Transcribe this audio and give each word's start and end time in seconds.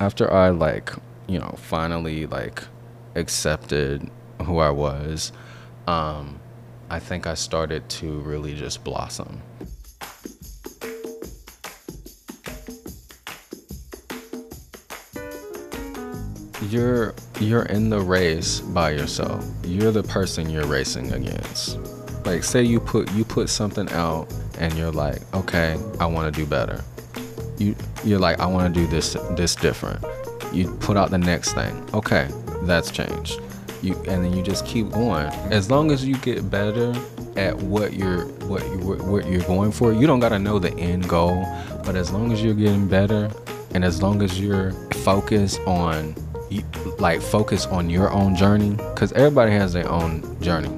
after 0.00 0.32
I 0.32 0.50
like, 0.50 0.92
you 1.26 1.38
know, 1.38 1.54
finally 1.58 2.26
like 2.26 2.62
accepted 3.14 4.08
who 4.44 4.58
I 4.58 4.70
was, 4.70 5.32
um, 5.86 6.40
I 6.90 6.98
think 6.98 7.26
I 7.26 7.34
started 7.34 7.88
to 7.90 8.20
really 8.20 8.54
just 8.54 8.84
blossom. 8.84 9.42
You're 16.70 17.14
you're 17.40 17.64
in 17.64 17.88
the 17.88 18.00
race 18.00 18.60
by 18.60 18.90
yourself. 18.90 19.44
You're 19.64 19.92
the 19.92 20.02
person 20.02 20.50
you're 20.50 20.66
racing 20.66 21.12
against. 21.12 21.78
Like 22.26 22.44
say 22.44 22.62
you 22.62 22.80
put 22.80 23.10
you 23.12 23.24
put 23.24 23.48
something 23.48 23.88
out 23.90 24.32
and 24.58 24.74
you're 24.74 24.92
like, 24.92 25.22
"Okay, 25.34 25.78
I 25.98 26.06
want 26.06 26.34
to 26.34 26.40
do 26.40 26.46
better." 26.46 26.84
You 27.58 27.74
you're 28.04 28.18
like, 28.18 28.40
"I 28.40 28.46
want 28.46 28.72
to 28.72 28.80
do 28.80 28.86
this 28.86 29.16
this 29.36 29.54
different." 29.54 30.04
You 30.52 30.72
put 30.80 30.96
out 30.96 31.10
the 31.10 31.18
next 31.18 31.52
thing. 31.52 31.84
Okay, 31.92 32.28
that's 32.62 32.90
changed. 32.90 33.40
You 33.82 33.94
and 34.08 34.24
then 34.24 34.32
you 34.32 34.42
just 34.42 34.66
keep 34.66 34.90
going. 34.90 35.26
As 35.50 35.70
long 35.70 35.90
as 35.90 36.04
you 36.04 36.16
get 36.18 36.50
better 36.50 36.94
at 37.36 37.56
what 37.56 37.92
you're 37.92 38.26
what 38.46 38.62
you 38.68 38.78
what 38.78 39.26
you're 39.26 39.42
going 39.42 39.72
for, 39.72 39.92
you 39.92 40.06
don't 40.06 40.20
got 40.20 40.30
to 40.30 40.38
know 40.38 40.58
the 40.58 40.74
end 40.74 41.08
goal, 41.08 41.44
but 41.84 41.96
as 41.96 42.10
long 42.10 42.32
as 42.32 42.42
you're 42.42 42.54
getting 42.54 42.88
better 42.88 43.30
and 43.74 43.84
as 43.84 44.02
long 44.02 44.22
as 44.22 44.40
you're 44.40 44.72
focused 45.04 45.60
on 45.60 46.14
like 46.98 47.20
focus 47.20 47.66
on 47.66 47.90
your 47.90 48.10
own 48.10 48.34
journey 48.34 48.70
because 48.70 49.12
everybody 49.12 49.52
has 49.52 49.72
their 49.72 49.88
own 49.88 50.40
journey 50.40 50.70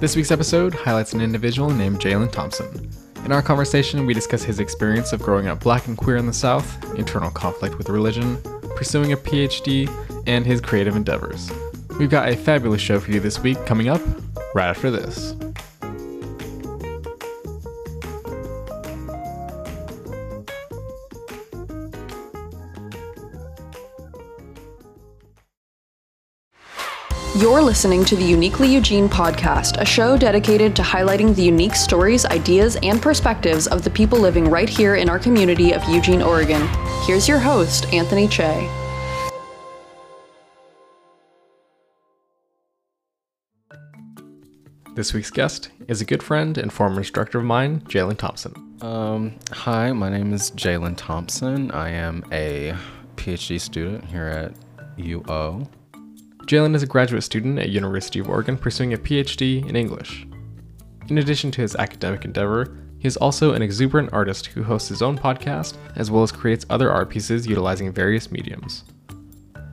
This 0.00 0.16
week's 0.16 0.32
episode 0.32 0.74
highlights 0.74 1.12
an 1.12 1.20
individual 1.20 1.70
named 1.70 2.00
Jalen 2.00 2.30
Thompson. 2.30 2.90
In 3.24 3.32
our 3.32 3.40
conversation, 3.40 4.04
we 4.04 4.12
discuss 4.12 4.42
his 4.42 4.60
experience 4.60 5.12
of 5.12 5.22
growing 5.22 5.46
up 5.46 5.60
black 5.60 5.86
and 5.86 5.96
queer 5.96 6.16
in 6.16 6.26
the 6.26 6.32
South, 6.32 6.76
internal 6.98 7.30
conflict 7.30 7.78
with 7.78 7.88
religion, 7.88 8.36
pursuing 8.76 9.12
a 9.12 9.16
PhD, 9.16 9.88
and 10.26 10.44
his 10.44 10.60
creative 10.60 10.96
endeavors. 10.96 11.50
We've 11.98 12.10
got 12.10 12.28
a 12.28 12.36
fabulous 12.36 12.82
show 12.82 13.00
for 13.00 13.12
you 13.12 13.20
this 13.20 13.38
week 13.38 13.64
coming 13.66 13.88
up 13.88 14.02
right 14.54 14.68
after 14.68 14.90
this. 14.90 15.34
You're 27.44 27.60
listening 27.60 28.06
to 28.06 28.16
the 28.16 28.24
Uniquely 28.24 28.72
Eugene 28.72 29.06
podcast, 29.06 29.78
a 29.78 29.84
show 29.84 30.16
dedicated 30.16 30.74
to 30.76 30.82
highlighting 30.82 31.36
the 31.36 31.42
unique 31.42 31.74
stories, 31.74 32.24
ideas, 32.24 32.78
and 32.82 33.02
perspectives 33.02 33.66
of 33.66 33.84
the 33.84 33.90
people 33.90 34.18
living 34.18 34.46
right 34.46 34.66
here 34.66 34.94
in 34.94 35.10
our 35.10 35.18
community 35.18 35.72
of 35.72 35.86
Eugene, 35.86 36.22
Oregon. 36.22 36.66
Here's 37.02 37.28
your 37.28 37.38
host, 37.38 37.84
Anthony 37.92 38.28
Che. 38.28 38.66
This 44.94 45.12
week's 45.12 45.30
guest 45.30 45.68
is 45.86 46.00
a 46.00 46.06
good 46.06 46.22
friend 46.22 46.56
and 46.56 46.72
former 46.72 47.00
instructor 47.00 47.40
of 47.40 47.44
mine, 47.44 47.80
Jalen 47.80 48.16
Thompson. 48.16 48.54
Um, 48.80 49.38
hi, 49.52 49.92
my 49.92 50.08
name 50.08 50.32
is 50.32 50.50
Jalen 50.52 50.94
Thompson. 50.96 51.70
I 51.72 51.90
am 51.90 52.24
a 52.32 52.74
PhD 53.16 53.60
student 53.60 54.06
here 54.06 54.28
at 54.28 54.54
UO. 54.96 55.68
Jalen 56.54 56.76
is 56.76 56.84
a 56.84 56.86
graduate 56.86 57.24
student 57.24 57.58
at 57.58 57.70
University 57.70 58.20
of 58.20 58.28
Oregon 58.28 58.56
pursuing 58.56 58.94
a 58.94 58.96
PhD 58.96 59.68
in 59.68 59.74
English. 59.74 60.24
In 61.08 61.18
addition 61.18 61.50
to 61.50 61.60
his 61.60 61.74
academic 61.74 62.24
endeavor, 62.24 62.78
he 63.00 63.08
is 63.08 63.16
also 63.16 63.54
an 63.54 63.60
exuberant 63.60 64.12
artist 64.12 64.46
who 64.46 64.62
hosts 64.62 64.88
his 64.88 65.02
own 65.02 65.18
podcast 65.18 65.76
as 65.96 66.12
well 66.12 66.22
as 66.22 66.30
creates 66.30 66.64
other 66.70 66.92
art 66.92 67.10
pieces 67.10 67.44
utilizing 67.44 67.90
various 67.90 68.30
mediums. 68.30 68.84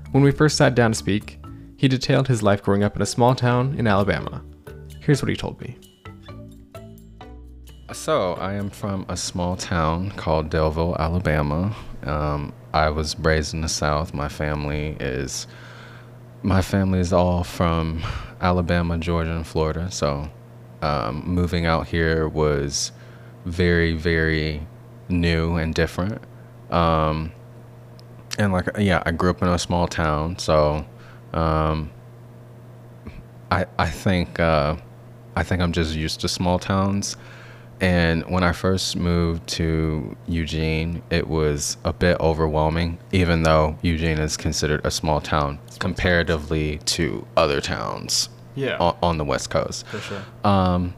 When 0.10 0.24
we 0.24 0.32
first 0.32 0.58
sat 0.58 0.74
down 0.74 0.94
to 0.94 0.98
speak, 0.98 1.38
he 1.78 1.88
detailed 1.88 2.28
his 2.28 2.42
life 2.42 2.64
growing 2.64 2.82
up 2.82 2.96
in 2.96 3.04
a 3.04 3.06
small 3.06 3.36
town 3.36 3.76
in 3.78 3.86
Alabama. 3.86 4.44
Here's 5.02 5.22
what 5.22 5.30
he 5.30 5.36
told 5.36 5.62
me. 5.62 5.78
So, 7.94 8.34
I 8.34 8.54
am 8.54 8.72
from 8.72 9.06
a 9.08 9.18
small 9.18 9.56
town 9.56 10.10
called 10.14 10.50
Daleville, 10.50 10.98
Alabama. 10.98 11.76
Um, 12.02 12.52
I 12.74 12.90
was 12.90 13.20
raised 13.20 13.54
in 13.54 13.62
the 13.62 13.70
South. 13.70 14.16
My 14.16 14.30
family 14.30 14.98
is 15.00 15.46
my 16.44 16.62
family 16.62 17.00
is 17.00 17.14
all 17.14 17.44
from 17.44 18.02
Alabama, 18.40 18.98
Georgia, 18.98 19.36
and 19.36 19.46
Florida. 19.46 19.92
So, 19.92 20.30
um, 20.82 21.24
moving 21.26 21.66
out 21.66 21.88
here 21.88 22.28
was 22.28 22.92
very, 23.46 23.94
very 23.94 24.66
new 25.10 25.56
and 25.56 25.74
different. 25.74 26.22
Um, 26.72 27.32
and 28.40 28.54
like, 28.54 28.70
yeah, 28.78 29.04
I 29.06 29.12
grew 29.12 29.30
up 29.30 29.42
in 29.42 29.48
a 29.48 29.60
small 29.60 29.88
town, 29.88 30.38
so 30.40 30.86
um, 31.34 31.92
I 33.52 33.66
I 33.78 33.90
think 33.90 34.40
uh, 34.40 34.78
I 35.36 35.44
think 35.44 35.62
I'm 35.62 35.74
just 35.74 35.96
used 35.96 36.22
to 36.22 36.30
small 36.30 36.58
towns. 36.58 37.18
And 37.82 38.24
when 38.30 38.44
I 38.44 38.52
first 38.52 38.96
moved 38.96 39.48
to 39.50 40.16
Eugene, 40.28 41.02
it 41.10 41.28
was 41.28 41.78
a 41.84 41.92
bit 41.92 42.20
overwhelming, 42.20 43.00
even 43.12 43.42
though 43.44 43.76
Eugene 43.82 44.20
is 44.20 44.38
considered 44.38 44.86
a 44.86 44.92
small 44.92 45.20
town 45.20 45.58
comparatively 45.80 46.78
to 46.86 47.26
other 47.36 47.60
towns 47.60 48.30
Yeah. 48.54 48.78
on, 48.78 48.96
on 49.02 49.18
the 49.18 49.26
West 49.26 49.50
Coast. 49.50 49.88
For 49.88 49.98
sure. 50.00 50.22
Um, 50.44 50.94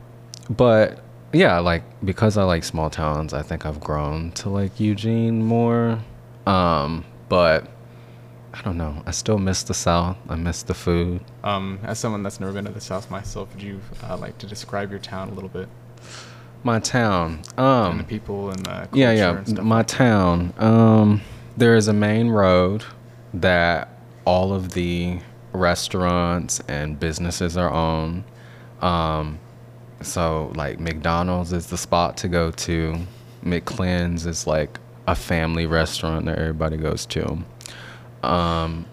but 0.50 1.00
yeah, 1.32 1.60
like 1.60 1.84
because 2.04 2.38
I 2.38 2.44
like 2.44 2.66
small 2.66 2.90
towns, 2.90 3.34
I 3.34 3.42
think 3.44 3.66
I've 3.66 3.80
grown 3.80 4.32
to 4.34 4.50
like 4.50 4.78
Eugene 4.80 5.42
more. 5.42 6.00
Um, 6.46 7.06
but 7.30 7.66
I 8.54 8.62
don't 8.62 8.78
know. 8.78 9.02
I 9.06 9.12
still 9.12 9.38
miss 9.40 9.64
the 9.64 9.74
South. 9.74 10.18
I 10.28 10.36
miss 10.36 10.64
the 10.64 10.74
food. 10.74 11.22
Um, 11.46 11.80
as 11.84 11.98
someone 11.98 12.24
that's 12.24 12.42
never 12.42 12.52
been 12.52 12.66
to 12.66 12.72
the 12.72 12.82
South 12.82 13.10
myself, 13.10 13.54
would 13.54 13.64
you 13.64 13.80
uh, 14.04 14.18
like 14.18 14.38
to 14.40 14.48
describe 14.48 14.92
your 14.92 15.00
town 15.00 15.30
a 15.30 15.34
little 15.34 15.50
bit? 15.50 15.70
My 16.64 16.80
town. 16.80 17.42
and 17.58 17.58
the 17.58 17.62
Um, 17.62 18.06
people 18.06 18.50
and 18.50 18.66
the 18.66 18.88
yeah, 18.94 19.12
yeah. 19.12 19.38
and 19.38 19.64
My 19.64 19.84
town. 19.84 20.54
Um, 20.58 21.22
there 21.58 21.76
is 21.76 21.88
a 21.88 21.94
main 21.94 22.30
road 22.30 22.84
that 23.34 23.90
all 24.26 24.54
of 24.54 24.70
the 24.74 25.20
restaurants 25.52 26.62
and 26.68 27.00
businesses 27.00 27.58
are 27.58 27.70
on. 27.70 28.24
Um, 28.82 29.40
so 30.02 30.52
like 30.56 30.80
McDonald's 30.80 31.54
is 31.54 31.68
the 31.68 31.78
spot 31.78 32.18
to 32.18 32.28
go 32.28 32.52
to. 32.52 32.98
McClinn's 33.44 34.26
is 34.26 34.48
like 34.48 34.80
a 35.08 35.16
family 35.16 35.66
restaurant 35.66 36.26
that 36.26 36.38
everybody 36.40 36.78
goes 36.78 37.06
to. 37.08 37.40
Um, 38.24 38.86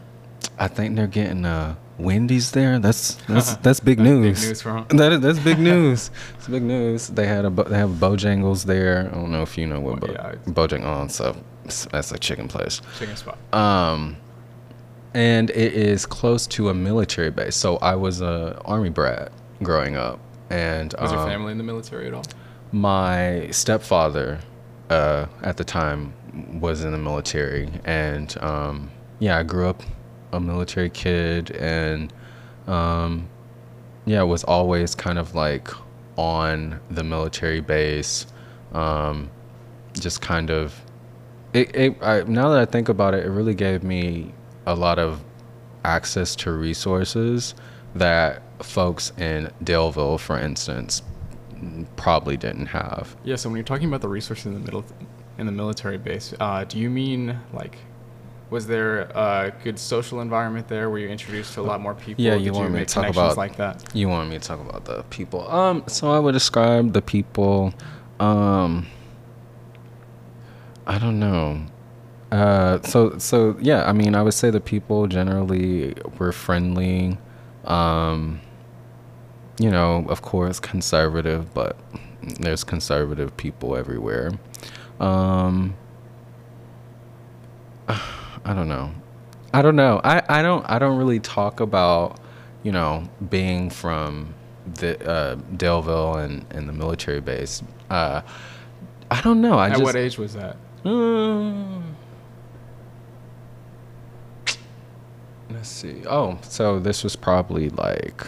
I 0.58 0.66
think 0.68 0.96
they're 0.96 1.06
getting 1.06 1.44
uh 1.44 1.76
Wendy's 2.00 2.50
there. 2.52 2.78
That's 2.78 3.14
that's 3.28 3.54
that's 3.56 3.80
big 3.80 3.98
That's 3.98 4.08
big 4.08 4.20
news. 4.22 4.46
news 4.46 4.62
for. 4.62 4.84
That 5.00 5.12
is 5.12 5.20
that's 5.20 5.38
big 5.38 5.58
news. 5.58 6.10
It's 6.36 6.48
big 6.48 6.62
news. 6.62 7.08
They 7.08 7.26
had 7.26 7.44
a 7.44 7.50
they 7.50 7.76
have 7.78 7.90
Bojangles 7.90 8.64
there. 8.64 9.08
I 9.12 9.14
don't 9.14 9.30
know 9.30 9.42
if 9.42 9.56
you 9.58 9.66
know 9.66 9.80
what 9.80 10.02
Oh, 10.02 10.06
Bo- 10.06 10.12
yeah, 10.12 10.34
Bojangles. 10.46 11.20
Oh, 11.20 11.34
so 11.68 11.88
that's 11.92 12.12
a 12.12 12.18
chicken 12.18 12.48
place. 12.48 12.80
Chicken 12.98 13.16
spot. 13.16 13.38
Um, 13.54 14.16
and 15.14 15.50
it 15.50 15.72
is 15.74 16.06
close 16.06 16.46
to 16.48 16.68
a 16.68 16.74
military 16.74 17.30
base. 17.30 17.56
So 17.56 17.76
I 17.78 17.94
was 17.96 18.20
a 18.20 18.60
army 18.64 18.90
brat 18.90 19.32
growing 19.62 19.96
up, 19.96 20.20
and 20.50 20.94
Was 21.00 21.10
your 21.12 21.20
um, 21.20 21.28
family 21.28 21.52
in 21.52 21.58
the 21.58 21.64
military 21.64 22.06
at 22.08 22.14
all? 22.14 22.24
my 22.72 23.48
stepfather 23.50 24.38
uh, 24.90 25.26
at 25.42 25.56
the 25.56 25.64
time 25.64 26.12
was 26.60 26.84
in 26.84 26.92
the 26.92 26.98
military 26.98 27.68
and 27.84 28.36
um, 28.40 28.88
yeah 29.18 29.36
i 29.38 29.42
grew 29.42 29.68
up 29.68 29.82
a 30.32 30.40
military 30.40 30.90
kid 30.90 31.50
and 31.52 32.12
um, 32.66 33.28
yeah 34.06 34.22
was 34.22 34.44
always 34.44 34.94
kind 34.94 35.18
of 35.18 35.34
like 35.34 35.68
on 36.16 36.80
the 36.90 37.04
military 37.04 37.60
base 37.60 38.26
um, 38.72 39.30
just 39.98 40.20
kind 40.20 40.50
of 40.50 40.80
it, 41.52 41.74
it 41.74 41.96
I, 42.02 42.22
now 42.22 42.50
that 42.50 42.60
i 42.60 42.64
think 42.64 42.88
about 42.88 43.14
it 43.14 43.26
it 43.26 43.30
really 43.30 43.54
gave 43.54 43.82
me 43.82 44.32
a 44.66 44.74
lot 44.74 44.98
of 44.98 45.20
access 45.84 46.36
to 46.36 46.52
resources 46.52 47.54
that 47.94 48.42
folks 48.62 49.12
in 49.18 49.50
Daleville, 49.64 50.18
for 50.20 50.38
instance, 50.38 51.02
probably 51.96 52.36
didn't 52.36 52.66
have. 52.66 53.16
Yeah. 53.24 53.36
So 53.36 53.48
when 53.48 53.56
you're 53.56 53.64
talking 53.64 53.88
about 53.88 54.00
the 54.00 54.08
resources 54.08 54.46
in 54.46 54.54
the 54.54 54.60
middle, 54.60 54.84
in 55.38 55.46
the 55.46 55.52
military 55.52 55.98
base, 55.98 56.34
uh, 56.40 56.64
do 56.64 56.78
you 56.78 56.90
mean 56.90 57.38
like, 57.52 57.78
was 58.50 58.66
there 58.66 59.02
a 59.02 59.52
good 59.62 59.78
social 59.78 60.20
environment 60.20 60.68
there? 60.68 60.90
Were 60.90 60.98
you 60.98 61.08
introduced 61.08 61.54
to 61.54 61.60
a 61.60 61.62
lot 61.62 61.80
more 61.80 61.94
people? 61.94 62.22
Yeah, 62.22 62.34
Did 62.34 62.46
you 62.46 62.52
want 62.52 62.72
me 62.72 62.80
make 62.80 62.88
to 62.88 62.94
talk 62.94 63.08
about 63.08 63.36
like 63.36 63.56
that? 63.56 63.94
You 63.94 64.08
wanted 64.08 64.30
me 64.30 64.38
to 64.38 64.46
talk 64.46 64.60
about 64.60 64.84
the 64.84 65.04
people. 65.04 65.48
Um, 65.50 65.84
so 65.86 66.10
I 66.10 66.18
would 66.18 66.32
describe 66.32 66.92
the 66.92 67.02
people. 67.02 67.72
Um, 68.18 68.86
I 70.86 70.98
don't 70.98 71.20
know. 71.20 71.64
Uh, 72.32 72.80
so 72.82 73.18
so 73.18 73.56
yeah, 73.60 73.88
I 73.88 73.92
mean, 73.92 74.14
I 74.14 74.22
would 74.22 74.34
say 74.34 74.50
the 74.50 74.60
people 74.60 75.06
generally 75.06 75.94
were 76.18 76.32
friendly. 76.32 77.18
Um, 77.64 78.40
you 79.58 79.70
know, 79.70 80.06
of 80.08 80.22
course, 80.22 80.58
conservative, 80.58 81.52
but 81.54 81.76
there's 82.40 82.64
conservative 82.64 83.36
people 83.36 83.76
everywhere. 83.76 84.32
Um, 84.98 85.76
I 88.44 88.54
don't 88.54 88.68
know. 88.68 88.90
I 89.52 89.62
don't 89.62 89.76
know. 89.76 90.00
I, 90.04 90.22
I 90.28 90.42
don't 90.42 90.64
I 90.68 90.78
don't 90.78 90.96
really 90.98 91.20
talk 91.20 91.60
about, 91.60 92.18
you 92.62 92.72
know, 92.72 93.04
being 93.28 93.68
from 93.70 94.34
the 94.74 95.08
uh, 95.08 95.36
Daleville 95.56 96.24
and, 96.24 96.44
and 96.50 96.68
the 96.68 96.72
military 96.72 97.20
base. 97.20 97.62
Uh, 97.88 98.22
I 99.10 99.20
don't 99.22 99.40
know. 99.40 99.58
I 99.58 99.66
At 99.66 99.72
just 99.72 99.82
what 99.82 99.96
age 99.96 100.18
was 100.18 100.34
that? 100.34 100.56
Mm. 100.84 101.82
let's 105.50 105.68
see. 105.68 106.02
Oh, 106.08 106.38
so 106.42 106.78
this 106.78 107.02
was 107.04 107.16
probably 107.16 107.68
like 107.70 108.26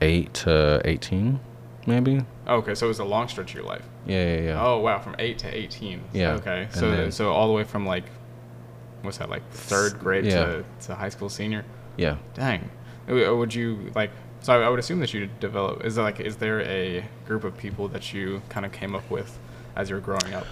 eight 0.00 0.32
to 0.34 0.80
eighteen, 0.84 1.40
maybe. 1.86 2.24
Oh, 2.46 2.56
okay, 2.56 2.74
so 2.74 2.86
it 2.86 2.88
was 2.88 2.98
a 3.00 3.04
long 3.04 3.28
stretch 3.28 3.50
of 3.50 3.54
your 3.56 3.64
life. 3.64 3.84
Yeah, 4.06 4.36
yeah, 4.36 4.40
yeah. 4.42 4.64
Oh 4.66 4.78
wow, 4.78 4.98
from 5.00 5.16
eight 5.18 5.38
to 5.38 5.48
eighteen. 5.54 6.02
Yeah, 6.12 6.34
Okay, 6.34 6.62
and 6.64 6.74
so 6.74 6.90
then- 6.90 7.12
so 7.12 7.32
all 7.32 7.48
the 7.48 7.54
way 7.54 7.64
from 7.64 7.86
like, 7.86 8.04
what's 9.04 9.18
that 9.18 9.30
like 9.30 9.48
third 9.50 9.98
grade 10.00 10.24
Yeah. 10.26 10.44
to, 10.46 10.64
to 10.86 10.94
high 10.94 11.08
school 11.10 11.28
senior? 11.28 11.64
Yeah. 11.96 12.16
Dang. 12.34 12.70
Uh, 13.08 13.34
Would 13.36 13.54
you 13.54 13.90
like? 13.94 14.10
So 14.40 14.60
I 14.60 14.68
would 14.68 14.78
assume 14.78 15.00
that 15.00 15.14
you 15.14 15.28
develop. 15.40 15.84
Is 15.84 15.94
there 15.94 16.04
like 16.04 16.20
is 16.20 16.36
there 16.36 16.60
a 16.62 17.04
group 17.26 17.44
of 17.44 17.56
people 17.56 17.88
that 17.88 18.12
you 18.12 18.42
kind 18.48 18.66
of 18.66 18.72
came 18.72 18.94
up 18.94 19.08
with 19.10 19.38
as 19.76 19.88
you 19.88 19.94
were 19.96 20.00
growing 20.02 20.34
up? 20.34 20.46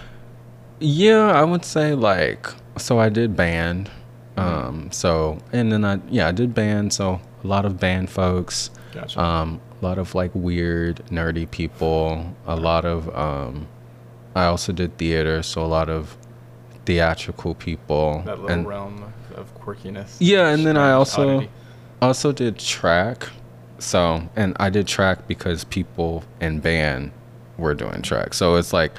Yeah, 0.79 1.31
I 1.31 1.43
would 1.43 1.63
say 1.65 1.93
like 1.93 2.47
so 2.77 2.99
I 2.99 3.09
did 3.09 3.35
band. 3.35 3.89
Um 4.37 4.91
so 4.91 5.37
and 5.51 5.71
then 5.71 5.85
I 5.85 5.99
yeah, 6.09 6.27
I 6.27 6.31
did 6.31 6.53
band, 6.55 6.91
so 6.93 7.21
a 7.43 7.47
lot 7.47 7.65
of 7.65 7.79
band 7.79 8.09
folks. 8.09 8.71
Gotcha. 8.93 9.19
Um 9.21 9.61
a 9.81 9.85
lot 9.85 9.97
of 9.99 10.15
like 10.15 10.31
weird 10.33 10.97
nerdy 11.11 11.49
people, 11.49 12.35
a 12.47 12.55
lot 12.55 12.85
of 12.85 13.13
um 13.15 13.67
I 14.35 14.45
also 14.45 14.73
did 14.73 14.97
theater, 14.97 15.43
so 15.43 15.63
a 15.63 15.67
lot 15.67 15.89
of 15.89 16.17
theatrical 16.85 17.55
people. 17.55 18.21
that 18.25 18.39
little 18.39 18.49
and 18.49 18.67
realm 18.67 19.13
of, 19.35 19.53
quirkiness. 19.59 20.17
Yeah, 20.19 20.49
and 20.49 20.65
then 20.65 20.77
I 20.77 20.91
also 20.91 21.37
oddity. 21.37 21.51
also 22.01 22.31
did 22.31 22.59
track. 22.59 23.29
So, 23.79 24.21
and 24.35 24.55
I 24.59 24.69
did 24.69 24.87
track 24.87 25.27
because 25.27 25.63
people 25.63 26.23
in 26.39 26.59
band 26.59 27.11
were 27.57 27.73
doing 27.73 28.01
track. 28.01 28.33
So 28.33 28.55
it's 28.55 28.73
like, 28.73 28.91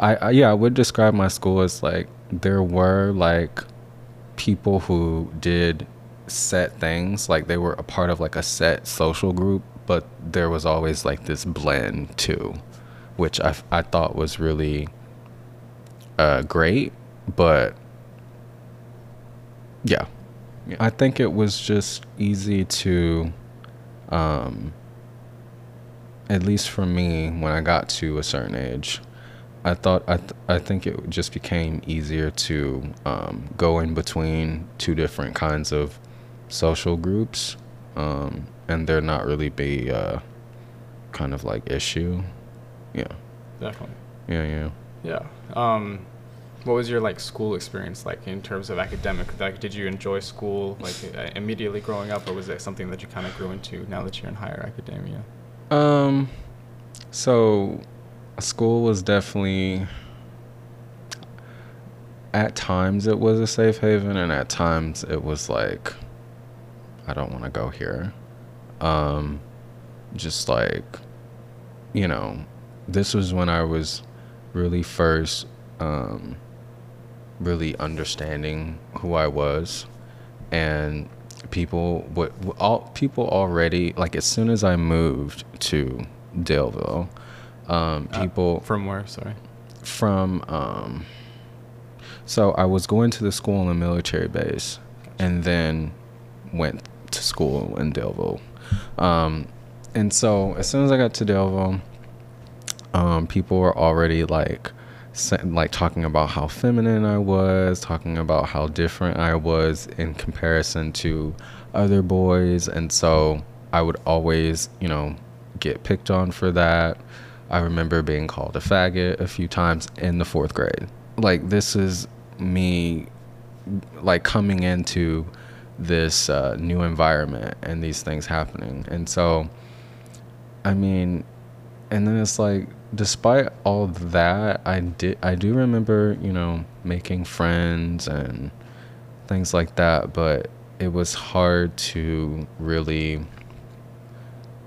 I, 0.00 0.16
I 0.16 0.30
yeah, 0.30 0.50
I 0.50 0.54
would 0.54 0.74
describe 0.74 1.14
my 1.14 1.28
school 1.28 1.60
as 1.60 1.82
like 1.82 2.08
there 2.30 2.62
were 2.62 3.12
like 3.12 3.62
people 4.36 4.80
who 4.80 5.30
did 5.40 5.86
set 6.26 6.78
things, 6.80 7.28
like 7.28 7.46
they 7.46 7.58
were 7.58 7.74
a 7.74 7.82
part 7.82 8.10
of 8.10 8.20
like 8.20 8.36
a 8.36 8.42
set 8.42 8.86
social 8.86 9.32
group, 9.32 9.62
but 9.86 10.06
there 10.24 10.48
was 10.48 10.64
always 10.64 11.04
like 11.04 11.24
this 11.24 11.44
blend 11.44 12.16
too, 12.16 12.54
which 13.16 13.40
I 13.40 13.54
I 13.70 13.82
thought 13.82 14.14
was 14.14 14.38
really 14.38 14.88
uh, 16.18 16.42
great, 16.42 16.92
but 17.36 17.74
yeah. 19.84 20.06
Yeah. 20.66 20.76
I 20.80 20.88
think 20.90 21.20
it 21.20 21.32
was 21.32 21.60
just 21.60 22.04
easy 22.18 22.64
to, 22.64 23.32
um, 24.08 24.72
at 26.30 26.42
least 26.42 26.70
for 26.70 26.86
me, 26.86 27.28
when 27.28 27.52
I 27.52 27.60
got 27.60 27.88
to 27.90 28.16
a 28.16 28.22
certain 28.22 28.54
age, 28.54 29.02
I 29.62 29.74
thought 29.74 30.04
I 30.06 30.16
th- 30.18 30.32
I 30.48 30.58
think 30.58 30.86
it 30.86 31.08
just 31.08 31.32
became 31.32 31.82
easier 31.86 32.30
to 32.30 32.82
um, 33.04 33.48
go 33.56 33.78
in 33.78 33.94
between 33.94 34.68
two 34.78 34.94
different 34.94 35.34
kinds 35.34 35.72
of 35.72 35.98
social 36.48 36.96
groups, 36.96 37.56
um, 37.96 38.46
and 38.68 38.86
there 38.86 39.00
not 39.00 39.26
really 39.26 39.48
be 39.48 39.90
uh, 39.90 40.20
kind 41.12 41.32
of 41.34 41.44
like 41.44 41.70
issue. 41.70 42.22
Yeah, 42.94 43.08
definitely. 43.60 43.96
yeah, 44.28 44.44
yeah. 44.44 44.70
Yeah. 45.04 45.26
Um, 45.52 46.06
what 46.64 46.74
was 46.74 46.88
your 46.88 47.00
like 47.00 47.20
school 47.20 47.54
experience 47.54 48.06
like 48.06 48.26
in 48.26 48.42
terms 48.42 48.70
of 48.70 48.78
academic? 48.78 49.38
Like, 49.38 49.60
did 49.60 49.74
you 49.74 49.86
enjoy 49.86 50.20
school 50.20 50.76
like 50.80 50.94
uh, 51.14 51.30
immediately 51.36 51.80
growing 51.80 52.10
up, 52.10 52.26
or 52.26 52.32
was 52.32 52.48
it 52.48 52.60
something 52.60 52.90
that 52.90 53.02
you 53.02 53.08
kind 53.08 53.26
of 53.26 53.36
grew 53.36 53.50
into 53.50 53.88
now 53.88 54.02
that 54.02 54.20
you're 54.20 54.28
in 54.28 54.34
higher 54.34 54.64
academia? 54.66 55.22
Um, 55.70 56.28
so 57.10 57.80
school 58.40 58.82
was 58.82 59.02
definitely 59.02 59.86
at 62.32 62.56
times 62.56 63.06
it 63.06 63.18
was 63.18 63.38
a 63.40 63.46
safe 63.46 63.78
haven, 63.78 64.16
and 64.16 64.32
at 64.32 64.48
times 64.48 65.04
it 65.04 65.22
was 65.22 65.50
like 65.50 65.92
I 67.06 67.12
don't 67.12 67.30
want 67.30 67.44
to 67.44 67.50
go 67.50 67.68
here. 67.68 68.12
Um, 68.80 69.40
just 70.16 70.48
like 70.48 70.98
you 71.92 72.08
know, 72.08 72.42
this 72.88 73.12
was 73.12 73.34
when 73.34 73.50
I 73.50 73.62
was 73.62 74.02
really 74.54 74.82
first 74.82 75.46
um 75.80 76.36
really 77.40 77.76
understanding 77.78 78.78
who 79.00 79.12
I 79.14 79.26
was 79.26 79.86
and 80.50 81.08
people 81.50 82.02
what 82.14 82.32
all 82.58 82.90
people 82.94 83.28
already 83.28 83.92
like 83.96 84.14
as 84.16 84.24
soon 84.24 84.48
as 84.48 84.64
I 84.64 84.76
moved 84.76 85.44
to 85.70 86.06
Daleville 86.38 87.08
um 87.68 88.08
Uh, 88.12 88.22
people 88.22 88.60
From 88.60 88.86
where? 88.86 89.06
Sorry. 89.06 89.34
from 89.82 90.42
um 90.48 91.04
so 92.26 92.52
I 92.52 92.64
was 92.64 92.86
going 92.86 93.10
to 93.10 93.24
the 93.24 93.32
school 93.32 93.60
in 93.62 93.68
the 93.68 93.74
military 93.74 94.28
base 94.28 94.78
and 95.18 95.44
then 95.44 95.92
went 96.52 96.88
to 97.10 97.22
school 97.22 97.76
in 97.78 97.92
Daleville. 97.92 98.40
Um 98.98 99.46
and 99.94 100.12
so 100.12 100.54
as 100.54 100.68
soon 100.68 100.84
as 100.84 100.90
I 100.92 100.96
got 100.96 101.12
to 101.14 101.24
Daleville, 101.26 101.80
um 102.94 103.26
people 103.26 103.58
were 103.58 103.76
already 103.76 104.24
like 104.24 104.72
like 105.44 105.70
talking 105.70 106.04
about 106.04 106.30
how 106.30 106.48
feminine 106.48 107.04
I 107.04 107.18
was, 107.18 107.78
talking 107.80 108.18
about 108.18 108.48
how 108.48 108.66
different 108.66 109.18
I 109.18 109.34
was 109.36 109.86
in 109.98 110.14
comparison 110.14 110.92
to 110.94 111.34
other 111.72 112.02
boys 112.02 112.66
and 112.68 112.90
so 112.90 113.42
I 113.72 113.82
would 113.82 113.96
always, 114.06 114.68
you 114.80 114.88
know, 114.88 115.14
get 115.60 115.82
picked 115.84 116.10
on 116.10 116.30
for 116.30 116.50
that. 116.52 116.98
I 117.50 117.58
remember 117.60 118.02
being 118.02 118.26
called 118.26 118.56
a 118.56 118.60
faggot 118.60 119.20
a 119.20 119.28
few 119.28 119.46
times 119.46 119.86
in 119.98 120.18
the 120.18 120.24
4th 120.24 120.54
grade. 120.54 120.88
Like 121.16 121.48
this 121.48 121.76
is 121.76 122.08
me 122.38 123.06
like 124.02 124.24
coming 124.24 124.62
into 124.62 125.26
this 125.78 126.28
uh, 126.28 126.56
new 126.56 126.82
environment 126.82 127.56
and 127.62 127.82
these 127.82 128.02
things 128.02 128.26
happening. 128.26 128.84
And 128.88 129.08
so 129.08 129.48
I 130.64 130.74
mean, 130.74 131.24
and 131.90 132.06
then 132.06 132.16
it's 132.16 132.38
like 132.38 132.68
despite 132.94 133.48
all 133.64 133.86
that, 133.86 134.60
I 134.64 134.80
did 134.80 135.18
I 135.22 135.34
do 135.34 135.54
remember, 135.54 136.16
you 136.20 136.32
know, 136.32 136.64
making 136.84 137.24
friends 137.24 138.08
and 138.08 138.50
things 139.26 139.54
like 139.54 139.76
that, 139.76 140.12
but 140.12 140.50
it 140.78 140.88
was 140.88 141.14
hard 141.14 141.76
to 141.76 142.46
really 142.58 143.24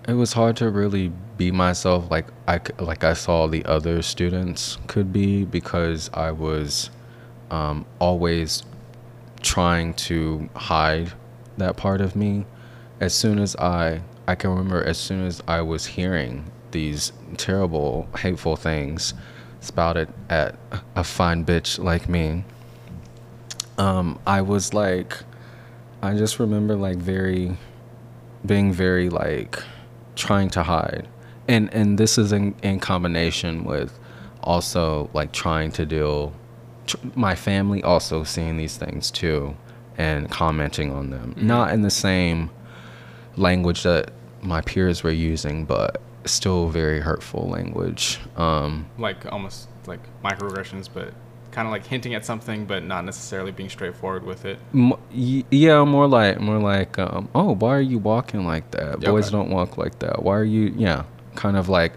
it 0.07 0.13
was 0.13 0.33
hard 0.33 0.55
to 0.57 0.69
really 0.69 1.11
be 1.37 1.51
myself 1.51 2.09
like 2.09 2.27
I 2.47 2.59
like 2.79 3.03
I 3.03 3.13
saw 3.13 3.47
the 3.47 3.63
other 3.65 4.01
students 4.01 4.77
could 4.87 5.11
be 5.11 5.45
because 5.45 6.09
I 6.13 6.31
was 6.31 6.89
um, 7.51 7.85
always 7.99 8.63
trying 9.41 9.93
to 9.93 10.49
hide 10.55 11.13
that 11.57 11.77
part 11.77 12.01
of 12.01 12.15
me. 12.15 12.45
As 12.99 13.13
soon 13.13 13.39
as 13.39 13.55
I 13.57 14.01
I 14.27 14.35
can 14.35 14.49
remember 14.49 14.83
as 14.83 14.97
soon 14.97 15.25
as 15.25 15.41
I 15.47 15.61
was 15.61 15.85
hearing 15.85 16.51
these 16.77 17.11
terrible 17.37 18.07
hateful 18.19 18.55
things 18.55 19.15
spouted 19.61 20.07
at 20.29 20.55
a 20.95 21.03
fine 21.03 21.43
bitch 21.43 21.83
like 21.83 22.07
me, 22.07 22.43
um, 23.79 24.19
I 24.27 24.41
was 24.41 24.73
like 24.73 25.17
I 26.01 26.15
just 26.15 26.39
remember 26.39 26.75
like 26.75 26.97
very 26.97 27.57
being 28.45 28.71
very 28.71 29.09
like 29.09 29.61
trying 30.15 30.49
to 30.51 30.63
hide. 30.63 31.07
And 31.47 31.73
and 31.73 31.97
this 31.97 32.17
is 32.17 32.31
in, 32.31 32.55
in 32.61 32.79
combination 32.79 33.63
with 33.63 33.97
also 34.43 35.09
like 35.13 35.31
trying 35.31 35.71
to 35.73 35.85
deal 35.85 36.33
tr- 36.85 36.97
my 37.15 37.35
family 37.35 37.81
also 37.83 38.23
seeing 38.23 38.57
these 38.57 38.77
things 38.77 39.09
too 39.09 39.55
and 39.97 40.29
commenting 40.29 40.91
on 40.91 41.09
them. 41.09 41.33
Not 41.37 41.71
in 41.71 41.81
the 41.81 41.89
same 41.89 42.51
language 43.35 43.83
that 43.83 44.11
my 44.41 44.61
peers 44.61 45.03
were 45.03 45.11
using 45.11 45.65
but 45.65 46.01
still 46.27 46.69
very 46.69 46.99
hurtful 46.99 47.47
language 47.49 48.19
um 48.35 48.85
Like 48.97 49.31
almost 49.31 49.69
like 49.87 49.99
microaggressions, 50.23 50.89
but 50.93 51.13
kind 51.51 51.67
of 51.67 51.71
like 51.71 51.85
hinting 51.85 52.13
at 52.13 52.25
something, 52.25 52.65
but 52.65 52.83
not 52.83 53.03
necessarily 53.05 53.51
being 53.51 53.69
straightforward 53.69 54.23
with 54.23 54.45
it. 54.45 54.59
M- 54.73 54.91
y- 55.11 55.43
yeah, 55.49 55.83
more 55.85 56.07
like 56.07 56.39
more 56.39 56.59
like 56.59 56.99
um, 56.99 57.29
oh, 57.33 57.55
why 57.55 57.75
are 57.75 57.81
you 57.81 57.97
walking 57.97 58.45
like 58.45 58.69
that? 58.71 59.01
Yeah, 59.01 59.09
Boys 59.09 59.27
okay. 59.27 59.31
don't 59.37 59.49
walk 59.49 59.77
like 59.77 59.99
that. 59.99 60.21
Why 60.23 60.35
are 60.37 60.43
you? 60.43 60.73
Yeah, 60.77 61.03
kind 61.35 61.57
of 61.57 61.69
like 61.69 61.93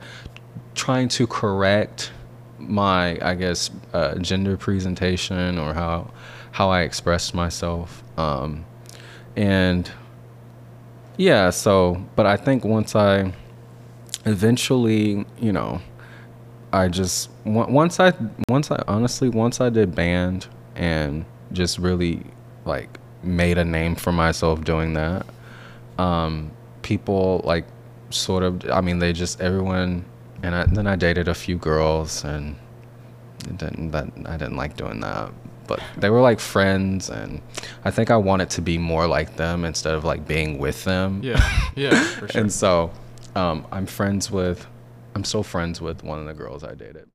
trying 0.74 1.08
to 1.08 1.26
correct 1.26 2.12
my, 2.58 3.18
I 3.20 3.34
guess, 3.34 3.70
uh, 3.92 4.14
gender 4.16 4.56
presentation 4.56 5.58
or 5.58 5.74
how 5.74 6.10
how 6.52 6.70
I 6.70 6.82
expressed 6.82 7.34
myself. 7.34 8.02
Um, 8.18 8.64
and 9.36 9.90
yeah, 11.16 11.50
so 11.50 12.02
but 12.16 12.26
I 12.26 12.36
think 12.36 12.64
once 12.64 12.96
I 12.96 13.32
eventually, 14.24 15.24
you 15.38 15.52
know, 15.52 15.80
I 16.72 16.88
just 16.88 17.30
once 17.44 17.98
I 17.98 18.12
once 18.48 18.70
I 18.70 18.82
honestly 18.86 19.28
once 19.28 19.60
I 19.60 19.70
did 19.70 19.94
band 19.94 20.46
and 20.76 21.24
just 21.52 21.78
really 21.78 22.22
like 22.64 22.98
made 23.22 23.58
a 23.58 23.64
name 23.64 23.96
for 23.96 24.12
myself 24.12 24.62
doing 24.64 24.94
that. 24.94 25.26
Um, 25.98 26.52
people 26.82 27.42
like 27.44 27.66
sort 28.10 28.42
of 28.42 28.68
I 28.70 28.80
mean 28.80 28.98
they 28.98 29.12
just 29.12 29.40
everyone 29.40 30.04
and 30.42 30.54
I, 30.54 30.64
then 30.64 30.86
I 30.86 30.96
dated 30.96 31.28
a 31.28 31.34
few 31.34 31.56
girls 31.56 32.24
and 32.24 32.56
it 33.46 33.58
didn't 33.58 33.90
that 33.90 34.08
I 34.26 34.36
didn't 34.36 34.56
like 34.56 34.76
doing 34.76 35.00
that. 35.00 35.32
But 35.66 35.80
they 35.96 36.10
were 36.10 36.20
like 36.20 36.40
friends 36.40 37.10
and 37.10 37.40
I 37.84 37.90
think 37.90 38.10
I 38.10 38.16
wanted 38.16 38.50
to 38.50 38.62
be 38.62 38.78
more 38.78 39.06
like 39.06 39.36
them 39.36 39.64
instead 39.64 39.94
of 39.94 40.04
like 40.04 40.26
being 40.26 40.58
with 40.58 40.84
them. 40.84 41.20
Yeah, 41.22 41.70
yeah, 41.76 42.02
for 42.02 42.28
sure. 42.30 42.40
And 42.40 42.52
so 42.52 42.90
um, 43.36 43.66
I'm 43.70 43.86
friends 43.86 44.30
with 44.30 44.66
I'm 45.14 45.24
still 45.24 45.42
friends 45.42 45.80
with 45.80 46.02
one 46.02 46.18
of 46.18 46.26
the 46.26 46.34
girls 46.34 46.64
I 46.64 46.74
dated. 46.74 47.08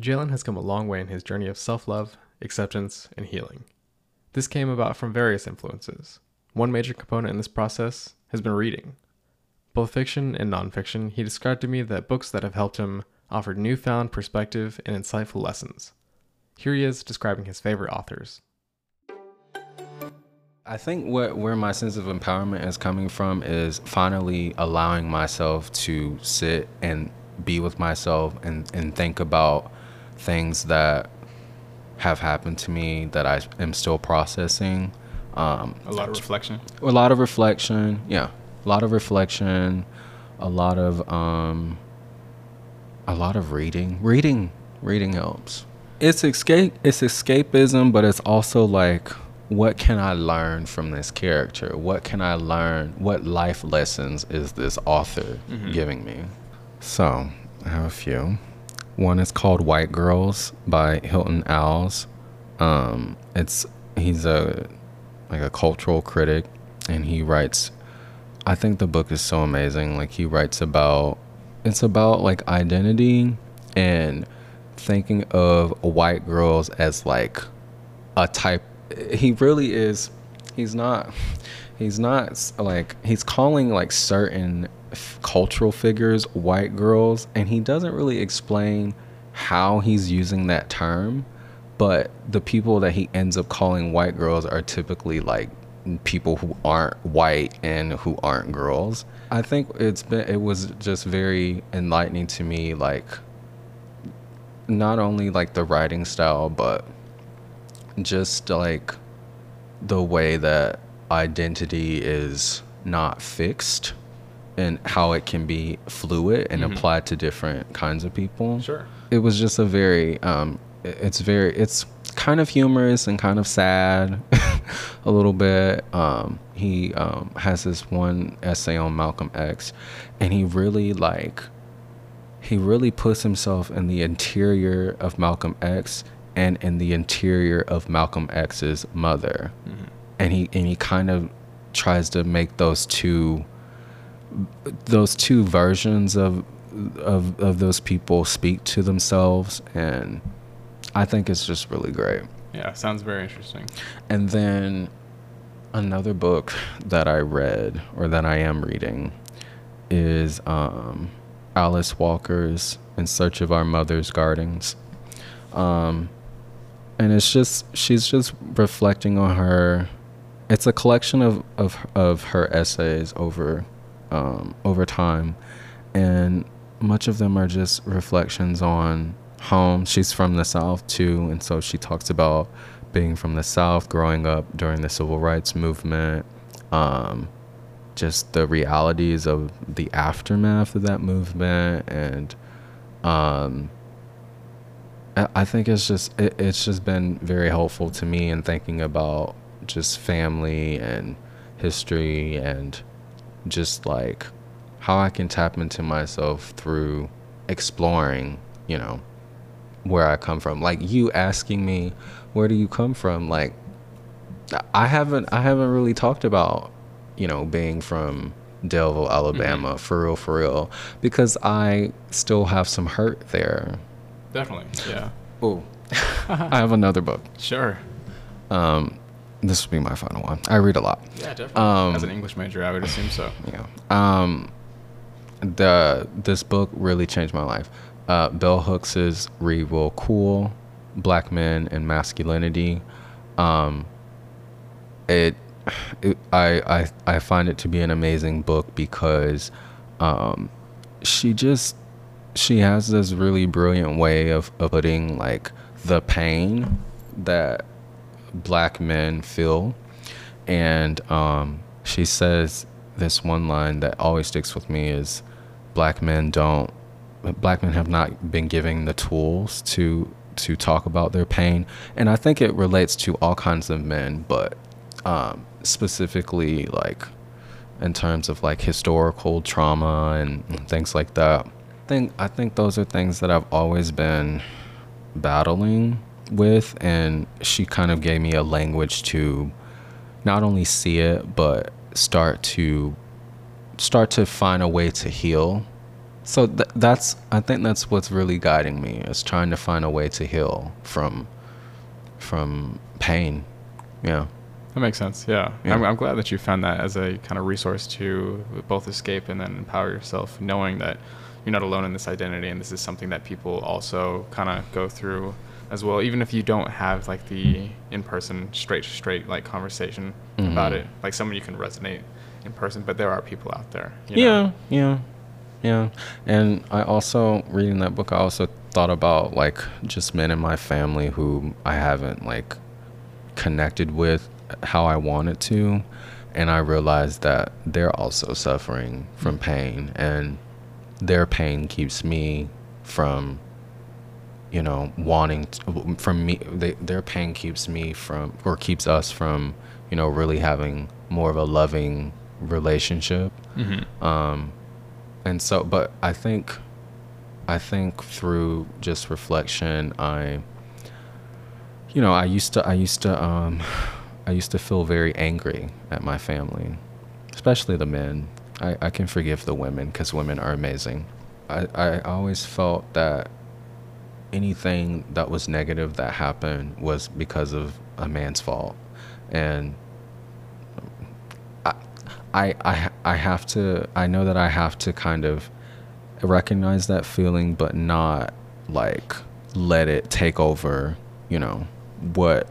Jalen 0.00 0.30
has 0.30 0.42
come 0.42 0.56
a 0.56 0.60
long 0.60 0.88
way 0.88 1.00
in 1.00 1.08
his 1.08 1.22
journey 1.22 1.46
of 1.46 1.58
self 1.58 1.86
love, 1.86 2.16
acceptance, 2.40 3.08
and 3.16 3.26
healing. 3.26 3.64
This 4.32 4.48
came 4.48 4.68
about 4.68 4.96
from 4.96 5.12
various 5.12 5.46
influences. 5.46 6.18
One 6.54 6.72
major 6.72 6.94
component 6.94 7.30
in 7.30 7.36
this 7.36 7.48
process 7.48 8.14
has 8.28 8.40
been 8.40 8.52
reading. 8.52 8.96
Both 9.74 9.92
fiction 9.92 10.36
and 10.36 10.52
nonfiction, 10.52 11.10
he 11.12 11.22
described 11.22 11.60
to 11.62 11.68
me 11.68 11.82
that 11.82 12.08
books 12.08 12.30
that 12.30 12.42
have 12.42 12.54
helped 12.54 12.76
him 12.76 13.04
offered 13.30 13.58
newfound 13.58 14.12
perspective 14.12 14.80
and 14.84 14.96
insightful 14.96 15.42
lessons. 15.42 15.92
Here 16.58 16.74
he 16.74 16.84
is 16.84 17.02
describing 17.02 17.46
his 17.46 17.60
favorite 17.60 17.92
authors. 17.92 18.40
I 20.64 20.76
think 20.76 21.06
what 21.06 21.36
where 21.36 21.56
my 21.56 21.72
sense 21.72 21.96
of 21.96 22.04
empowerment 22.04 22.64
is 22.66 22.76
coming 22.76 23.08
from 23.08 23.42
is 23.42 23.80
finally 23.84 24.54
allowing 24.56 25.10
myself 25.10 25.72
to 25.72 26.18
sit 26.22 26.68
and 26.80 27.10
be 27.44 27.58
with 27.58 27.78
myself 27.80 28.34
and, 28.44 28.70
and 28.72 28.94
think 28.94 29.18
about 29.18 29.72
things 30.16 30.64
that 30.64 31.10
have 31.96 32.20
happened 32.20 32.58
to 32.58 32.70
me 32.70 33.06
that 33.06 33.26
I 33.26 33.40
am 33.58 33.72
still 33.72 33.98
processing. 33.98 34.92
Um, 35.34 35.74
A 35.86 35.92
lot 35.92 36.08
of 36.10 36.16
reflection. 36.16 36.60
a 36.80 36.86
lot 36.92 37.10
of 37.10 37.18
reflection, 37.18 38.00
yeah, 38.08 38.30
a 38.64 38.68
lot 38.68 38.82
of 38.84 38.92
reflection, 38.92 39.84
a 40.38 40.48
lot 40.48 40.78
of 40.78 41.10
um, 41.12 41.78
a 43.08 43.16
lot 43.16 43.34
of 43.34 43.50
reading. 43.50 43.98
Reading, 44.00 44.52
reading 44.80 45.14
helps. 45.14 45.66
It's 45.98 46.22
escape. 46.22 46.74
It's 46.84 47.00
escapism, 47.00 47.90
but 47.92 48.04
it's 48.04 48.20
also 48.20 48.64
like, 48.64 49.10
what 49.56 49.76
can 49.78 49.98
I 49.98 50.12
learn 50.12 50.66
from 50.66 50.90
this 50.90 51.10
character? 51.10 51.76
What 51.76 52.04
can 52.04 52.20
I 52.20 52.34
learn? 52.34 52.94
What 52.98 53.24
life 53.24 53.62
lessons 53.64 54.24
is 54.30 54.52
this 54.52 54.78
author 54.86 55.38
giving 55.72 56.04
me? 56.04 56.24
So 56.80 57.28
I 57.64 57.68
have 57.68 57.84
a 57.84 57.90
few. 57.90 58.38
One 58.96 59.18
is 59.18 59.32
called 59.32 59.60
White 59.64 59.92
Girls 59.92 60.52
by 60.66 61.00
Hilton 61.00 61.42
Als. 61.46 62.06
Um, 62.58 63.16
it's 63.34 63.66
he's 63.96 64.24
a 64.24 64.68
like 65.30 65.40
a 65.40 65.50
cultural 65.50 66.02
critic, 66.02 66.44
and 66.88 67.04
he 67.04 67.22
writes. 67.22 67.70
I 68.44 68.56
think 68.56 68.80
the 68.80 68.88
book 68.88 69.12
is 69.12 69.20
so 69.20 69.40
amazing. 69.40 69.96
Like 69.96 70.10
he 70.10 70.24
writes 70.24 70.60
about, 70.60 71.16
it's 71.64 71.82
about 71.84 72.22
like 72.22 72.46
identity 72.48 73.36
and 73.76 74.26
thinking 74.76 75.22
of 75.30 75.70
white 75.84 76.26
girls 76.26 76.68
as 76.70 77.06
like 77.06 77.38
a 78.16 78.26
type. 78.26 78.62
He 79.12 79.32
really 79.32 79.72
is. 79.72 80.10
He's 80.56 80.74
not. 80.74 81.12
He's 81.78 81.98
not 81.98 82.52
like 82.58 83.02
he's 83.04 83.24
calling 83.24 83.70
like 83.70 83.92
certain 83.92 84.68
f- 84.92 85.18
cultural 85.22 85.72
figures 85.72 86.24
white 86.34 86.76
girls, 86.76 87.26
and 87.34 87.48
he 87.48 87.60
doesn't 87.60 87.94
really 87.94 88.18
explain 88.18 88.94
how 89.32 89.80
he's 89.80 90.10
using 90.10 90.46
that 90.48 90.68
term. 90.68 91.24
But 91.78 92.10
the 92.30 92.40
people 92.40 92.80
that 92.80 92.92
he 92.92 93.08
ends 93.14 93.36
up 93.36 93.48
calling 93.48 93.92
white 93.92 94.16
girls 94.16 94.46
are 94.46 94.62
typically 94.62 95.20
like 95.20 95.48
people 96.04 96.36
who 96.36 96.56
aren't 96.64 96.94
white 97.04 97.58
and 97.62 97.94
who 97.94 98.16
aren't 98.22 98.52
girls. 98.52 99.04
I 99.30 99.42
think 99.42 99.68
it's 99.80 100.02
been 100.02 100.28
it 100.28 100.40
was 100.40 100.66
just 100.78 101.04
very 101.04 101.62
enlightening 101.72 102.26
to 102.28 102.44
me 102.44 102.74
like 102.74 103.06
not 104.68 104.98
only 104.98 105.30
like 105.30 105.54
the 105.54 105.64
writing 105.64 106.04
style 106.04 106.48
but 106.48 106.84
just 108.00 108.48
like 108.48 108.94
the 109.82 110.02
way 110.02 110.36
that 110.36 110.80
identity 111.10 111.98
is 111.98 112.62
not 112.84 113.20
fixed 113.20 113.92
and 114.56 114.78
how 114.84 115.12
it 115.12 115.26
can 115.26 115.46
be 115.46 115.78
fluid 115.86 116.46
and 116.50 116.62
applied 116.64 117.06
to 117.06 117.16
different 117.16 117.72
kinds 117.72 118.04
of 118.04 118.12
people. 118.12 118.60
Sure. 118.60 118.86
It 119.10 119.18
was 119.18 119.38
just 119.38 119.58
a 119.58 119.64
very 119.64 120.20
um 120.22 120.58
it's 120.84 121.20
very 121.20 121.54
it's 121.56 121.86
kind 122.14 122.40
of 122.40 122.48
humorous 122.48 123.06
and 123.06 123.18
kind 123.18 123.38
of 123.38 123.46
sad 123.46 124.20
a 125.04 125.10
little 125.10 125.32
bit. 125.32 125.84
Um 125.94 126.38
he 126.54 126.92
um 126.94 127.30
has 127.36 127.64
this 127.64 127.90
one 127.90 128.36
essay 128.42 128.76
on 128.76 128.94
Malcolm 128.94 129.30
X 129.34 129.72
and 130.20 130.32
he 130.32 130.44
really 130.44 130.92
like 130.92 131.42
he 132.40 132.56
really 132.56 132.90
puts 132.90 133.22
himself 133.22 133.70
in 133.70 133.86
the 133.86 134.02
interior 134.02 134.96
of 135.00 135.18
Malcolm 135.18 135.56
X 135.62 136.04
and 136.36 136.58
in 136.62 136.78
the 136.78 136.92
interior 136.92 137.60
of 137.60 137.88
Malcolm 137.88 138.28
X's 138.32 138.86
mother. 138.94 139.52
And 140.18 140.32
he 140.32 140.48
and 140.52 140.66
he 140.66 140.76
kind 140.76 141.10
of 141.10 141.30
tries 141.72 142.10
to 142.10 142.24
make 142.24 142.56
those 142.58 142.86
two 142.86 143.44
those 144.86 145.14
two 145.14 145.44
versions 145.44 146.16
of 146.16 146.44
of 146.98 147.38
of 147.40 147.58
those 147.58 147.80
people 147.80 148.24
speak 148.24 148.64
to 148.64 148.82
themselves 148.82 149.60
and 149.74 150.20
I 150.94 151.04
think 151.04 151.30
it's 151.30 151.46
just 151.46 151.70
really 151.70 151.90
great. 151.90 152.22
Yeah, 152.52 152.72
sounds 152.74 153.02
very 153.02 153.22
interesting. 153.22 153.66
And 154.10 154.28
then 154.28 154.88
another 155.72 156.12
book 156.12 156.52
that 156.84 157.08
I 157.08 157.18
read 157.18 157.80
or 157.96 158.08
that 158.08 158.26
I 158.26 158.36
am 158.38 158.62
reading 158.62 159.12
is 159.90 160.40
um, 160.46 161.10
Alice 161.56 161.98
Walker's 161.98 162.78
In 162.96 163.06
Search 163.06 163.40
of 163.40 163.50
Our 163.50 163.64
Mother's 163.64 164.10
Gardens. 164.10 164.76
Um, 165.54 166.10
and 166.98 167.12
it's 167.12 167.32
just, 167.32 167.64
she's 167.76 168.06
just 168.06 168.32
reflecting 168.54 169.18
on 169.18 169.36
her. 169.36 169.88
It's 170.50 170.66
a 170.66 170.72
collection 170.72 171.22
of, 171.22 171.42
of, 171.56 171.86
of 171.94 172.24
her 172.24 172.54
essays 172.54 173.12
over, 173.16 173.64
um, 174.10 174.54
over 174.64 174.84
time. 174.84 175.36
And 175.94 176.44
much 176.80 177.08
of 177.08 177.18
them 177.18 177.36
are 177.36 177.46
just 177.46 177.82
reflections 177.86 178.60
on 178.60 179.14
home. 179.40 179.84
She's 179.84 180.12
from 180.12 180.36
the 180.36 180.44
South 180.44 180.86
too. 180.86 181.30
And 181.30 181.42
so 181.42 181.60
she 181.60 181.78
talks 181.78 182.10
about 182.10 182.48
being 182.92 183.16
from 183.16 183.34
the 183.34 183.42
South, 183.42 183.88
growing 183.88 184.26
up 184.26 184.44
during 184.56 184.82
the 184.82 184.88
civil 184.88 185.18
rights 185.18 185.54
movement, 185.54 186.26
um, 186.70 187.28
just 187.94 188.32
the 188.32 188.46
realities 188.46 189.26
of 189.26 189.50
the 189.74 189.90
aftermath 189.92 190.74
of 190.74 190.82
that 190.82 191.00
movement, 191.00 191.88
and 191.88 192.34
um, 193.04 193.70
I 195.16 195.28
I 195.34 195.44
think 195.44 195.68
it's 195.68 195.88
just 195.88 196.18
it, 196.20 196.34
it's 196.38 196.64
just 196.64 196.84
been 196.84 197.18
very 197.18 197.48
helpful 197.48 197.90
to 197.90 198.06
me 198.06 198.28
in 198.30 198.42
thinking 198.42 198.80
about 198.80 199.34
just 199.66 199.98
family 199.98 200.78
and 200.78 201.16
history 201.58 202.36
and 202.36 202.80
just 203.48 203.86
like 203.86 204.26
how 204.80 204.98
I 204.98 205.10
can 205.10 205.28
tap 205.28 205.56
into 205.58 205.82
myself 205.82 206.50
through 206.56 207.08
exploring, 207.48 208.38
you 208.66 208.78
know, 208.78 209.00
where 209.84 210.08
I 210.08 210.16
come 210.16 210.40
from. 210.40 210.60
Like 210.60 210.78
you 210.80 211.10
asking 211.12 211.64
me, 211.64 211.92
where 212.32 212.48
do 212.48 212.54
you 212.54 212.68
come 212.68 212.94
from? 212.94 213.28
Like 213.28 213.54
I 214.74 214.86
haven't 214.86 215.28
I 215.32 215.40
haven't 215.42 215.70
really 215.70 215.94
talked 215.94 216.24
about, 216.24 216.72
you 217.16 217.26
know, 217.26 217.44
being 217.44 217.80
from 217.80 218.34
Daleville, 218.64 219.06
mm-hmm. 219.06 219.12
Alabama, 219.12 219.78
for 219.78 220.04
real, 220.04 220.16
for 220.16 220.38
real, 220.38 220.70
because 221.00 221.36
I 221.42 221.92
still 222.10 222.46
have 222.46 222.68
some 222.68 222.86
hurt 222.86 223.28
there. 223.28 223.78
Definitely. 224.32 224.66
Yeah. 224.90 225.10
Oh, 225.42 225.62
I 226.28 226.56
have 226.58 226.72
another 226.72 227.00
book. 227.00 227.20
Sure. 227.38 227.78
Um, 228.50 228.98
this 229.42 229.66
will 229.66 229.72
be 229.72 229.78
my 229.78 229.94
final 229.94 230.22
one. 230.22 230.40
I 230.48 230.56
read 230.56 230.76
a 230.76 230.80
lot. 230.80 231.00
Yeah, 231.16 231.34
definitely. 231.34 231.62
Um, 231.62 231.94
As 231.96 232.02
an 232.02 232.10
English 232.10 232.36
major, 232.36 232.64
I 232.64 232.70
would 232.70 232.84
assume 232.84 233.08
so. 233.10 233.30
Yeah. 233.52 233.66
Um, 233.90 234.50
the 235.40 236.06
this 236.22 236.42
book 236.42 236.70
really 236.72 237.06
changed 237.06 237.34
my 237.34 237.42
life. 237.42 237.68
Uh, 238.08 238.28
Bell 238.30 238.60
Hooks's 238.60 239.28
"We 239.40 239.64
Real 239.64 239.90
Cool," 239.92 240.52
Black 240.96 241.32
Men 241.32 241.68
and 241.70 241.86
Masculinity. 241.86 242.80
Um, 243.38 243.86
it, 245.08 245.34
it 246.02 246.16
I, 246.32 246.60
I 247.06 247.16
I 247.16 247.18
find 247.18 247.48
it 247.48 247.58
to 247.58 247.68
be 247.68 247.80
an 247.80 247.90
amazing 247.90 248.42
book 248.42 248.72
because 248.74 249.50
um, 250.00 250.48
she 251.02 251.32
just 251.34 251.76
she 252.34 252.58
has 252.58 252.88
this 252.88 253.12
really 253.12 253.46
brilliant 253.46 253.98
way 253.98 254.30
of, 254.30 254.50
of 254.58 254.70
putting 254.70 255.18
like 255.18 255.52
the 255.84 256.00
pain 256.00 256.82
that 257.16 257.64
black 258.32 258.80
men 258.80 259.22
feel. 259.22 259.74
And 260.46 261.00
um, 261.10 261.62
she 261.84 262.04
says 262.04 262.66
this 262.96 263.22
one 263.24 263.48
line 263.48 263.80
that 263.80 263.98
always 263.98 264.26
sticks 264.26 264.54
with 264.54 264.68
me 264.68 264.88
is 264.88 265.22
black 265.74 266.02
men 266.02 266.30
don't 266.30 266.70
black 267.40 267.62
men 267.62 267.72
have 267.72 267.88
not 267.88 268.30
been 268.30 268.46
given 268.48 268.84
the 268.84 268.92
tools 268.92 269.62
to 269.62 270.12
to 270.36 270.56
talk 270.56 270.86
about 270.86 271.12
their 271.12 271.24
pain. 271.24 271.64
And 271.96 272.10
i 272.10 272.16
think 272.16 272.42
it 272.42 272.52
relates 272.54 272.94
to 272.96 273.14
all 273.14 273.34
kinds 273.34 273.70
of 273.70 273.82
men 273.82 274.24
but 274.28 274.56
um, 275.04 275.46
specifically 275.62 276.66
like 276.66 277.06
in 277.80 277.92
terms 277.92 278.28
of 278.28 278.42
like 278.42 278.60
historical 278.60 279.40
trauma 279.40 280.18
and 280.20 280.68
things 280.68 280.94
like 280.94 281.14
that 281.14 281.46
think 281.92 282.12
i 282.18 282.26
think 282.26 282.54
those 282.54 282.78
are 282.78 282.84
things 282.84 283.20
that 283.20 283.30
i've 283.30 283.44
always 283.52 283.90
been 283.90 284.40
battling 285.14 285.98
with 286.30 286.74
and 286.80 287.26
she 287.42 287.66
kind 287.66 287.90
of 287.90 288.00
gave 288.00 288.20
me 288.20 288.32
a 288.32 288.42
language 288.42 289.02
to 289.02 289.50
not 290.24 290.42
only 290.42 290.64
see 290.64 290.98
it 290.98 291.36
but 291.36 291.70
start 291.94 292.42
to 292.42 292.96
start 293.76 294.10
to 294.10 294.24
find 294.24 294.62
a 294.62 294.68
way 294.68 294.90
to 294.90 295.08
heal 295.10 295.62
so 296.24 296.46
th- 296.46 296.68
that's 296.76 297.16
i 297.30 297.40
think 297.40 297.62
that's 297.62 297.90
what's 297.90 298.10
really 298.10 298.38
guiding 298.38 298.80
me 298.80 299.02
is 299.06 299.22
trying 299.22 299.50
to 299.50 299.56
find 299.56 299.84
a 299.84 299.90
way 299.90 300.08
to 300.08 300.24
heal 300.24 300.72
from 300.82 301.26
from 302.18 302.78
pain 303.00 303.44
yeah 304.02 304.26
That 304.74 304.80
makes 304.80 304.96
sense. 304.96 305.26
Yeah, 305.28 305.52
Yeah. 305.64 305.74
I'm, 305.74 305.84
I'm 305.84 305.96
glad 305.96 306.14
that 306.16 306.30
you 306.30 306.38
found 306.38 306.64
that 306.64 306.80
as 306.80 306.96
a 306.96 307.18
kind 307.18 307.38
of 307.38 307.44
resource 307.44 307.86
to 307.98 308.42
both 308.68 308.88
escape 308.88 309.28
and 309.28 309.38
then 309.38 309.52
empower 309.58 309.90
yourself, 309.90 310.40
knowing 310.40 310.78
that 310.78 310.96
you're 311.44 311.52
not 311.52 311.62
alone 311.62 311.84
in 311.84 311.92
this 311.92 312.08
identity, 312.08 312.48
and 312.48 312.60
this 312.60 312.72
is 312.72 312.80
something 312.80 313.08
that 313.10 313.24
people 313.24 313.58
also 313.60 314.26
kind 314.30 314.48
of 314.48 314.70
go 314.72 314.88
through 314.88 315.34
as 315.70 315.82
well. 315.84 316.02
Even 316.02 316.20
if 316.22 316.32
you 316.34 316.42
don't 316.42 316.68
have 316.70 317.08
like 317.08 317.28
the 317.28 317.68
in-person, 317.90 318.48
straight, 318.52 318.84
straight 318.84 319.28
like 319.28 319.44
conversation 319.44 320.12
about 320.38 320.72
Mhm. 320.72 320.76
it, 320.76 320.86
like 321.02 321.14
someone 321.14 321.34
you 321.34 321.40
can 321.42 321.56
resonate 321.56 322.00
in 322.44 322.52
person, 322.52 322.82
but 322.86 322.96
there 322.98 323.10
are 323.10 323.22
people 323.22 323.50
out 323.56 323.70
there. 323.70 323.92
you 324.08 324.16
know? 324.16 324.22
yeah 324.22 324.50
yeah 324.68 324.98
yeah 325.62 325.88
and 326.26 326.64
i 326.72 326.82
also 326.82 327.40
reading 327.48 327.78
that 327.78 327.94
book 327.94 328.10
i 328.10 328.16
also 328.16 328.48
thought 328.72 328.90
about 328.90 329.34
like 329.34 329.58
just 329.86 330.12
men 330.12 330.32
in 330.32 330.38
my 330.40 330.56
family 330.56 331.06
who 331.10 331.54
i 331.64 331.74
haven't 331.74 332.26
like 332.26 332.56
connected 333.36 333.92
with 333.92 334.28
how 334.64 334.84
i 334.86 334.96
wanted 334.96 335.38
to 335.38 335.82
and 336.34 336.50
i 336.50 336.58
realized 336.58 337.22
that 337.22 337.52
they're 337.64 337.94
also 337.94 338.32
suffering 338.34 339.06
from 339.16 339.38
pain 339.38 339.92
and 339.94 340.36
their 341.06 341.26
pain 341.26 341.66
keeps 341.66 342.04
me 342.04 342.48
from 342.84 343.38
you 344.52 344.62
know 344.62 344.92
wanting 344.96 345.44
to, 345.46 345.94
from 345.98 346.24
me 346.26 346.38
they, 346.60 346.72
their 346.74 347.02
pain 347.02 347.34
keeps 347.34 347.68
me 347.68 347.92
from 347.92 348.32
or 348.44 348.56
keeps 348.56 348.86
us 348.86 349.10
from 349.10 349.54
you 349.90 349.96
know 349.96 350.06
really 350.06 350.38
having 350.38 350.88
more 351.08 351.28
of 351.30 351.36
a 351.36 351.44
loving 351.44 352.12
relationship 352.40 353.32
Mhm. 353.56 353.84
um 354.02 354.52
and 355.24 355.40
so 355.42 355.64
but 355.64 355.90
i 356.02 356.12
think 356.12 356.58
i 357.48 357.58
think 357.58 358.02
through 358.02 358.66
just 358.80 359.10
reflection 359.10 359.92
i 359.98 360.40
you 361.94 362.00
know 362.00 362.12
i 362.12 362.24
used 362.24 362.52
to 362.54 362.66
i 362.66 362.74
used 362.74 363.02
to 363.02 363.12
um 363.22 363.60
i 364.26 364.30
used 364.30 364.50
to 364.52 364.58
feel 364.58 364.84
very 364.84 365.14
angry 365.16 365.68
at 365.90 366.02
my 366.02 366.18
family 366.18 366.78
especially 367.34 367.76
the 367.76 367.86
men 367.86 368.28
i, 368.60 368.76
I 368.80 368.90
can 368.90 369.06
forgive 369.06 369.44
the 369.44 369.54
women 369.54 369.86
because 369.86 370.12
women 370.12 370.38
are 370.38 370.52
amazing 370.52 371.06
I, 371.48 371.66
I 371.74 372.00
always 372.00 372.44
felt 372.46 372.90
that 372.94 373.30
anything 374.32 375.04
that 375.12 375.30
was 375.30 375.48
negative 375.48 375.96
that 375.96 376.14
happened 376.14 376.78
was 376.78 377.08
because 377.08 377.52
of 377.52 377.78
a 377.98 378.08
man's 378.08 378.40
fault 378.40 378.74
and 379.30 379.74
I, 381.64 381.74
I, 382.34 382.54
I, 382.64 382.90
I 383.04 383.16
have 383.16 383.44
to, 383.46 383.88
I 383.94 384.06
know 384.06 384.24
that 384.24 384.36
I 384.36 384.48
have 384.48 384.78
to 384.78 384.92
kind 384.92 385.24
of 385.24 385.50
recognize 386.22 386.86
that 386.86 387.04
feeling, 387.04 387.54
but 387.54 387.74
not 387.74 388.32
like 388.68 389.14
let 389.54 389.88
it 389.88 390.10
take 390.10 390.40
over, 390.40 390.96
you 391.28 391.38
know, 391.38 391.66
what, 392.14 392.48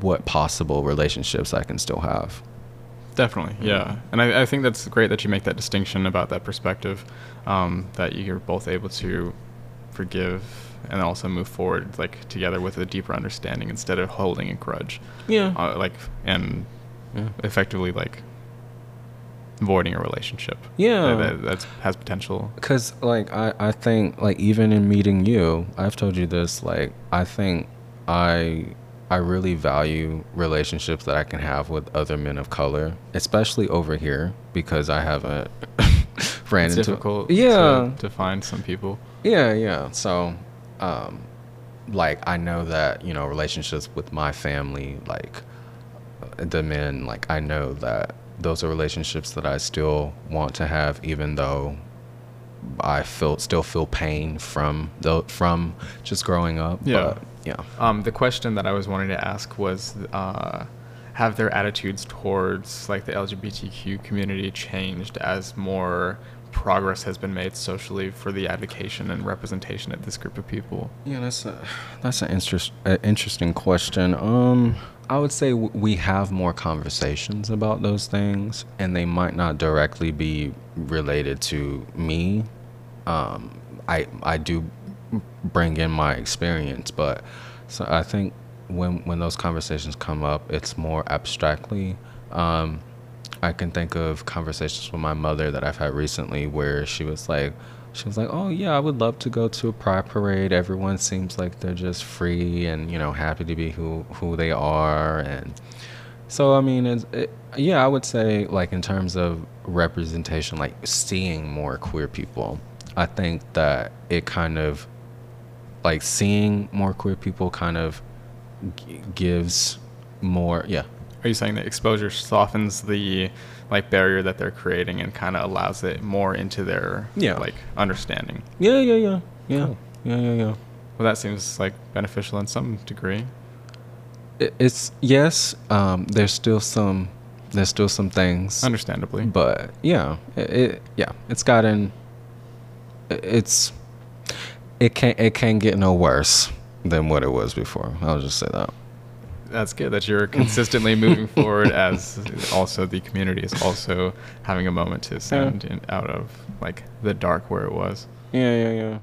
what 0.00 0.24
possible 0.26 0.82
relationships 0.82 1.54
I 1.54 1.62
can 1.62 1.78
still 1.78 2.00
have. 2.00 2.42
Definitely, 3.14 3.56
yeah. 3.66 3.96
And 4.10 4.22
I, 4.22 4.42
I 4.42 4.46
think 4.46 4.62
that's 4.62 4.88
great 4.88 5.08
that 5.10 5.22
you 5.24 5.30
make 5.30 5.44
that 5.44 5.56
distinction 5.56 6.06
about 6.06 6.30
that 6.30 6.44
perspective, 6.44 7.04
um, 7.46 7.88
that 7.94 8.14
you're 8.14 8.38
both 8.38 8.68
able 8.68 8.88
to 8.88 9.32
forgive 9.90 10.42
and 10.90 11.00
also 11.02 11.28
move 11.28 11.46
forward 11.46 11.98
like 11.98 12.26
together 12.28 12.60
with 12.60 12.76
a 12.78 12.84
deeper 12.86 13.14
understanding 13.14 13.68
instead 13.68 13.98
of 13.98 14.08
holding 14.08 14.50
a 14.50 14.54
grudge. 14.54 15.00
Yeah. 15.28 15.54
Uh, 15.56 15.76
like 15.78 15.92
and 16.24 16.64
Yeah. 17.14 17.28
effectively 17.44 17.92
like 17.92 18.22
avoiding 19.60 19.94
a 19.94 20.00
relationship. 20.00 20.58
Yeah. 20.76 21.14
That, 21.42 21.62
has 21.82 21.94
potential. 21.96 22.50
Cause 22.60 22.94
like 23.00 23.32
I, 23.32 23.52
I 23.60 23.72
think 23.72 24.20
like 24.20 24.40
even 24.40 24.72
in 24.72 24.88
meeting 24.88 25.24
you, 25.26 25.66
I've 25.76 25.94
told 25.96 26.16
you 26.16 26.26
this, 26.26 26.62
like 26.62 26.92
I 27.12 27.24
think 27.24 27.68
I 28.08 28.66
I 29.12 29.16
really 29.16 29.54
value 29.54 30.24
relationships 30.34 31.04
that 31.04 31.16
I 31.16 31.24
can 31.24 31.40
have 31.40 31.68
with 31.68 31.94
other 31.94 32.16
men 32.16 32.38
of 32.38 32.48
color, 32.48 32.94
especially 33.12 33.68
over 33.68 33.96
here 33.96 34.32
because 34.54 34.88
I 34.88 35.00
haven't 35.02 35.50
ran 36.50 36.66
It's 36.66 36.76
into 36.76 36.90
difficult 36.92 37.30
Yeah. 37.30 37.90
to, 37.96 38.02
to 38.02 38.10
find 38.10 38.42
some 38.42 38.62
people. 38.62 38.98
Yeah, 39.22 39.52
yeah. 39.52 39.90
So, 39.90 40.34
um, 40.80 41.20
like 41.88 42.20
I 42.26 42.36
know 42.38 42.64
that 42.64 43.04
you 43.04 43.12
know 43.12 43.26
relationships 43.26 43.88
with 43.94 44.12
my 44.12 44.32
family, 44.32 44.98
like 45.06 45.42
uh, 46.22 46.44
the 46.44 46.62
men, 46.62 47.04
like 47.04 47.26
I 47.30 47.38
know 47.40 47.74
that 47.74 48.14
those 48.38 48.64
are 48.64 48.68
relationships 48.68 49.32
that 49.32 49.44
I 49.44 49.58
still 49.58 50.14
want 50.30 50.54
to 50.54 50.66
have, 50.66 51.00
even 51.04 51.34
though 51.34 51.76
I 52.80 53.02
feel 53.02 53.36
still 53.38 53.62
feel 53.62 53.86
pain 53.86 54.38
from 54.38 54.90
the 55.02 55.22
from 55.28 55.74
just 56.02 56.24
growing 56.24 56.58
up. 56.58 56.80
Yeah. 56.84 57.02
But, 57.14 57.22
yeah. 57.44 57.56
Um, 57.78 58.02
the 58.02 58.12
question 58.12 58.54
that 58.54 58.66
I 58.66 58.72
was 58.72 58.88
wanting 58.88 59.08
to 59.08 59.28
ask 59.28 59.58
was, 59.58 59.94
uh, 60.12 60.66
have 61.14 61.36
their 61.36 61.52
attitudes 61.54 62.06
towards 62.08 62.88
like 62.88 63.04
the 63.04 63.12
LGBTQ 63.12 64.02
community 64.02 64.50
changed 64.50 65.18
as 65.18 65.56
more 65.56 66.18
progress 66.52 67.02
has 67.04 67.18
been 67.18 67.34
made 67.34 67.56
socially 67.56 68.10
for 68.10 68.30
the 68.30 68.46
advocation 68.46 69.10
and 69.10 69.24
representation 69.24 69.92
of 69.92 70.04
this 70.04 70.16
group 70.16 70.38
of 70.38 70.46
people? 70.46 70.90
Yeah, 71.04 71.20
that's 71.20 71.44
a 71.44 71.66
that's 72.02 72.22
an 72.22 72.30
interest 72.30 72.72
a 72.84 73.02
interesting 73.02 73.52
question. 73.54 74.14
Um, 74.14 74.76
I 75.10 75.18
would 75.18 75.32
say 75.32 75.50
w- 75.50 75.70
we 75.74 75.96
have 75.96 76.30
more 76.30 76.52
conversations 76.52 77.50
about 77.50 77.82
those 77.82 78.06
things, 78.06 78.64
and 78.78 78.94
they 78.94 79.04
might 79.04 79.34
not 79.34 79.58
directly 79.58 80.12
be 80.12 80.54
related 80.76 81.40
to 81.42 81.86
me. 81.94 82.44
Um, 83.06 83.60
I 83.88 84.06
I 84.22 84.36
do 84.38 84.64
bring 85.44 85.76
in 85.76 85.90
my 85.90 86.14
experience, 86.14 86.90
but 86.90 87.22
so 87.68 87.86
I 87.88 88.02
think 88.02 88.32
when 88.68 88.98
when 89.04 89.18
those 89.18 89.36
conversations 89.36 89.96
come 89.96 90.24
up, 90.24 90.50
it's 90.50 90.76
more 90.78 91.04
abstractly. 91.10 91.96
Um, 92.30 92.80
I 93.42 93.52
can 93.52 93.70
think 93.70 93.96
of 93.96 94.24
conversations 94.24 94.90
with 94.92 95.00
my 95.00 95.14
mother 95.14 95.50
that 95.50 95.64
I've 95.64 95.76
had 95.76 95.94
recently 95.94 96.46
where 96.46 96.86
she 96.86 97.04
was 97.04 97.28
like, 97.28 97.52
she 97.92 98.04
was 98.06 98.16
like, 98.16 98.28
"Oh 98.30 98.48
yeah, 98.48 98.76
I 98.76 98.80
would 98.80 99.00
love 99.00 99.18
to 99.20 99.30
go 99.30 99.48
to 99.48 99.68
a 99.68 99.72
pride 99.72 100.06
parade. 100.06 100.52
Everyone 100.52 100.98
seems 100.98 101.38
like 101.38 101.60
they're 101.60 101.74
just 101.74 102.04
free 102.04 102.66
and 102.66 102.90
you 102.90 102.98
know 102.98 103.12
happy 103.12 103.44
to 103.44 103.54
be 103.54 103.70
who 103.70 104.04
who 104.14 104.36
they 104.36 104.50
are." 104.50 105.20
And 105.20 105.52
so 106.28 106.54
I 106.54 106.60
mean, 106.60 106.86
it's, 106.86 107.06
it, 107.12 107.30
yeah, 107.56 107.84
I 107.84 107.88
would 107.88 108.04
say 108.04 108.46
like 108.46 108.72
in 108.72 108.80
terms 108.82 109.16
of 109.16 109.44
representation, 109.64 110.58
like 110.58 110.74
seeing 110.84 111.48
more 111.48 111.76
queer 111.78 112.08
people, 112.08 112.60
I 112.96 113.06
think 113.06 113.42
that 113.54 113.92
it 114.08 114.24
kind 114.24 114.58
of 114.58 114.86
like 115.84 116.02
seeing 116.02 116.68
more 116.72 116.92
queer 116.94 117.16
people 117.16 117.50
kind 117.50 117.76
of 117.76 118.00
g- 118.76 119.00
gives 119.14 119.78
more 120.20 120.64
yeah 120.68 120.82
Are 121.24 121.28
you 121.28 121.34
saying 121.34 121.54
that 121.56 121.66
exposure 121.66 122.10
softens 122.10 122.82
the 122.82 123.30
like 123.70 123.90
barrier 123.90 124.22
that 124.22 124.38
they're 124.38 124.50
creating 124.50 125.00
and 125.00 125.12
kind 125.14 125.36
of 125.36 125.50
allows 125.50 125.82
it 125.82 126.02
more 126.02 126.34
into 126.34 126.62
their 126.62 127.08
Yeah. 127.16 127.34
like 127.38 127.54
understanding? 127.76 128.42
yeah 128.58 128.78
yeah 128.80 128.94
yeah 128.94 129.20
yeah 129.48 129.64
Cool. 129.66 129.78
yeah 130.04 130.16
yeah 130.16 130.32
yeah 130.34 130.54
Well, 130.98 131.04
that 131.08 131.18
seems 131.18 131.58
like 131.58 131.72
beneficial 131.94 132.38
in 132.38 132.46
some 132.46 132.76
degree. 132.86 133.24
it's 134.38 134.92
yes 135.00 135.54
um 135.70 136.04
there's 136.06 136.32
still 136.32 136.60
some 136.60 137.08
there's 137.50 137.68
still 137.68 137.88
some 137.88 138.10
things 138.10 138.64
Understandably. 138.64 139.24
but 139.26 139.70
yeah 139.82 140.16
it, 140.36 140.50
it 140.50 140.82
yeah 140.96 141.12
it's 141.28 141.42
gotten 141.42 141.92
it's 143.10 143.72
it 144.82 144.94
can't 144.94 145.18
it 145.20 145.32
can't 145.34 145.60
get 145.60 145.78
no 145.78 145.92
worse 145.94 146.50
than 146.84 147.08
what 147.08 147.22
it 147.22 147.30
was 147.30 147.54
before 147.54 147.94
i'll 148.02 148.20
just 148.20 148.38
say 148.38 148.48
that 148.52 148.70
That's 149.50 149.72
good 149.72 149.90
that 149.92 150.08
you're 150.08 150.26
consistently 150.26 150.94
moving 150.96 151.26
forward 151.36 151.70
as 151.70 152.18
also 152.52 152.86
the 152.86 153.00
community 153.00 153.42
is 153.42 153.54
also 153.62 154.12
having 154.42 154.66
a 154.66 154.72
moment 154.72 155.04
to 155.04 155.16
ascend 155.16 155.64
in, 155.64 155.80
out 155.88 156.10
of 156.10 156.30
like 156.60 156.82
the 157.02 157.14
dark 157.14 157.48
where 157.50 157.64
it 157.64 157.72
was. 157.72 158.06
yeah 158.32 158.54
yeah 158.62 158.72
yeah 158.82 158.98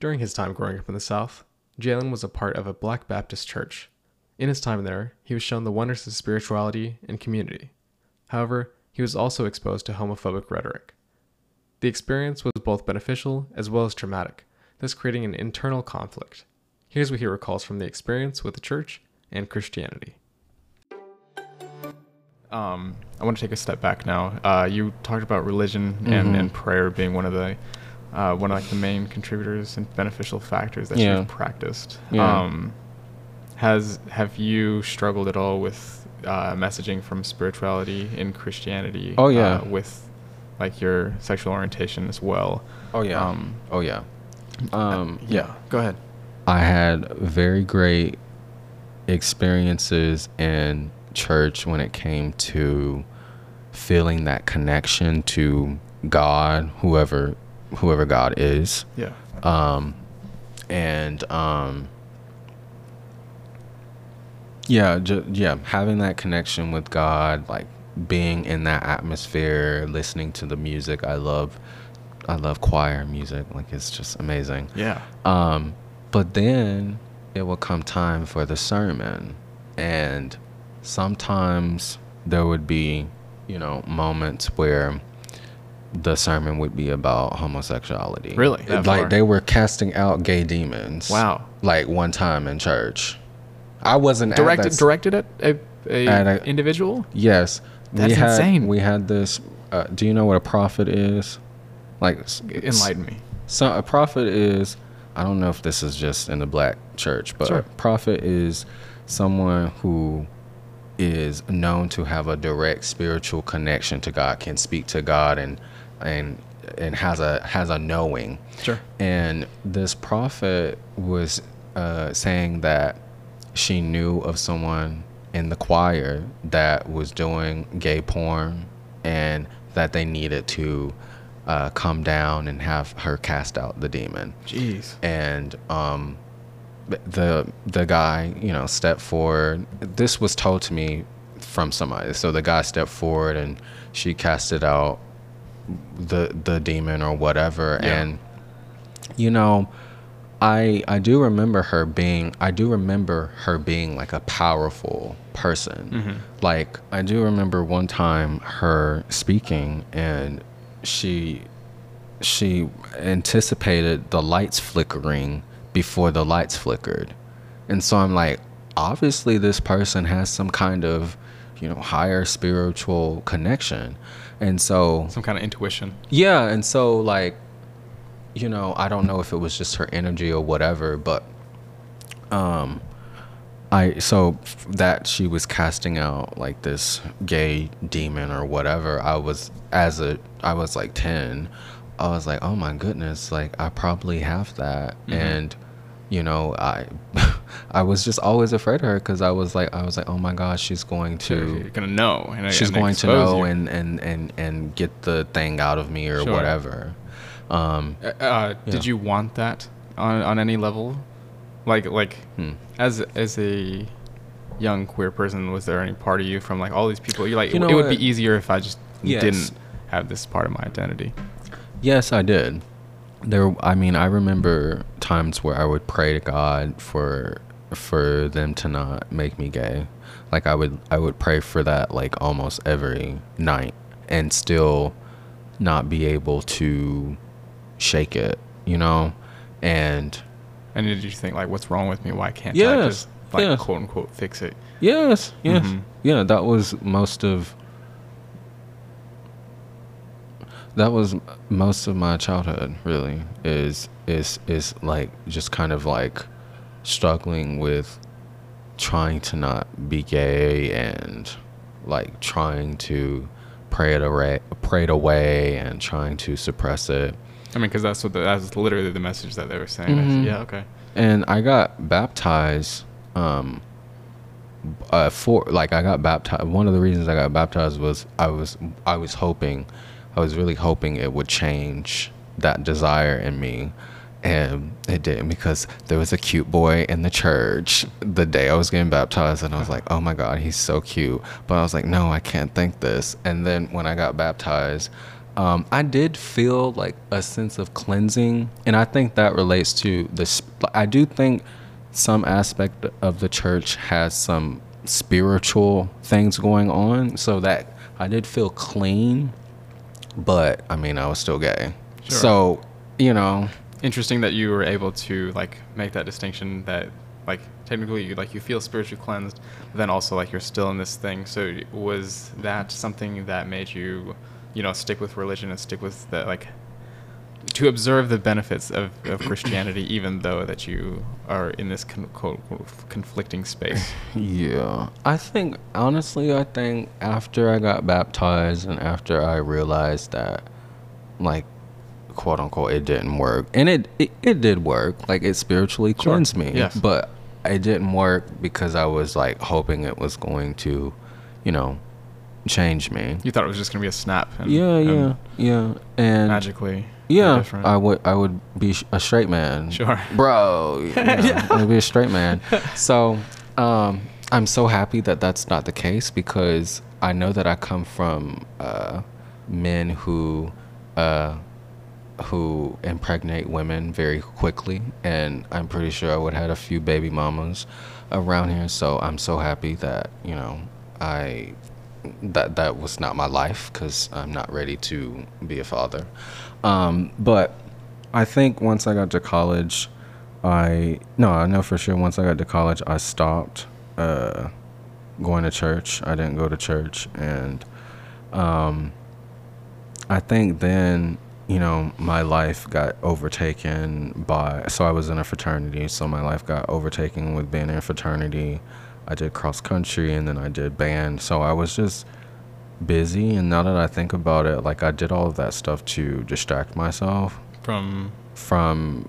During 0.00 0.18
his 0.20 0.32
time 0.32 0.52
growing 0.52 0.78
up 0.78 0.88
in 0.88 0.94
the 0.94 1.00
South, 1.00 1.44
Jalen 1.80 2.10
was 2.10 2.24
a 2.24 2.28
part 2.28 2.56
of 2.56 2.66
a 2.66 2.72
Black 2.72 3.06
Baptist 3.06 3.46
church. 3.46 3.88
In 4.36 4.48
his 4.48 4.60
time 4.60 4.82
there, 4.82 5.12
he 5.22 5.32
was 5.34 5.44
shown 5.44 5.62
the 5.64 5.70
wonders 5.70 6.04
of 6.06 6.12
spirituality 6.12 6.98
and 7.08 7.20
community. 7.20 7.70
However, 8.28 8.72
he 8.90 9.00
was 9.02 9.14
also 9.14 9.44
exposed 9.44 9.86
to 9.86 9.92
homophobic 9.92 10.50
rhetoric. 10.50 10.94
The 11.82 11.88
experience 11.88 12.44
was 12.44 12.52
both 12.64 12.86
beneficial 12.86 13.48
as 13.56 13.68
well 13.68 13.84
as 13.84 13.92
traumatic, 13.92 14.44
thus 14.78 14.94
creating 14.94 15.24
an 15.24 15.34
internal 15.34 15.82
conflict. 15.82 16.44
Here's 16.86 17.10
what 17.10 17.18
he 17.18 17.26
recalls 17.26 17.64
from 17.64 17.80
the 17.80 17.86
experience 17.86 18.44
with 18.44 18.54
the 18.54 18.60
church 18.60 19.02
and 19.32 19.48
Christianity. 19.48 20.14
Um, 22.52 22.94
I 23.20 23.24
want 23.24 23.36
to 23.36 23.40
take 23.44 23.50
a 23.50 23.56
step 23.56 23.80
back 23.80 24.06
now. 24.06 24.38
Uh, 24.44 24.68
you 24.70 24.92
talked 25.02 25.24
about 25.24 25.44
religion 25.44 25.96
and, 26.06 26.36
Mhm. 26.36 26.38
and 26.38 26.52
prayer 26.52 26.88
being 26.88 27.14
one 27.14 27.26
of 27.26 27.32
the 27.32 27.56
uh, 28.14 28.36
one 28.36 28.52
of 28.52 28.58
like 28.60 28.68
the 28.68 28.76
main 28.76 29.06
contributors 29.08 29.76
and 29.76 29.92
beneficial 29.96 30.38
factors 30.38 30.88
that 30.90 30.98
Yeah. 30.98 31.18
you've 31.18 31.28
practiced. 31.28 31.98
Yeah. 32.12 32.42
Um, 32.42 32.72
has 33.56 33.98
have 34.10 34.36
you 34.36 34.82
struggled 34.82 35.26
at 35.26 35.36
all 35.36 35.60
with 35.60 36.06
uh, 36.24 36.54
messaging 36.54 37.02
from 37.02 37.24
spirituality 37.24 38.08
in 38.16 38.32
Christianity? 38.32 39.16
Oh, 39.18 39.28
yeah. 39.28 39.54
uh, 39.56 39.64
with 39.64 40.08
like 40.62 40.80
your 40.80 41.12
sexual 41.18 41.52
orientation 41.52 42.08
as 42.08 42.22
well. 42.22 42.62
Oh 42.94 43.02
yeah. 43.02 43.20
Um, 43.20 43.56
oh 43.72 43.80
yeah. 43.80 44.04
Um, 44.72 45.18
yeah. 45.26 45.54
Go 45.70 45.78
ahead. 45.78 45.96
I 46.46 46.60
had 46.60 47.08
very 47.18 47.64
great 47.64 48.16
experiences 49.08 50.28
in 50.38 50.92
church 51.14 51.66
when 51.66 51.80
it 51.80 51.92
came 51.92 52.32
to 52.34 53.04
feeling 53.72 54.22
that 54.24 54.46
connection 54.46 55.24
to 55.24 55.80
God, 56.08 56.70
whoever 56.78 57.34
whoever 57.78 58.04
God 58.04 58.34
is. 58.36 58.84
Yeah. 58.96 59.12
Um 59.42 59.96
and 60.68 61.28
um 61.30 61.88
yeah, 64.68 65.00
ju- 65.00 65.26
yeah, 65.32 65.56
having 65.64 65.98
that 65.98 66.16
connection 66.16 66.70
with 66.70 66.88
God, 66.88 67.48
like 67.48 67.66
being 68.08 68.44
in 68.44 68.64
that 68.64 68.82
atmosphere, 68.84 69.86
listening 69.88 70.32
to 70.32 70.46
the 70.46 70.56
music. 70.56 71.04
I 71.04 71.14
love 71.14 71.58
I 72.28 72.36
love 72.36 72.60
choir 72.60 73.04
music. 73.04 73.46
Like 73.54 73.72
it's 73.72 73.90
just 73.90 74.18
amazing. 74.20 74.68
Yeah. 74.74 75.02
Um, 75.24 75.74
but 76.10 76.34
then 76.34 76.98
it 77.34 77.42
will 77.42 77.56
come 77.56 77.82
time 77.82 78.26
for 78.26 78.44
the 78.46 78.56
sermon, 78.56 79.34
and 79.76 80.36
sometimes 80.82 81.98
there 82.26 82.46
would 82.46 82.66
be, 82.66 83.06
you 83.48 83.58
know, 83.58 83.82
moments 83.86 84.46
where 84.56 85.00
the 85.94 86.14
sermon 86.16 86.58
would 86.58 86.74
be 86.76 86.88
about 86.90 87.34
homosexuality. 87.36 88.34
Really? 88.34 88.62
That 88.64 88.86
like 88.86 89.00
far? 89.02 89.08
they 89.08 89.22
were 89.22 89.40
casting 89.40 89.94
out 89.94 90.22
gay 90.22 90.44
demons. 90.44 91.10
Wow. 91.10 91.46
Like 91.62 91.88
one 91.88 92.12
time 92.12 92.46
in 92.48 92.58
church, 92.58 93.18
I 93.82 93.96
wasn't 93.96 94.32
at 94.32 94.36
Directed 94.36 94.72
that 94.72 94.78
directed 94.78 95.14
at 95.14 95.26
a, 95.42 95.58
a, 95.88 96.06
At 96.06 96.26
a- 96.26 96.44
individual. 96.44 97.04
Yes, 97.12 97.60
That's 97.92 98.10
we 98.12 98.14
had, 98.14 98.30
insane. 98.30 98.66
We 98.66 98.78
had 98.78 99.08
this. 99.08 99.40
Uh, 99.70 99.84
do 99.84 100.06
you 100.06 100.14
know 100.14 100.24
what 100.24 100.36
a 100.36 100.40
prophet 100.40 100.88
is? 100.88 101.38
Like 102.00 102.18
Enlighten 102.50 103.04
me. 103.06 103.16
So 103.46 103.72
a 103.76 103.82
prophet 103.82 104.26
is 104.28 104.76
I 105.14 105.24
don't 105.24 105.40
know 105.40 105.50
if 105.50 105.62
this 105.62 105.82
is 105.82 105.96
just 105.96 106.28
in 106.28 106.38
the 106.38 106.46
black 106.46 106.76
church, 106.96 107.36
but 107.36 107.48
Sure. 107.48 107.58
a 107.58 107.62
prophet 107.62 108.24
is 108.24 108.64
someone 109.06 109.68
who 109.82 110.26
is 110.98 111.42
known 111.48 111.88
to 111.90 112.04
have 112.04 112.28
a 112.28 112.36
direct 112.36 112.84
spiritual 112.84 113.42
connection 113.42 114.00
to 114.02 114.12
God, 114.12 114.40
can 114.40 114.56
speak 114.56 114.86
to 114.88 115.02
God 115.02 115.38
and 115.38 115.60
and 116.00 116.38
and 116.78 116.94
has 116.96 117.20
a 117.20 117.40
has 117.46 117.70
a 117.70 117.78
knowing. 117.78 118.38
Sure. 118.62 118.80
And 118.98 119.46
this 119.64 119.94
prophet 119.94 120.78
was 120.96 121.42
uh, 121.76 122.12
saying 122.12 122.60
that 122.62 122.96
she 123.54 123.80
knew 123.80 124.20
of 124.20 124.38
someone 124.38 125.04
in 125.34 125.48
the 125.48 125.56
choir 125.56 126.24
that 126.44 126.90
was 126.90 127.10
doing 127.12 127.66
gay 127.78 128.02
porn 128.02 128.66
and 129.04 129.46
that 129.74 129.92
they 129.92 130.04
needed 130.04 130.46
to 130.46 130.92
uh, 131.46 131.70
come 131.70 132.02
down 132.02 132.46
and 132.48 132.60
have 132.62 132.92
her 132.98 133.16
cast 133.16 133.56
out 133.58 133.80
the 133.80 133.88
demon. 133.88 134.34
Jeez. 134.46 134.94
And 135.02 135.54
um, 135.70 136.18
the 136.88 137.50
the 137.66 137.84
guy, 137.86 138.34
you 138.40 138.52
know, 138.52 138.66
stepped 138.66 139.00
forward. 139.00 139.66
This 139.80 140.20
was 140.20 140.36
told 140.36 140.62
to 140.62 140.74
me 140.74 141.04
from 141.38 141.72
somebody. 141.72 142.12
So 142.12 142.30
the 142.32 142.42
guy 142.42 142.62
stepped 142.62 142.90
forward 142.90 143.36
and 143.36 143.60
she 143.92 144.14
casted 144.14 144.62
out 144.62 145.00
the 145.98 146.36
the 146.44 146.60
demon 146.60 147.02
or 147.02 147.16
whatever 147.16 147.78
Yeah. 147.82 148.02
and 148.02 148.18
you 149.16 149.30
know 149.30 149.68
i 150.42 150.82
i 150.88 150.98
do 150.98 151.20
remember 151.22 151.62
her 151.62 151.86
being 151.86 152.34
i 152.40 152.50
do 152.50 152.68
remember 152.68 153.26
her 153.44 153.56
being 153.58 153.96
like 153.96 154.12
a 154.12 154.20
powerful 154.20 155.16
person 155.32 155.88
Mm-hmm. 155.92 156.16
like 156.42 156.78
i 156.90 157.00
do 157.02 157.22
remember 157.22 157.62
one 157.64 157.86
time 157.86 158.38
her 158.40 159.04
speaking 159.08 159.84
and 159.92 160.42
she 160.82 161.42
she 162.20 162.68
anticipated 162.98 164.10
the 164.10 164.22
lights 164.22 164.58
flickering 164.58 165.42
before 165.72 166.10
the 166.10 166.24
lights 166.24 166.56
flickered 166.56 167.14
and 167.68 167.82
so 167.82 167.96
i'm 167.96 168.14
like 168.14 168.40
obviously 168.76 169.38
this 169.38 169.60
person 169.60 170.04
has 170.04 170.28
some 170.28 170.50
kind 170.50 170.84
of 170.84 171.16
you 171.60 171.68
know 171.68 171.74
higher 171.76 172.24
spiritual 172.24 173.22
connection 173.24 173.96
and 174.40 174.60
so 174.60 175.06
Some 175.08 175.22
kind 175.22 175.38
of 175.38 175.44
intuition. 175.44 175.94
yeah, 176.10 176.48
and 176.48 176.64
so 176.64 176.98
like, 176.98 177.36
you 178.34 178.48
know, 178.48 178.74
I 178.76 178.88
don't 178.88 179.06
know 179.06 179.20
if 179.20 179.32
it 179.32 179.36
was 179.38 179.56
just 179.58 179.76
her 179.76 179.88
energy 179.92 180.32
or 180.32 180.40
whatever, 180.42 180.96
but 180.96 181.22
um 182.30 182.80
I 183.70 183.98
so 184.00 184.38
that 184.68 185.06
she 185.06 185.26
was 185.26 185.46
casting 185.46 185.96
out 185.98 186.36
like 186.36 186.60
this 186.62 187.00
gay 187.24 187.70
demon 187.88 188.30
or 188.30 188.44
whatever. 188.44 189.00
I 189.00 189.16
was 189.16 189.50
as 189.72 190.00
a 190.00 190.18
I 190.42 190.52
was 190.54 190.76
like 190.76 190.92
10. 190.94 191.48
I 191.98 192.08
was 192.08 192.26
like, 192.26 192.40
"Oh 192.42 192.54
my 192.56 192.74
goodness, 192.74 193.30
like 193.32 193.58
I 193.60 193.68
probably 193.70 194.20
have 194.20 194.54
that." 194.56 194.96
And 195.08 195.54
you 196.10 196.22
know, 196.22 196.54
I 196.58 196.86
I 197.70 197.82
was 197.82 198.04
just 198.04 198.18
always 198.18 198.52
afraid 198.52 198.76
of 198.76 198.82
her 198.82 199.00
cuz 199.00 199.22
I 199.22 199.30
was 199.30 199.54
like 199.54 199.72
I 199.74 199.84
was 199.84 199.96
like, 199.96 200.08
"Oh 200.08 200.18
my 200.18 200.34
gosh, 200.34 200.60
she's 200.62 200.84
going 200.84 201.16
to 201.18 201.34
You're 201.60 201.70
gonna 201.70 201.86
know. 201.86 202.34
And, 202.36 202.52
she's 202.52 202.68
and 202.68 202.76
going 202.76 202.94
to 202.96 203.06
know 203.06 203.38
you. 203.38 203.44
and, 203.44 203.68
and 203.70 204.00
and 204.00 204.32
and 204.36 204.74
get 204.74 205.02
the 205.02 205.26
thing 205.32 205.60
out 205.60 205.78
of 205.78 205.90
me 205.90 206.08
or 206.08 206.22
Sure. 206.24 206.32
whatever 206.32 206.94
um 207.52 207.96
Uh, 208.02 208.06
uh, 208.20 208.54
Did 208.68 208.84
you 208.86 208.96
want 208.96 209.34
that 209.36 209.68
on 209.96 210.22
on 210.22 210.38
any 210.38 210.56
level? 210.56 210.96
Like 211.66 211.86
like 211.86 212.16
Hmm. 212.36 212.52
as 212.78 213.00
as 213.14 213.38
a 213.38 213.86
young 214.58 214.86
queer 214.86 215.10
person, 215.10 215.52
was 215.52 215.64
there 215.66 215.80
any 215.80 215.92
part 215.92 216.20
of 216.20 216.26
you 216.26 216.40
from 216.40 216.58
like 216.58 216.72
all 216.72 216.88
these 216.88 217.00
people? 217.00 217.26
You're 217.28 217.36
like 217.36 217.52
You 217.52 217.60
know 217.60 217.68
it 217.68 217.74
would 217.74 217.88
be 217.90 218.04
easier 218.04 218.34
if 218.36 218.50
I 218.50 218.58
just 218.60 218.78
Yes. 219.02 219.22
didn't 219.22 219.50
have 219.88 220.08
this 220.08 220.24
part 220.26 220.46
of 220.46 220.52
my 220.52 220.64
identity. 220.64 221.12
yes 221.82 222.12
i 222.12 222.22
did 222.22 222.62
there 223.24 223.54
i 223.60 223.74
mean 223.74 223.96
i 223.96 224.04
remember 224.04 224.84
times 225.00 225.42
where 225.44 225.56
i 225.60 225.64
would 225.64 225.84
pray 225.88 226.12
to 226.14 226.20
god 226.20 226.80
for 226.80 227.38
for 227.74 228.28
them 228.28 228.54
to 228.54 228.68
not 228.68 229.10
make 229.10 229.36
me 229.38 229.48
gay 229.48 229.86
like 230.30 230.46
i 230.46 230.54
would 230.54 230.78
i 230.92 230.96
would 230.98 231.18
pray 231.18 231.40
for 231.40 231.62
that 231.64 231.92
like 231.92 232.14
almost 232.22 232.60
every 232.64 233.18
night 233.36 233.74
and 234.08 234.32
still 234.32 234.94
not 235.58 235.88
be 235.88 236.06
able 236.06 236.40
to 236.42 237.16
shake 237.82 238.14
it 238.16 238.38
you 238.64 238.78
know 238.78 239.12
and 239.60 240.22
And 240.74 240.86
did 240.86 241.04
you 241.04 241.10
think 241.10 241.34
like, 241.34 241.48
what's 241.48 241.70
wrong 241.70 241.88
with 241.88 242.04
me? 242.04 242.12
Why 242.12 242.30
can't 242.30 242.56
I 242.56 242.88
just 242.88 243.08
like 243.32 243.42
yes. 243.42 243.60
quote 243.60 243.78
unquote 243.82 244.10
fix 244.14 244.42
it? 244.42 244.54
Yes, 244.80 245.32
yes. 245.42 245.64
Mhm. 245.64 245.82
Yeah, 246.02 246.22
that 246.24 246.44
was 246.44 246.80
most 246.82 247.24
of 247.24 247.54
that 250.76 250.90
was 250.92 251.14
most 251.48 251.86
of 251.86 251.94
my 251.96 252.16
childhood 252.16 252.74
really 252.84 253.22
is 253.44 253.88
is 254.06 254.38
is 254.46 254.74
like 254.82 255.10
just 255.28 255.52
kind 255.52 255.72
of 255.72 255.84
like 255.84 256.24
struggling 256.82 257.58
with 257.58 257.98
trying 258.78 259.20
to 259.20 259.36
not 259.36 259.88
be 259.88 260.02
gay 260.02 260.72
and 260.72 261.30
like 261.84 262.18
trying 262.20 262.76
to 262.76 263.28
pray 263.70 263.94
it 263.94 264.02
away 264.02 264.40
pray 264.62 264.84
it 264.84 264.90
away 264.90 265.56
and 265.56 265.80
trying 265.80 266.16
to 266.16 266.36
suppress 266.36 266.88
it. 266.90 267.14
I 267.54 267.58
mean, 267.58 267.68
because 267.68 267.82
that's 267.82 268.02
what 268.02 268.12
the, 268.12 268.20
that's 268.20 268.56
literally 268.56 268.90
the 268.90 269.00
message 269.00 269.34
that 269.34 269.48
they 269.48 269.58
were 269.58 269.66
saying. 269.66 269.98
I 269.98 270.02
Mhm. 270.02 270.24
yeah, 270.24 270.38
okay. 270.40 270.64
and 270.94 271.24
I 271.28 271.40
got 271.40 271.88
baptized 271.88 272.84
um 273.14 273.60
uh 274.90 275.10
for 275.10 275.44
like 275.50 275.72
I 275.72 275.82
got 275.82 276.02
baptized 276.02 276.44
one 276.44 276.66
of 276.68 276.72
the 276.74 276.80
reasons 276.80 277.08
I 277.08 277.14
got 277.14 277.32
baptized 277.32 277.80
was 277.80 278.06
I 278.18 278.28
was 278.28 278.56
I 278.86 278.96
was 278.96 279.14
hoping 279.14 279.66
I 280.16 280.20
was 280.20 280.34
really 280.36 280.54
hoping 280.54 280.96
it 280.96 281.12
would 281.12 281.28
change 281.28 282.10
that 282.38 282.62
desire 282.62 283.16
in 283.16 283.40
me 283.40 283.72
and 284.22 284.72
it 284.88 285.02
didn't 285.02 285.28
because 285.28 285.66
there 285.88 285.98
was 285.98 286.12
a 286.12 286.16
cute 286.18 286.48
boy 286.50 286.86
in 286.88 287.02
the 287.02 287.10
church 287.10 287.84
the 288.00 288.24
day 288.24 288.48
I 288.48 288.54
was 288.54 288.70
getting 288.70 288.88
baptized 288.88 289.42
and 289.42 289.52
I 289.54 289.58
was 289.58 289.68
like 289.68 289.82
oh 289.90 290.00
my 290.00 290.14
god 290.14 290.38
he's 290.38 290.56
so 290.56 290.80
cute 290.80 291.20
but 291.48 291.56
I 291.56 291.62
was 291.62 291.74
like 291.74 291.84
no 291.84 292.10
I 292.12 292.20
can't 292.20 292.54
think 292.54 292.80
this 292.80 293.16
and 293.24 293.44
then 293.44 293.66
when 293.72 293.86
I 293.86 293.94
got 293.96 294.16
baptized 294.16 294.90
um, 295.36 295.66
I 295.72 295.82
did 295.82 296.16
feel 296.16 296.72
like 296.72 296.96
a 297.10 297.22
sense 297.22 297.58
of 297.58 297.74
cleansing, 297.74 298.50
and 298.66 298.76
I 298.76 298.84
think 298.84 299.14
that 299.14 299.34
relates 299.34 299.72
to 299.74 300.08
the. 300.12 300.26
sp- 300.26 300.70
I 300.74 300.86
do 300.86 301.06
think 301.06 301.42
some 301.90 302.24
aspect 302.24 302.86
of 303.00 303.20
the 303.20 303.28
church 303.28 303.76
has 303.76 304.14
some 304.14 304.60
spiritual 304.84 305.90
things 306.02 306.38
going 306.38 306.70
on, 306.70 307.16
so 307.16 307.40
that 307.40 307.66
I 307.98 308.08
did 308.08 308.26
feel 308.26 308.50
clean, 308.50 309.32
but 310.16 310.64
I 310.68 310.76
mean, 310.76 310.98
I 310.98 311.06
was 311.06 311.18
still 311.18 311.38
gay. 311.38 311.74
Sure. 312.02 312.18
So, 312.18 312.60
you 312.98 313.14
know, 313.14 313.48
Interesting 313.82 314.20
that 314.20 314.32
you 314.32 314.50
were 314.50 314.62
able 314.62 314.92
to 314.92 315.32
like 315.32 315.58
make 315.74 315.92
that 315.92 316.06
distinction 316.06 316.64
that 316.66 316.88
like 317.26 317.40
technically 317.64 318.04
you 318.04 318.14
like 318.14 318.32
you 318.32 318.40
feel 318.40 318.60
spiritually 318.60 319.02
cleansed, 319.02 319.40
but 319.72 319.78
then 319.78 319.90
also 319.90 320.14
like 320.14 320.30
you're 320.30 320.40
still 320.40 320.70
in 320.70 320.78
this 320.78 320.94
thing. 320.96 321.26
So 321.26 321.58
was 321.72 322.30
that 322.38 322.70
something 322.70 323.26
that 323.26 323.48
made 323.48 323.72
you, 323.72 324.14
you 324.54 324.62
know, 324.62 324.72
stick 324.72 325.00
with 325.00 325.16
religion 325.16 325.50
and 325.50 325.58
stick 325.58 325.80
with 325.82 326.10
the 326.10 326.24
like 326.24 326.48
to 327.54 327.68
observe 327.68 328.08
the 328.08 328.18
benefits 328.18 328.70
of, 328.70 328.90
of 329.04 329.20
Christianity, 329.28 329.82
even 329.92 330.20
though 330.20 330.44
that 330.44 330.66
you 330.66 331.04
are 331.28 331.50
in 331.50 331.68
this 331.68 331.84
con- 331.84 332.08
quote, 332.14 332.40
quote, 332.48 332.66
conflicting 332.88 333.44
space. 333.44 333.92
Yeah. 334.14 334.88
I 335.04 335.16
think, 335.16 335.56
honestly, 335.74 336.32
I 336.32 336.44
think 336.44 336.88
after 337.00 337.50
I 337.50 337.58
got 337.58 337.86
baptized 337.86 338.68
and 338.68 338.78
after 338.78 339.20
I 339.20 339.36
realized 339.36 340.12
that, 340.12 340.44
like, 341.18 341.44
quote 342.14 342.38
unquote, 342.40 342.72
it 342.72 342.84
didn't 342.84 343.18
work. 343.18 343.46
And 343.54 343.68
it, 343.68 343.88
it, 343.98 344.10
it 344.22 344.40
did 344.40 344.64
work. 344.64 345.08
Like, 345.08 345.22
it 345.22 345.34
spiritually 345.34 345.92
Sure. 345.94 346.12
cleansed 346.14 346.36
me. 346.36 346.52
Yes. 346.54 346.78
But 346.78 347.10
it 347.44 347.60
didn't 347.62 347.92
work 347.92 348.40
because 348.40 348.74
I 348.76 348.86
was, 348.86 349.16
like, 349.16 349.40
hoping 349.40 349.82
it 349.82 349.98
was 349.98 350.16
going 350.16 350.54
to, 350.56 350.94
you 351.44 351.52
know, 351.52 351.78
change 352.46 352.90
me. 352.90 353.18
You 353.22 353.30
thought 353.30 353.44
it 353.44 353.48
was 353.48 353.56
just 353.56 353.72
gonna 353.72 353.82
be 353.82 353.88
a 353.88 353.92
snap. 353.92 354.28
And, 354.38 354.50
Yeah, 354.50 354.78
yeah, 354.78 355.14
yeah. 355.36 355.74
And 355.96 356.28
magically. 356.28 356.86
yeah. 357.08 357.44
I 357.64 357.76
would 357.76 358.00
I 358.04 358.14
would 358.14 358.40
be 358.58 358.72
sh- 358.72 358.84
a 358.92 358.98
straight 359.00 359.28
man. 359.28 359.70
Sure. 359.70 360.00
Bro, 360.16 360.90
yeah, 360.96 361.46
I 361.50 361.56
would 361.60 361.68
be 361.68 361.76
a 361.76 361.80
straight 361.82 362.10
man. 362.10 362.40
So, 362.74 363.18
um, 363.56 364.00
I'm 364.32 364.46
so 364.46 364.66
happy 364.66 365.00
that 365.02 365.20
that's 365.20 365.48
not 365.48 365.64
the 365.66 365.72
case 365.72 366.10
because 366.10 366.82
I 367.02 367.12
know 367.12 367.32
that 367.32 367.46
I 367.46 367.54
come 367.54 367.84
from 367.84 368.44
uh, 368.60 369.02
men 369.48 369.90
who 369.90 370.50
uh, 370.96 371.36
who 372.24 372.78
impregnate 372.84 373.48
women 373.48 373.92
very 373.92 374.20
quickly, 374.20 374.80
and 375.04 375.46
I'm 375.50 375.66
pretty 375.68 375.90
sure 375.90 376.12
I 376.12 376.16
would 376.16 376.34
have 376.34 376.42
had 376.42 376.50
a 376.50 376.56
few 376.56 376.80
baby 376.80 377.10
mamas 377.10 377.66
around 378.10 378.50
here. 378.50 378.68
So 378.68 378.98
I'm 379.00 379.18
so 379.18 379.38
happy 379.38 379.74
that 379.76 380.10
you 380.24 380.34
know 380.34 380.60
I 381.00 381.54
that 382.22 382.56
that 382.56 382.78
was 382.78 382.98
not 383.00 383.16
my 383.16 383.26
life 383.26 383.70
because 383.72 384.08
I'm 384.12 384.32
not 384.32 384.52
ready 384.52 384.76
to 384.78 385.26
be 385.46 385.58
a 385.58 385.64
father. 385.64 386.06
Um, 386.64 387.12
but 387.18 387.54
I 388.12 388.24
think 388.24 388.60
once 388.60 388.86
I 388.86 388.94
got 388.94 389.10
to 389.12 389.20
college, 389.20 389.88
I 390.44 391.00
no, 391.16 391.30
I 391.30 391.46
know 391.46 391.62
for 391.62 391.78
sure. 391.78 391.96
Once 391.96 392.18
I 392.18 392.24
got 392.24 392.38
to 392.38 392.44
college, 392.44 392.82
I 392.86 392.96
stopped 392.96 393.66
uh, 393.96 394.48
going 395.22 395.44
to 395.44 395.50
church. 395.50 396.02
I 396.04 396.14
didn't 396.14 396.36
go 396.36 396.48
to 396.48 396.56
church, 396.56 397.08
and 397.14 397.64
um, 398.32 398.92
I 400.10 400.20
think 400.20 400.60
then 400.60 401.18
you 401.46 401.58
know 401.58 401.92
my 401.98 402.22
life 402.22 402.68
got 402.68 402.96
overtaken 403.02 404.24
by. 404.26 404.66
So 404.68 404.84
I 404.84 404.90
was 404.90 405.08
in 405.08 405.18
a 405.18 405.24
fraternity, 405.24 405.88
so 405.88 406.08
my 406.08 406.20
life 406.20 406.44
got 406.44 406.68
overtaken 406.68 407.34
with 407.34 407.50
being 407.50 407.70
in 407.70 407.76
a 407.76 407.80
fraternity. 407.80 408.60
I 409.06 409.14
did 409.14 409.32
cross 409.32 409.60
country, 409.60 410.14
and 410.14 410.26
then 410.28 410.38
I 410.38 410.48
did 410.48 410.76
band. 410.78 411.20
So 411.20 411.42
I 411.42 411.52
was 411.52 411.74
just 411.76 412.06
busy, 412.84 413.34
and 413.34 413.48
now 413.50 413.62
that 413.62 413.76
I 413.76 413.86
think 413.86 414.12
about 414.12 414.46
it, 414.46 414.60
like 414.62 414.82
I 414.82 414.90
did 414.90 415.12
all 415.12 415.26
of 415.26 415.36
that 415.36 415.54
stuff 415.54 415.84
to 415.86 416.22
distract 416.24 416.76
myself 416.76 417.38
From 417.62 418.12
from 418.34 419.08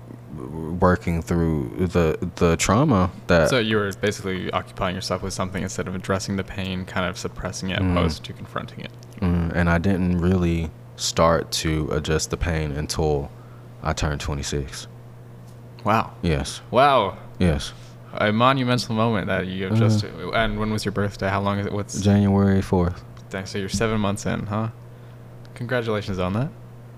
working 0.80 1.22
through 1.22 1.70
the 1.78 2.18
the 2.36 2.56
trauma 2.56 3.10
that 3.28 3.48
so 3.48 3.58
you 3.58 3.76
were 3.76 3.92
basically 4.00 4.50
occupying 4.50 4.94
yourself 4.94 5.22
with 5.22 5.32
something 5.32 5.62
instead 5.62 5.86
of 5.88 5.94
addressing 5.94 6.36
the 6.36 6.44
pain, 6.44 6.84
kind 6.84 7.06
of 7.08 7.16
suppressing 7.16 7.70
it, 7.70 7.80
Mhm. 7.80 7.92
opposed 7.92 8.24
to 8.24 8.32
confronting 8.32 8.80
it. 8.80 8.90
Mm, 9.20 9.52
and 9.54 9.70
I 9.70 9.78
didn't 9.78 10.20
really 10.20 10.70
start 10.96 11.50
to 11.52 11.88
adjust 11.92 12.30
the 12.30 12.36
pain 12.36 12.72
until 12.72 13.30
I 13.82 13.92
turned 13.92 14.20
26. 14.20 14.86
Wow. 15.84 16.10
Yes. 16.22 16.60
Wow. 16.70 17.16
Yes. 17.38 17.72
A 18.18 18.32
monumental 18.32 18.94
moment 18.94 19.26
that 19.26 19.46
you 19.46 19.64
have 19.64 19.72
Uh-huh. 19.72 19.80
just. 19.88 20.04
And 20.34 20.58
when 20.58 20.70
was 20.72 20.84
your 20.84 20.92
birthday? 20.92 21.28
How 21.28 21.40
long 21.40 21.58
is 21.58 21.66
it? 21.66 21.72
What's. 21.72 22.00
January 22.00 22.60
4th. 22.62 23.02
Thanks. 23.30 23.50
So 23.50 23.58
you're 23.58 23.68
seven 23.68 24.00
months 24.00 24.24
in, 24.26 24.46
huh? 24.46 24.68
Congratulations 25.54 26.18
on 26.18 26.32
that. 26.34 26.48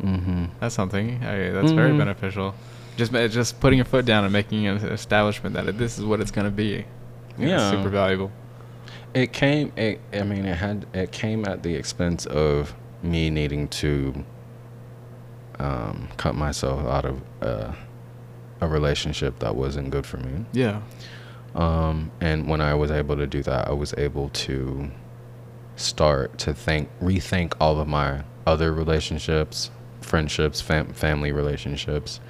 Mhm. 0.02 0.48
That's 0.60 0.74
something. 0.74 1.22
I, 1.24 1.50
that's 1.50 1.72
very 1.72 1.92
Mhm. 1.92 1.98
beneficial. 1.98 2.54
Just 2.96 3.12
just 3.12 3.60
putting 3.60 3.78
your 3.78 3.84
foot 3.86 4.04
down 4.06 4.24
and 4.24 4.32
making 4.32 4.66
an 4.66 4.76
establishment 4.78 5.54
that 5.54 5.66
it, 5.68 5.78
this 5.78 5.98
is 5.98 6.04
what 6.04 6.20
it's 6.20 6.30
gonna 6.30 6.50
be. 6.50 6.84
Yeah, 7.38 7.48
Yeah. 7.48 7.70
super 7.70 7.88
valuable. 7.90 8.30
It 9.14 9.32
came 9.32 9.72
it, 9.76 10.00
I 10.12 10.22
mean 10.22 10.44
it 10.46 10.56
had 10.56 10.86
it 10.94 11.12
came 11.12 11.44
at 11.46 11.62
the 11.62 11.74
expense 11.74 12.26
of 12.26 12.74
me 13.02 13.30
needing 13.30 13.68
to 13.68 14.24
um, 15.58 16.08
cut 16.18 16.34
myself 16.34 16.86
out 16.86 17.04
of 17.06 17.20
uh, 17.42 17.72
a 18.60 18.68
relationship 18.68 19.38
that 19.40 19.54
wasn't 19.54 19.90
good 19.90 20.06
for 20.06 20.18
me. 20.18 20.44
Yeah. 20.52 20.82
Um, 21.54 22.10
and 22.20 22.48
when 22.48 22.60
I 22.60 22.74
was 22.74 22.90
able 22.90 23.16
to 23.16 23.26
do 23.26 23.42
that, 23.42 23.68
I 23.68 23.72
was 23.72 23.94
able 23.96 24.28
to 24.30 24.90
start 25.76 26.38
to 26.38 26.54
think, 26.54 26.88
rethink 27.00 27.54
all 27.60 27.80
of 27.80 27.88
my 27.88 28.24
other 28.46 28.72
relationships, 28.72 29.70
friendships, 30.00 30.60
fam- 30.60 30.92
family 30.92 31.32
relationships. 31.32 32.20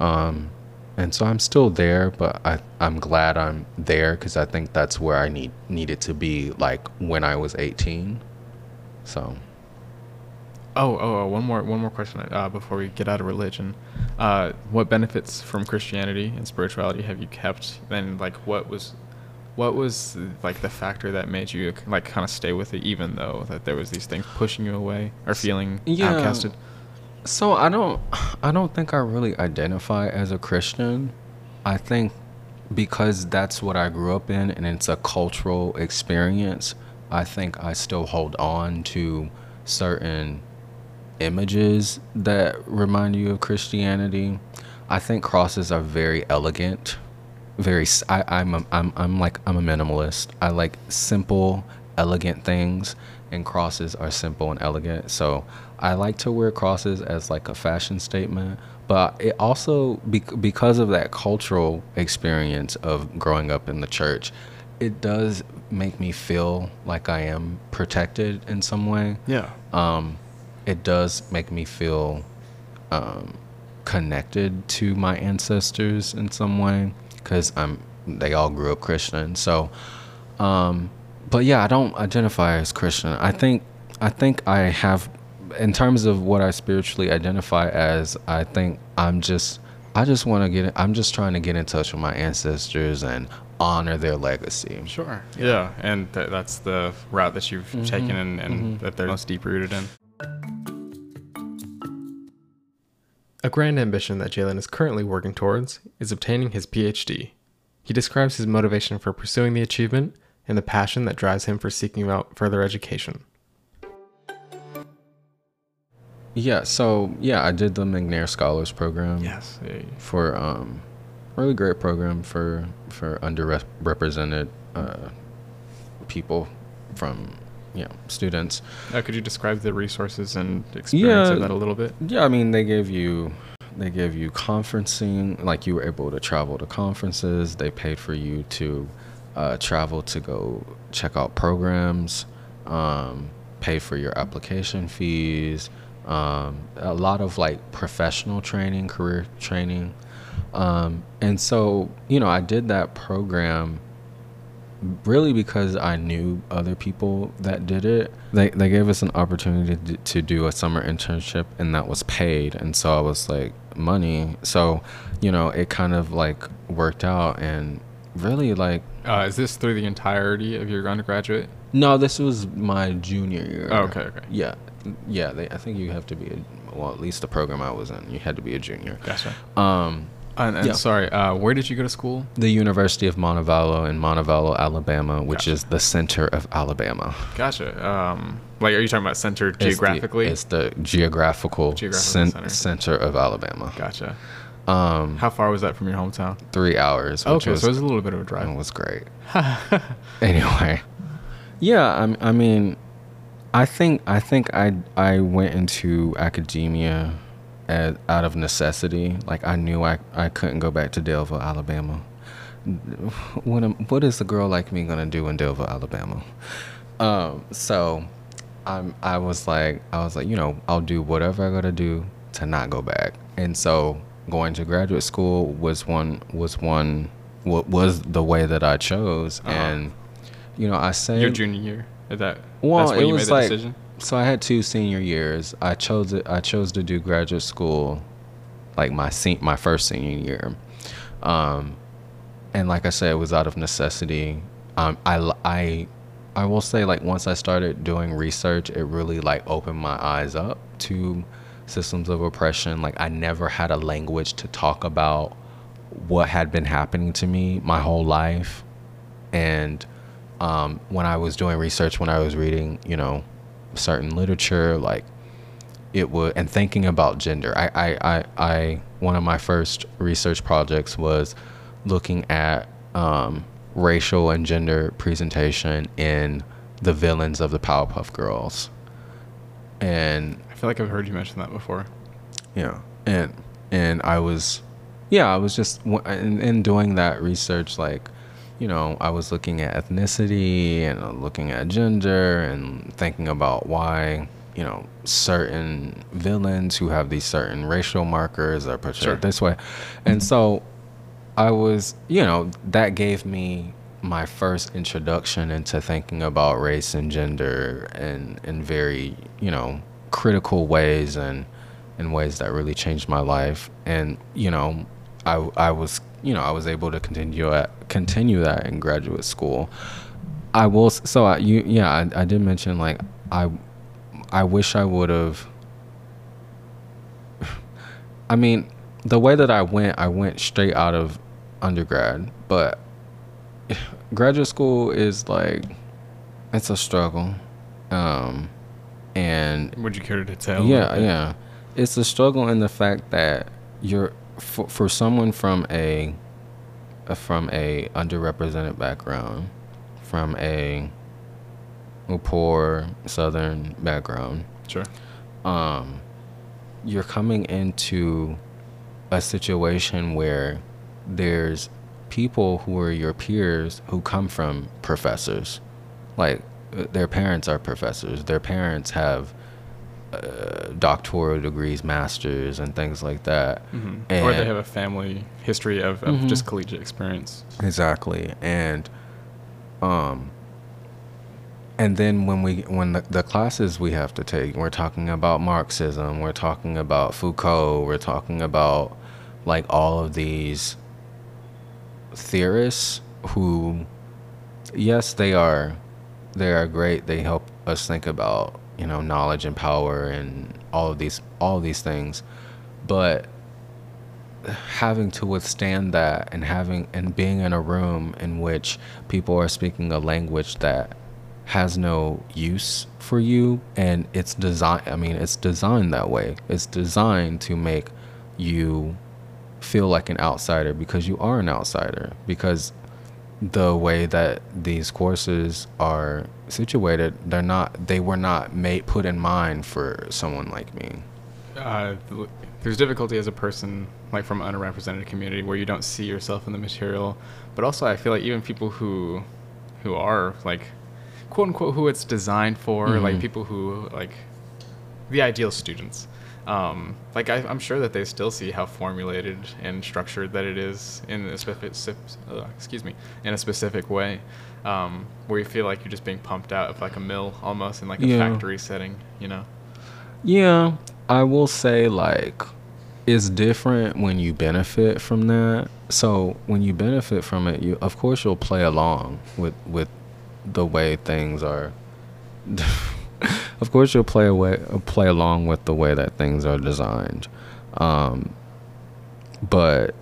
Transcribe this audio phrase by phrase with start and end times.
[0.00, 0.50] Um,
[0.96, 5.00] and so I'm still there, but I, I'm glad I'm there because I think that's
[5.00, 8.20] where I need needed to be, like when I was 18.
[9.04, 9.36] So
[10.74, 13.74] Oh, oh, oh, one more, one more question uh, before we get out of religion.
[14.18, 17.78] Uh, what benefits from Christianity and spirituality have you kept?
[17.90, 18.94] And like, what was,
[19.56, 23.16] what was like the factor that made you like kind of stay with it, even
[23.16, 26.12] though that there was these things pushing you away or feeling Yeah.
[26.14, 26.52] outcasted?
[27.24, 28.00] So I don't
[28.42, 31.12] I don't think I really identify as a Christian.
[31.64, 32.12] I think
[32.74, 36.74] because that's what I grew up in and it's a cultural experience,
[37.10, 39.30] I think I still hold on to
[39.64, 40.40] certain
[41.22, 44.38] images that remind you of Christianity.
[44.88, 46.96] I think crosses are very elegant.
[47.58, 50.28] Very I I'm a, I'm I'm like I'm a minimalist.
[50.40, 51.64] I like simple,
[51.96, 52.96] elegant things
[53.32, 55.10] and crosses are simple and elegant.
[55.10, 55.44] So
[55.78, 60.90] I like to wear crosses as like a fashion statement, but it also because of
[60.90, 64.32] that cultural experience of growing up in the church,
[64.78, 69.16] it does make me feel like I am protected in some way.
[69.26, 69.50] Yeah.
[69.72, 70.18] Um,
[70.66, 72.24] it does make me feel
[72.90, 73.36] um,
[73.84, 79.36] connected to my ancestors in some way because I'm they all grew up Christian.
[79.36, 79.70] So,
[80.38, 80.90] um,
[81.30, 83.10] but yeah, I don't identify as Christian.
[83.10, 83.62] I think
[84.00, 85.08] I think I have,
[85.58, 89.60] in terms of what I spiritually identify as, I think I'm just
[89.94, 90.72] I just want to get.
[90.76, 93.28] I'm just trying to get in touch with my ancestors and
[93.60, 94.82] honor their legacy.
[94.86, 95.22] Sure.
[95.38, 99.44] Yeah, and th- that's the route that you've taken and, and that they're most deep
[99.44, 99.84] rooted in.
[103.44, 107.32] A grand ambition that Jalen is currently working towards is obtaining his PhD.
[107.82, 110.14] He describes his motivation for pursuing the achievement
[110.46, 113.24] and the passion that drives him for seeking out further education.
[116.34, 116.62] Yeah.
[116.62, 119.22] So yeah, I did the McNair Scholars Program.
[119.22, 119.58] Yes.
[119.98, 120.80] for um
[121.36, 125.08] really great program for for underrepresented uh
[126.08, 126.46] people
[126.94, 127.36] from
[127.74, 128.62] you know students.
[128.92, 131.34] Uh, could you describe the resources and experience Yeah.
[131.34, 131.94] of that a little bit?
[132.06, 133.32] Yeah, I mean they gave you
[133.76, 137.56] they gave you conferencing, like you were able to travel to conferences.
[137.56, 138.86] They paid for you to
[139.34, 142.26] uh, travel to go check out programs,
[142.66, 143.30] um,
[143.60, 145.70] pay for your application fees,
[146.06, 149.94] um, a lot of like professional training, career training.
[150.52, 153.80] Um, and so, you know, I did that program
[155.04, 158.12] really because I knew other people that did it.
[158.32, 162.02] They they gave us an opportunity to, to do a summer internship and that was
[162.04, 164.36] paid and so I was like money.
[164.42, 164.82] So,
[165.20, 167.80] you know, it kind of like worked out and
[168.16, 171.48] really like Uh, is this through the entirety of your undergraduate?
[171.74, 173.68] no, this was my junior year.
[173.70, 174.20] Oh, okay, okay.
[174.30, 174.54] Yeah.
[175.08, 177.70] Yeah, they, I think you have to be a, well, at least the program I
[177.70, 178.98] was in, you had to be a junior.
[179.04, 179.34] Gotcha.
[179.56, 180.72] Um And, and Yeah.
[180.72, 182.26] sorry, uh, where did you go to school?
[182.34, 185.50] the University of Montevallo in Montevallo, Alabama, which Gotcha.
[185.52, 187.14] is the center of Alabama.
[187.36, 187.68] Gotcha.
[187.86, 190.26] Um, like, are you talking about centered It's the- geographically?
[190.28, 192.48] It's the, geographical, Geographical cen- center.
[192.48, 192.94] center.
[192.96, 193.72] of Alabama.
[193.76, 194.16] gotcha.
[194.68, 196.38] Um, How far was that from your hometown?
[196.52, 197.24] three hours.
[197.24, 198.48] Which Okay, was, so it was a little bit of a drive.
[198.48, 199.02] it was great.
[200.22, 200.80] anyway,
[201.60, 202.06] yeah.
[202.20, 202.76] I mean,
[203.52, 207.12] I think I think I I went into academia
[207.68, 209.16] as, out of necessity.
[209.26, 212.02] Like I knew I I couldn't go back to Daleville, Alabama.
[213.44, 216.22] What am, what is a girl like me gonna do in Daleville, Alabama?
[217.00, 218.04] Um, so
[218.66, 222.04] I'm I was like I was like you know I'll do whatever I gotta do
[222.34, 223.14] to not go back.
[223.36, 227.10] And so going to graduate school was one was one
[227.44, 229.40] what was the way that I chose.
[229.40, 229.50] Uh-huh.
[229.50, 229.92] And
[230.56, 231.86] you know I say Your junior year?
[232.10, 233.74] Is that well, that's when it you was made the like decision?
[234.02, 234.16] So.
[234.16, 235.54] I had two senior years.
[235.60, 236.28] I chose it.
[236.28, 238.02] I chose to do graduate school,
[238.76, 240.56] like my se- my first senior year,
[241.22, 241.76] um,
[242.54, 244.42] and like I said, it was out of necessity.
[244.76, 245.88] Um, I I
[246.34, 250.34] I will say like once I started doing research, it really like opened my eyes
[250.34, 251.24] up to
[251.66, 252.82] systems of oppression.
[252.82, 255.36] Like I never had a language to talk about
[256.08, 258.64] what had been happening to me my whole life
[259.32, 259.84] and
[260.40, 263.22] um, when I was doing research, when I was reading, you know,
[263.74, 265.04] certain literature, like
[265.92, 270.42] it would, and thinking about gender, I, I, I, I one of my first research
[270.44, 271.34] projects was
[271.84, 276.42] looking at um, racial and gender presentation in
[276.80, 278.70] the villains of the Powerpuff Girls,
[279.80, 281.86] and I feel like I've heard you mention that before.
[282.54, 283.34] yeah and
[283.72, 284.62] and i was
[285.10, 288.08] yeah i was just in, in doing that research like
[288.62, 293.66] you know i was looking at ethnicity and uh, looking at gender and thinking about
[293.66, 299.16] why you know certain villains who have these certain racial markers are portrayed Sure.
[299.16, 299.56] this way
[300.06, 300.62] and so
[301.36, 307.10] i was you know that gave me my first introduction into thinking about race and
[307.10, 311.46] gender in in very you know critical ways and
[311.98, 314.86] in ways that really changed my life and you know
[315.26, 319.24] i i was you know i was able to continue at continue that in graduate
[319.24, 319.68] school
[320.54, 323.50] i will so I, you yeah I, I did mention like i
[324.30, 325.46] i wish i would have
[328.30, 328.70] i mean
[329.04, 331.18] the way that i went i went straight out of
[331.60, 332.78] undergrad but
[334.14, 335.64] graduate school is like
[336.52, 337.34] it's a struggle
[337.90, 338.48] um
[339.14, 340.64] and Would you care to tell?
[340.64, 341.34] yeah, yeah.
[341.76, 343.48] It's a struggle in the fact that
[343.82, 346.14] you're for, for someone from a,
[347.14, 349.48] from a underrepresented background,
[350.02, 350.90] from a,
[352.08, 354.84] a poor southern background, Sure.
[355.44, 356.00] um,
[356.84, 358.36] you're coming into
[359.10, 360.60] a situation where
[361.06, 361.68] there's
[362.08, 365.60] people who are your peers who come from professors,
[366.16, 366.42] like
[366.76, 368.24] uh, their parents are professors.
[368.24, 369.34] Their parents have
[370.12, 373.62] uh, doctoral degrees, masters, and things like that.
[373.70, 376.28] hmm Or they have a family history of, of Mhm.
[376.28, 377.44] just collegiate experience.
[377.62, 378.34] Exactly.
[378.40, 378.88] And
[379.80, 380.30] um
[381.78, 385.40] and then when we when the, the classes we have to take, we're talking about
[385.40, 388.96] Marxism, we're talking about Foucault, we're talking about
[389.46, 390.76] like all of these
[392.14, 393.86] theorists who
[394.74, 395.76] yes, they are
[396.34, 397.06] they are great.
[397.06, 401.58] They help us think about, you know, knowledge and power and all of these all
[401.58, 402.22] of these things.
[402.86, 403.26] But
[404.78, 409.48] having to withstand that and having and being in a room in which people are
[409.48, 410.96] speaking a language that
[411.44, 416.36] has no use for you and it's designed I mean it's designed that way.
[416.48, 417.88] It's designed to make
[418.36, 418.96] you
[419.60, 422.72] feel like an outsider because you are an outsider because
[423.50, 429.18] the way that these courses are situated, they're not they were not made put in
[429.18, 431.02] mind for someone like me.
[431.56, 431.96] Uh,
[432.62, 436.46] there's difficulty as a person like from an underrepresented community where you don't see yourself
[436.46, 437.16] in the material,
[437.56, 439.22] but also I feel like even people who
[439.82, 440.68] who are like
[441.30, 443.20] quote unquote who it's designed for, like Mhm.
[443.20, 444.12] people who like
[445.10, 446.06] the ideal students.
[446.46, 450.58] Um, like I, I'm sure that they still see how formulated and structured that it
[450.58, 451.72] is in a specific,
[452.30, 454.20] uh, excuse me, in a specific way,
[454.64, 457.80] um, where you feel like you're just being pumped out of like a mill almost
[457.82, 458.18] in like a Yeah.
[458.18, 459.44] factory setting, you know?
[460.24, 460.76] Yeah,
[461.08, 462.42] I will say like
[463.06, 465.68] it's different when you benefit from that.
[465.88, 469.88] So when you benefit from it, you of course you'll play along with with
[470.44, 471.72] the way things are.
[473.62, 477.28] of course you'll play away play along with the way that things are designed.
[477.74, 478.34] Um,
[479.48, 479.94] but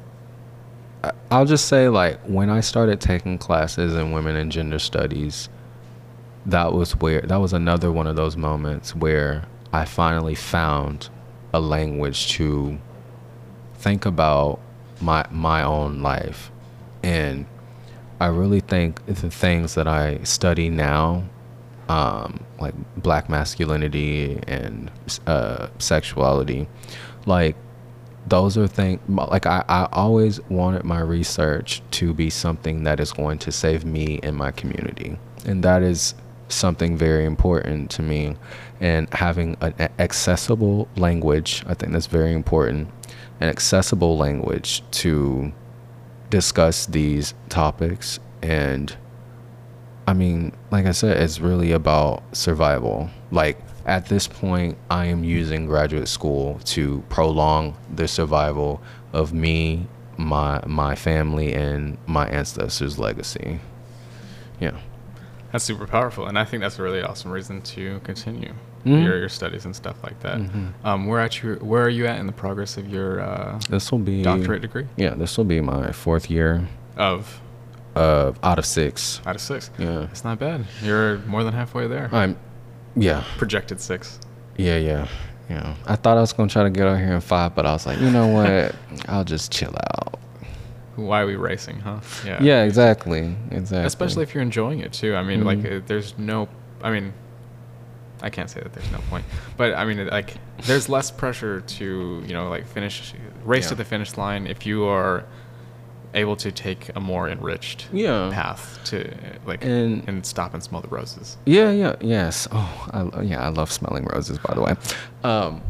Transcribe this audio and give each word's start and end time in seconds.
I'll 1.31 1.45
just 1.45 1.67
say 1.67 1.91
like 1.91 2.19
when 2.23 2.49
I 2.49 2.61
started 2.61 3.03
taking 3.03 3.37
classes 3.37 3.95
in 3.95 4.13
women 4.13 4.35
and 4.35 4.51
gender 4.51 4.79
studies, 4.79 5.51
that 6.47 6.73
was 6.73 6.97
where 6.97 7.21
that 7.21 7.37
was 7.37 7.53
another 7.53 7.93
one 7.93 8.07
of 8.07 8.17
those 8.17 8.35
moments 8.35 8.97
where 8.97 9.45
I 9.75 9.85
finally 9.85 10.35
found 10.35 11.11
a 11.53 11.61
language 11.61 12.29
to 12.33 12.79
think 13.75 14.07
about 14.07 14.59
my 15.03 15.27
my 15.31 15.63
own 15.63 16.01
life 16.01 16.51
and 17.03 17.45
I 18.21 18.27
really 18.27 18.61
think 18.61 19.05
the 19.05 19.31
things 19.31 19.75
that 19.75 19.87
I 19.87 20.23
study 20.23 20.71
now 20.71 21.25
um, 21.91 22.45
like 22.61 22.75
black 22.97 23.29
masculinity 23.29 24.39
and 24.47 24.93
uh, 25.27 25.67
sexuality. 25.79 26.69
Like 27.27 27.57
those 28.29 28.57
are 28.57 28.69
things 28.69 29.01
like 29.09 29.47
I, 29.47 29.65
I 29.69 29.89
always 29.91 30.41
wanted 30.43 30.85
my 30.85 31.01
research 31.01 31.83
to 31.93 32.15
be 32.15 32.31
something 32.31 32.85
that 32.85 33.01
is 33.01 33.13
going 33.13 33.39
to 33.41 33.51
save 33.51 33.85
me 33.85 34.21
and 34.23 34.37
my 34.37 34.53
community. 34.53 35.19
And 35.45 35.65
that 35.65 35.83
is 35.83 36.15
something 36.47 36.97
very 36.97 37.25
important 37.25 37.91
to 37.93 38.03
me. 38.03 38.37
And 38.79 39.13
having 39.13 39.57
an 39.61 39.75
accessible 39.99 40.89
language 40.97 41.63
i 41.67 41.75
think 41.75 41.93
that's 41.93 42.07
very 42.07 42.33
important 42.33 42.89
an 43.41 43.49
accessible 43.49 44.17
language 44.17 44.83
to 44.91 45.53
discuss 46.31 46.87
these 46.87 47.35
topics 47.51 48.19
and 48.41 48.97
I 50.07 50.13
mean, 50.13 50.53
like 50.71 50.87
I 50.87 50.93
said, 50.93 51.17
it's 51.19 51.41
really 51.41 51.73
about 51.73 52.23
survival. 52.37 53.11
Like 53.31 53.59
at 53.87 54.07
this 54.07 54.27
point, 54.27 54.77
I 54.91 55.07
am 55.07 55.25
using 55.25 55.67
graduate 55.67 56.09
school 56.09 56.59
to 56.67 57.03
prolong 57.09 57.77
the 57.95 58.09
survival 58.09 58.83
of 59.13 59.33
me, 59.33 59.87
my 60.17 60.63
my 60.67 60.95
family, 60.95 61.53
and 61.55 61.97
my 62.07 62.29
ancestors' 62.29 62.99
legacy. 62.99 63.61
Yeah. 64.61 64.73
That's 65.53 65.65
super 65.65 65.87
powerful, 65.87 66.27
and 66.27 66.39
I 66.39 66.45
think 66.45 66.63
that's 66.63 66.79
a 66.79 66.83
really 66.83 67.03
awesome 67.03 67.31
reason 67.33 67.61
to 67.63 68.01
continue 68.05 68.53
Mhm. 68.87 69.05
your, 69.05 69.19
your 69.19 69.29
studies 69.29 69.65
and 69.65 69.75
stuff 69.77 69.97
like 70.03 70.21
that. 70.21 70.39
Mhm. 70.39 70.73
Um, 70.85 71.07
where 71.07 71.21
at 71.21 71.43
your 71.43 71.57
where 71.57 71.83
are 71.85 71.89
you 71.91 72.07
at 72.07 72.19
in 72.19 72.27
the 72.27 72.33
progress 72.33 72.77
of 72.77 72.89
your 72.89 73.21
uh, 73.21 73.59
This 73.69 73.91
will 73.93 73.99
be 73.99 74.23
doctorate 74.23 74.63
degree? 74.63 74.87
Yeah, 74.97 75.15
this 75.15 75.37
will 75.37 75.45
be 75.45 75.61
my 75.61 75.93
fourth 75.93 76.31
year 76.31 76.69
Of 76.97 77.41
of 77.95 78.39
out 78.43 78.59
of 78.59 78.67
six. 78.67 79.21
out 79.27 79.35
of 79.37 79.41
six. 79.41 79.71
Yeah. 79.79 80.03
It's 80.11 80.25
not 80.25 80.39
bad. 80.39 80.65
You're 80.83 81.19
more 81.21 81.45
than 81.45 81.55
halfway 81.55 81.87
there. 81.87 82.09
I'm. 82.13 82.37
Yeah. 82.97 83.25
Projected 83.39 83.81
six. 83.81 84.19
Yeah. 84.57 84.77
Yeah. 84.77 85.09
Yeah. 85.49 85.75
I 85.87 85.97
thought 85.97 86.17
I 86.17 86.21
was 86.21 86.33
gonna 86.33 86.49
try 86.49 86.63
to 86.63 86.71
get 86.71 86.87
out 86.87 86.99
here 86.99 87.13
in 87.13 87.21
five, 87.21 87.55
but 87.55 87.67
I 87.67 87.73
was 87.73 87.87
like, 87.87 87.99
you 88.01 88.11
know 88.11 88.29
what? 88.29 88.75
I'll 89.09 89.25
just 89.25 89.51
chill 89.53 89.75
out. 89.97 90.19
Why 90.97 91.23
are 91.23 91.27
we 91.27 91.37
racing, 91.37 91.81
huh? 91.81 92.01
Yeah. 92.27 92.43
Yeah. 92.43 92.63
Exactly. 92.65 93.35
Exactly. 93.51 93.87
Especially 93.87 94.23
if 94.23 94.35
you're 94.35 94.43
enjoying 94.43 94.81
it 94.81 94.93
too. 94.93 95.15
I 95.17 95.23
mean, 95.23 95.45
like, 95.45 95.59
Mhm. 95.61 95.79
uh, 95.79 95.85
there's 95.87 96.15
no. 96.19 96.49
I 96.83 96.91
mean, 96.91 97.13
I 98.23 98.29
can't 98.31 98.51
say 98.51 98.61
that 98.61 98.73
there's 98.75 98.91
no 98.93 98.99
point, 99.09 99.25
but 99.57 99.75
I 99.75 99.85
mean, 99.85 100.07
like, 100.09 100.35
there's 100.67 100.89
less 100.89 101.11
pressure 101.11 101.63
to 101.63 102.23
you 102.27 102.35
know 102.35 102.49
like 102.51 102.67
finish 102.67 103.15
race 103.45 103.69
to 103.71 103.75
the 103.75 103.85
finish 103.85 104.17
line 104.19 104.47
if 104.47 104.67
you 104.67 104.85
are 104.85 105.25
able 106.15 106.37
to 106.37 106.51
take 106.51 106.91
a 106.97 107.01
more 107.01 107.29
enriched 107.29 107.89
Yeah. 107.93 108.31
path 108.33 108.81
to 108.87 109.13
like 109.47 109.65
And- 109.65 110.03
and 110.09 110.27
stop 110.27 110.55
and 110.55 110.63
smell 110.63 110.81
the 110.81 110.89
roses. 110.89 111.37
Yeah, 111.47 111.71
yeah, 111.71 111.95
yes. 112.01 112.49
Oh, 112.51 112.89
I, 112.93 113.23
yeah, 113.23 113.41
I 113.45 113.49
love 113.49 113.71
smelling 113.71 114.05
roses, 114.07 114.39
by 114.39 114.55
the 114.55 114.61
way. 114.63 114.75
Um, 115.23 115.63